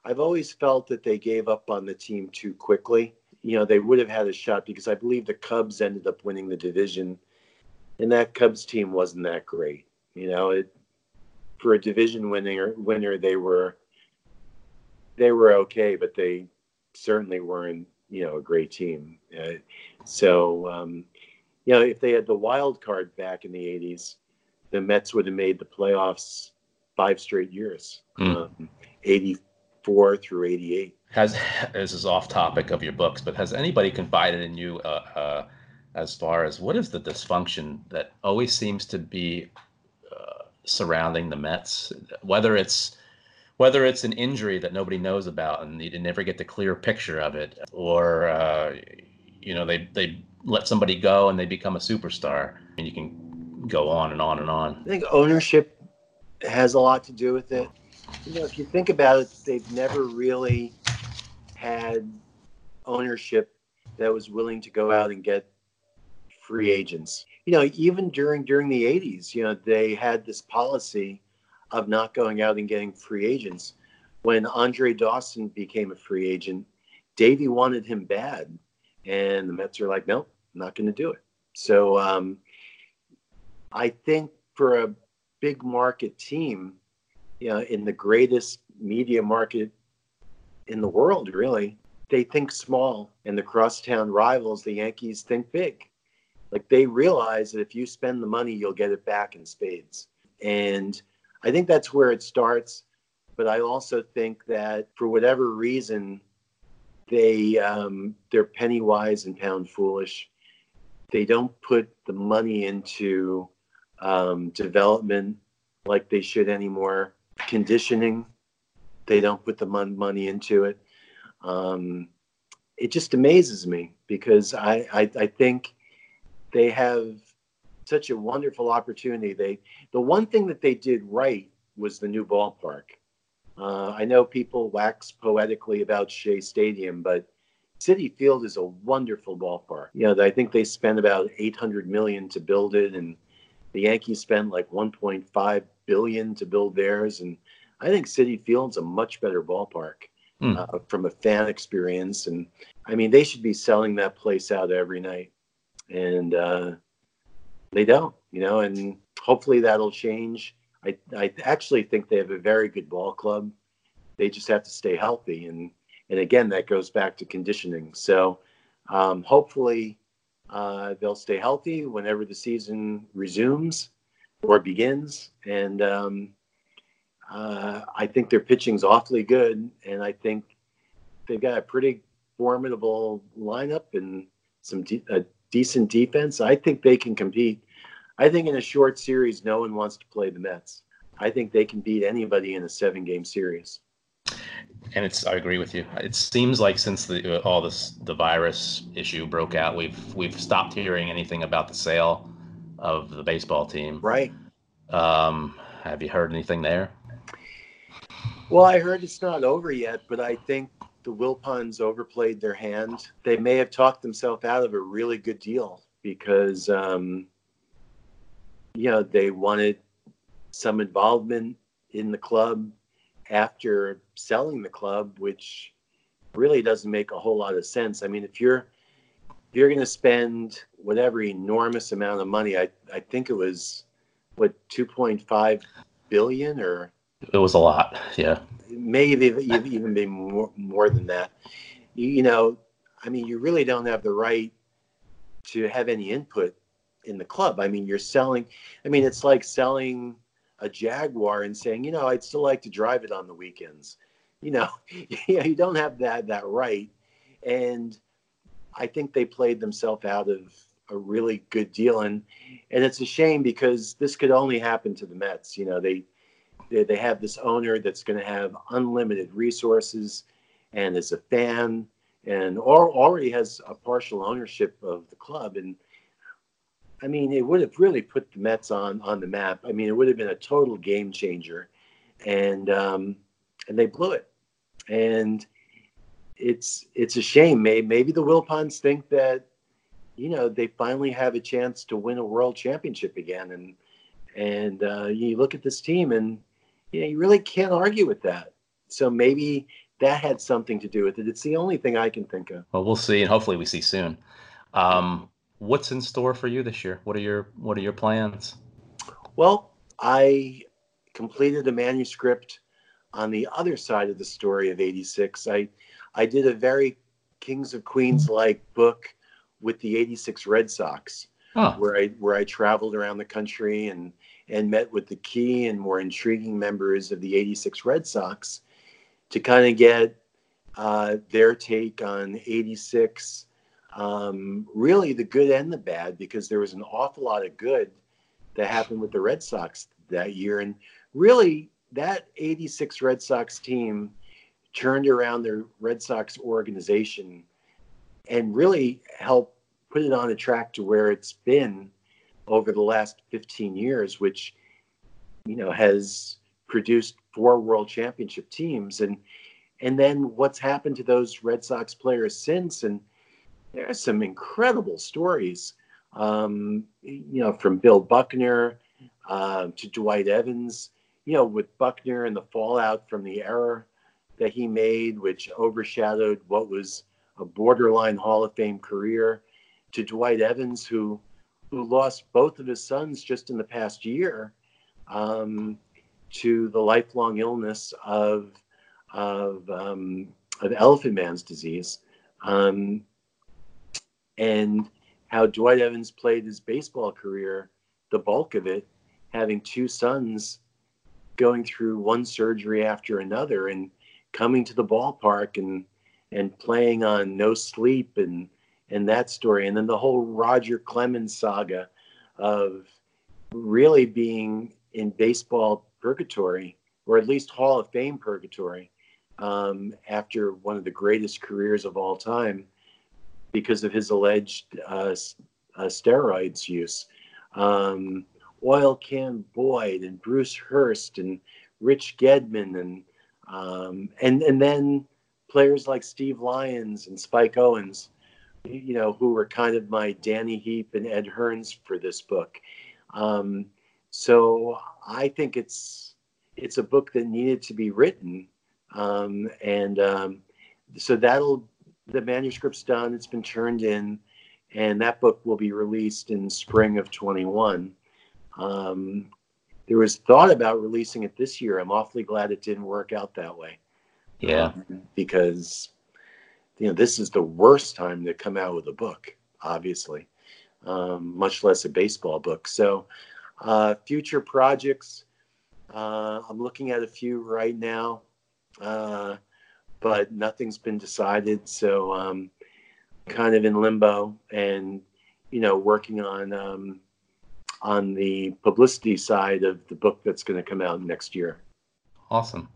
[0.05, 3.15] I've always felt that they gave up on the team too quickly
[3.47, 6.25] you know, they would have had a shot because I believe the Cubs ended up
[6.25, 7.17] winning the division,
[8.01, 9.87] and that Cubs team wasn't that great.
[10.15, 10.75] You know, it
[11.59, 13.77] for a division winner winner they were
[15.15, 16.49] they were okay, but they
[16.93, 19.17] certainly weren't you know a great team.
[19.39, 19.53] Uh,
[20.05, 21.05] so um,
[21.67, 24.17] you know, if they had the wild card back in the '80s,
[24.73, 26.51] the Mets would have made the playoffs
[26.97, 28.37] five straight years, mm.
[28.37, 28.69] um,
[29.05, 31.35] '84 through '88 has
[31.73, 35.47] this is off topic of your books, but has anybody confided in you uh, uh,
[35.95, 39.51] as far as what is the dysfunction that always seems to be
[40.13, 41.93] uh, surrounding the Mets?
[42.23, 42.97] Whether it's
[43.57, 47.19] whether it's an injury that nobody knows about and you never get the clear picture
[47.19, 48.77] of it, or uh,
[49.41, 53.67] you know they they let somebody go and they become a superstar, and you can
[53.69, 54.83] go on and on and on.
[54.85, 55.83] I think ownership
[56.43, 57.71] has a lot to do with it.
[58.27, 60.75] You know, if you think about it, they've never really
[61.67, 62.13] had
[62.85, 63.53] ownership
[63.99, 65.51] that was willing to go out and get
[66.41, 67.27] free agents.
[67.45, 71.21] You know, even during during the 80s, you know, they had this policy
[71.73, 73.75] of not going out and getting free agents.
[74.23, 76.67] When Andre Dawson became a free agent,
[77.17, 78.57] Davey wanted him bad,
[79.05, 81.21] and the Mets are like, "Nope, not going to do it."
[81.55, 82.39] So um,
[83.73, 84.95] I think for a
[85.41, 86.75] big market team,
[87.41, 89.71] you know, in the greatest media market
[90.69, 91.79] in the world, really.
[92.09, 95.89] They think small, and the crosstown rivals, the Yankees, think big.
[96.51, 100.09] Like they realize that if you spend the money, you'll get it back in spades.
[100.43, 101.01] And
[101.43, 102.85] I think that's where it starts.
[103.37, 106.21] But I also think that for whatever reason,
[107.09, 110.31] they um, they're penny wise and pound foolish.
[111.11, 113.49] They don't put the money into
[114.01, 115.37] um, development
[115.85, 117.15] like they should anymore.
[117.47, 118.25] Conditioning,
[119.07, 120.79] they don't put the mon- money into it.
[121.43, 122.09] Um,
[122.77, 125.75] it just amazes me because I, I, I think
[126.53, 127.17] they have
[127.85, 129.33] such a wonderful opportunity.
[129.33, 129.61] They
[129.93, 132.83] the one thing that they did right was the new ballpark.
[133.59, 137.27] Uh, I know people wax poetically about Shea Stadium, but
[137.81, 139.89] Citi Field is a wonderful ballpark.
[139.95, 143.17] You know, I think they spent about 800 million to build it, and
[143.73, 147.37] the Yankees spent like 1.5 billion to build theirs, and
[147.81, 150.09] I think Citi Field's a much better ballpark
[150.43, 150.57] mm.
[150.57, 152.27] uh, from a fan experience.
[152.27, 152.47] And
[152.87, 155.33] I mean, they should be selling that place out every night.
[155.91, 156.73] And uh,
[157.73, 160.57] they don't, you know, and hopefully that'll change.
[160.85, 163.51] I, I actually think they have a very good ball club.
[164.17, 165.47] They just have to stay healthy.
[165.47, 165.71] And,
[166.09, 167.93] and again, that goes back to conditioning.
[167.95, 168.39] So
[168.89, 169.99] um, hopefully
[170.49, 173.91] uh, they'll stay healthy whenever the season resumes
[174.43, 175.31] or begins.
[175.45, 176.33] And, um,
[177.31, 180.57] uh, I think their pitching's awfully good, and I think
[181.27, 182.03] they've got a pretty
[182.37, 184.27] formidable lineup and
[184.63, 186.41] some de- a decent defense.
[186.41, 187.63] I think they can compete.
[188.19, 190.83] I think in a short series, no one wants to play the Mets.
[191.19, 193.81] I think they can beat anybody in a seven-game series.
[194.95, 195.85] And it's I agree with you.
[195.97, 200.75] It seems like since the all this the virus issue broke out, we've we've stopped
[200.75, 202.31] hearing anything about the sale
[202.79, 204.01] of the baseball team.
[204.01, 204.33] Right.
[204.91, 206.91] Um, have you heard anything there?
[208.49, 210.71] Well, I heard it's not over yet, but I think
[211.03, 213.09] the Wilpons overplayed their hand.
[213.25, 217.27] They may have talked themselves out of a really good deal because, um,
[218.75, 219.79] you know, they wanted
[220.53, 221.57] some involvement
[221.91, 222.71] in the club
[223.31, 225.73] after selling the club, which
[226.37, 228.05] really doesn't make a whole lot of sense.
[228.05, 228.69] I mean, if you're
[229.29, 233.85] if you're going to spend whatever enormous amount of money, I I think it was
[234.37, 235.63] what 2.5
[236.09, 238.41] billion or it was a lot, yeah.
[238.69, 241.31] Maybe even be more more than that.
[241.95, 242.59] You, you know,
[243.03, 244.53] I mean, you really don't have the right
[245.45, 246.55] to have any input
[247.05, 247.61] in the club.
[247.61, 248.47] I mean, you're selling.
[248.85, 250.17] I mean, it's like selling
[250.59, 253.99] a Jaguar and saying, you know, I'd still like to drive it on the weekends.
[254.41, 254.69] You know,
[255.29, 256.91] yeah, you don't have that that right.
[257.43, 257.97] And
[258.75, 260.55] I think they played themselves out of
[260.91, 262.23] a really good deal, and
[262.71, 265.57] and it's a shame because this could only happen to the Mets.
[265.57, 266.05] You know, they
[266.71, 270.25] they, have this owner that's going to have unlimited resources,
[270.73, 271.87] and is a fan,
[272.27, 275.77] and already has a partial ownership of the club, and
[277.03, 279.61] I mean, it would have really put the Mets on on the map.
[279.65, 281.69] I mean, it would have been a total game changer,
[282.25, 283.17] and um,
[283.69, 284.29] and they blew it.
[284.89, 285.45] And
[286.37, 287.63] it's it's a shame.
[287.63, 289.47] Maybe maybe the Wilpons think that
[290.17, 293.53] you know they finally have a chance to win a world championship again.
[293.53, 293.75] And
[294.35, 296.39] and uh, you look at this team, and
[296.93, 298.53] you know you really can't argue with that.
[298.89, 299.67] So maybe
[300.01, 301.29] that had something to do with it.
[301.29, 302.65] It's the only thing I can think of.
[302.73, 304.19] Well, we'll see, and hopefully we see soon.
[304.75, 305.29] Um,
[305.59, 307.01] what's in store for you this year?
[307.05, 308.57] What are your What are your plans?
[309.37, 309.71] Well,
[310.01, 310.63] I
[311.15, 312.61] completed a manuscript
[313.13, 315.47] on the other side of the story of '86.
[315.47, 315.69] I
[316.15, 316.99] I did a very
[317.41, 319.15] Kings of Queens like book
[319.61, 321.75] with the '86 Red Sox, huh.
[321.79, 324.13] where I where I traveled around the country and
[324.49, 328.63] and met with the key and more intriguing members of the '86 Red Sox
[329.31, 330.17] to kind of get
[330.77, 333.47] uh, their take on '86
[333.97, 337.91] um, really the good and the bad because there was an awful lot of good
[338.55, 340.61] that happened with the Red Sox that year.
[340.61, 340.75] And
[341.15, 344.11] really, that 86 Red Sox team
[344.75, 347.43] turned around their Red Sox organization
[348.29, 349.57] and really helped
[349.91, 351.91] put it on a track to where it's been
[352.47, 354.55] over the last 15 years, which,
[355.45, 356.37] you know, has
[356.69, 359.01] produced four world championship teams.
[359.01, 359.17] And,
[359.81, 362.83] and then what's happened to those Red Sox players since?
[362.83, 363.01] And,
[363.77, 365.75] there are some incredible stories,
[366.15, 368.79] um, you know, from Bill Buckner
[369.29, 370.91] uh, to Dwight Evans,
[371.27, 373.87] you know, with Buckner and the fallout from the error
[374.39, 377.05] that he made, which overshadowed what was
[377.39, 379.43] a borderline Hall of Fame career,
[379.93, 381.21] to Dwight Evans, who
[381.71, 384.53] who lost both of his sons just in the past year
[385.09, 385.79] um,
[386.31, 388.53] to the lifelong illness of
[389.13, 390.29] of, um,
[390.61, 392.01] of elephant man's disease.
[392.43, 393.05] Um,
[394.37, 394.91] and
[395.29, 397.71] how Dwight Evans played his baseball career,
[398.11, 398.87] the bulk of it,
[399.31, 400.61] having two sons
[401.37, 403.91] going through one surgery after another and
[404.33, 405.85] coming to the ballpark and
[406.33, 408.49] and playing on no sleep and
[408.91, 411.89] and that story and then the whole Roger Clemens saga
[412.39, 412.87] of
[413.53, 416.77] really being in baseball purgatory
[417.07, 418.91] or at least Hall of Fame purgatory
[419.39, 422.65] um, after one of the greatest careers of all time
[423.53, 425.15] because of his alleged uh,
[425.77, 427.07] uh, steroids use.
[427.55, 428.27] Um,
[428.65, 431.41] Oil Can Boyd and Bruce Hurst and
[431.81, 433.03] Rich Gedman and
[433.49, 435.05] um, and and then
[435.49, 438.11] players like Steve Lyons and Spike Owens,
[438.69, 442.61] you know, who were kind of my Danny Heep and Ed Hearns for this book.
[443.15, 443.67] Um,
[444.11, 446.15] so I think it's
[446.57, 448.49] it's a book that needed to be written,
[448.95, 450.39] um, and um,
[450.97, 451.69] so that'll
[452.09, 453.15] the manuscript's done.
[453.15, 454.19] It's been turned in,
[454.75, 457.93] and that book will be released in spring of 21.
[458.59, 459.27] Um,
[459.89, 461.79] there was thought about releasing it this year.
[461.79, 463.79] I'm awfully glad it didn't work out that way.
[464.41, 465.91] Yeah, um, because
[466.79, 470.27] you know this is the worst time to come out with a book, obviously,
[470.85, 472.69] um, much less a baseball book.
[472.69, 473.07] So,
[473.61, 475.25] uh, future projects.
[475.95, 478.23] Uh, I'm looking at a few right now.
[478.81, 479.37] Uh,
[480.01, 481.69] but nothing's been decided.
[481.69, 482.51] So um,
[483.27, 485.01] kind of in limbo, and
[485.51, 487.01] you know, working on um,
[487.83, 491.59] on the publicity side of the book that's going to come out next year.
[492.31, 492.69] Awesome.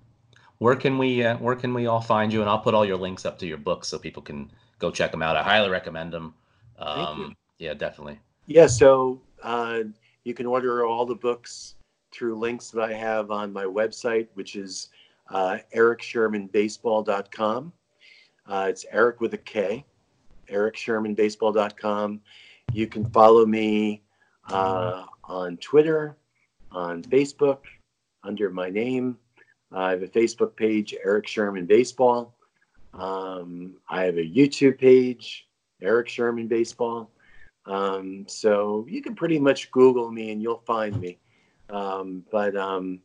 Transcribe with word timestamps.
Where 0.60 0.76
can 0.76 0.98
we 0.98 1.24
uh, 1.24 1.38
where 1.38 1.56
can 1.56 1.72
we 1.72 1.86
all 1.86 2.02
find 2.02 2.30
you? 2.30 2.42
And 2.42 2.48
I'll 2.48 2.58
put 2.58 2.74
all 2.74 2.84
your 2.84 2.98
links 2.98 3.24
up 3.24 3.38
to 3.38 3.46
your 3.46 3.56
books 3.56 3.88
so 3.88 3.98
people 3.98 4.22
can 4.22 4.50
go 4.78 4.90
check 4.90 5.10
them 5.10 5.22
out. 5.22 5.34
I 5.34 5.42
highly 5.42 5.70
recommend 5.70 6.12
them. 6.12 6.34
Um, 6.78 6.96
Thank 6.96 7.18
you. 7.18 7.34
Yeah, 7.58 7.74
definitely. 7.74 8.18
Yeah, 8.46 8.66
so 8.66 9.22
uh, 9.42 9.80
you 10.24 10.34
can 10.34 10.44
order 10.44 10.84
all 10.84 11.06
the 11.06 11.14
books 11.14 11.76
through 12.12 12.38
links 12.38 12.70
that 12.70 12.82
I 12.82 12.92
have 12.92 13.30
on 13.30 13.52
my 13.52 13.64
website, 13.64 14.28
which 14.34 14.54
is 14.54 14.88
uh, 15.30 15.58
erikshermanbaseball.com. 15.74 17.72
Uh, 18.46 18.66
it's 18.68 18.84
Erik 18.90 19.20
with 19.20 19.32
a 19.32 19.38
K, 19.38 19.86
erikshermanbaseball.com. 20.50 22.20
You 22.72 22.86
can 22.86 23.08
follow 23.10 23.46
me 23.46 24.02
uh, 24.50 25.04
on 25.24 25.56
Twitter, 25.56 26.16
on 26.70 27.02
Facebook, 27.02 27.60
under 28.24 28.50
my 28.50 28.68
name. 28.68 29.16
I 29.72 29.90
have 29.90 30.02
a 30.02 30.08
Facebook 30.08 30.56
page, 30.56 30.94
Erik 31.04 31.26
Sherman 31.26 31.66
Baseball. 31.66 32.34
Um, 32.92 33.74
I 33.88 34.02
have 34.04 34.16
a 34.16 34.28
YouTube 34.28 34.78
page, 34.78 35.48
Erik 35.80 36.08
Sherman 36.08 36.48
Baseball. 36.48 37.10
Um, 37.66 38.24
so 38.26 38.86
you 38.88 39.02
can 39.02 39.14
pretty 39.14 39.38
much 39.38 39.70
Google 39.70 40.10
me 40.10 40.32
and 40.32 40.42
you'll 40.42 40.64
find 40.66 41.00
me. 41.00 41.18
Um, 41.68 42.24
but 42.32 42.56
um, 42.56 43.00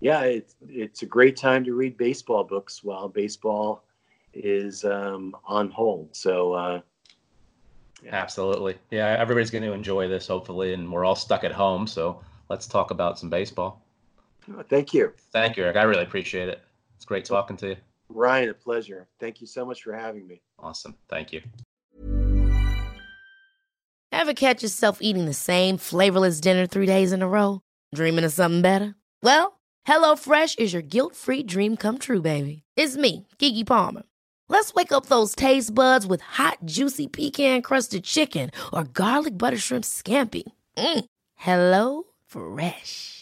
yeah, 0.00 0.22
it's 0.22 0.56
it's 0.66 1.02
a 1.02 1.06
great 1.06 1.36
time 1.36 1.64
to 1.64 1.74
read 1.74 1.98
baseball 1.98 2.44
books 2.44 2.82
while 2.82 3.08
baseball 3.08 3.84
is 4.32 4.84
um, 4.84 5.36
on 5.44 5.70
hold. 5.70 6.14
So. 6.16 6.52
Uh, 6.52 6.80
yeah. 8.02 8.16
Absolutely. 8.16 8.76
Yeah, 8.90 9.14
everybody's 9.18 9.50
going 9.50 9.62
to 9.62 9.72
enjoy 9.72 10.08
this, 10.08 10.26
hopefully, 10.26 10.74
and 10.74 10.90
we're 10.90 11.04
all 11.04 11.14
stuck 11.14 11.44
at 11.44 11.52
home. 11.52 11.86
So 11.86 12.20
let's 12.48 12.66
talk 12.66 12.90
about 12.90 13.16
some 13.16 13.30
baseball. 13.30 13.81
Thank 14.68 14.94
you. 14.94 15.12
Thank 15.32 15.56
you, 15.56 15.64
Erik. 15.64 15.76
I 15.76 15.82
really 15.82 16.02
appreciate 16.02 16.48
it. 16.48 16.60
It's 16.96 17.04
great 17.04 17.24
talking 17.24 17.56
to 17.58 17.68
you. 17.70 17.76
Ryan, 18.08 18.50
a 18.50 18.54
pleasure. 18.54 19.08
Thank 19.18 19.40
you 19.40 19.46
so 19.46 19.64
much 19.64 19.82
for 19.82 19.92
having 19.92 20.26
me. 20.26 20.42
Awesome. 20.58 20.94
Thank 21.08 21.32
you. 21.32 21.42
Ever 24.12 24.34
catch 24.34 24.62
yourself 24.62 24.98
eating 25.00 25.24
the 25.24 25.34
same 25.34 25.78
flavorless 25.78 26.40
dinner 26.40 26.66
three 26.66 26.86
days 26.86 27.12
in 27.12 27.22
a 27.22 27.28
row? 27.28 27.60
Dreaming 27.94 28.24
of 28.24 28.32
something 28.32 28.62
better? 28.62 28.94
Well, 29.22 29.58
HelloFresh 29.86 30.58
is 30.58 30.72
your 30.72 30.82
guilt 30.82 31.16
free 31.16 31.42
dream 31.42 31.76
come 31.76 31.98
true, 31.98 32.22
baby. 32.22 32.62
It's 32.76 32.96
me, 32.96 33.26
Keke 33.38 33.66
Palmer. 33.66 34.02
Let's 34.48 34.74
wake 34.74 34.92
up 34.92 35.06
those 35.06 35.34
taste 35.34 35.74
buds 35.74 36.06
with 36.06 36.20
hot, 36.20 36.58
juicy 36.66 37.08
pecan 37.08 37.62
crusted 37.62 38.04
chicken 38.04 38.50
or 38.72 38.84
garlic 38.84 39.38
butter 39.38 39.56
shrimp 39.58 39.84
scampi. 39.84 40.44
Mm. 40.76 41.04
Hello 41.36 42.04
Fresh. 42.26 43.21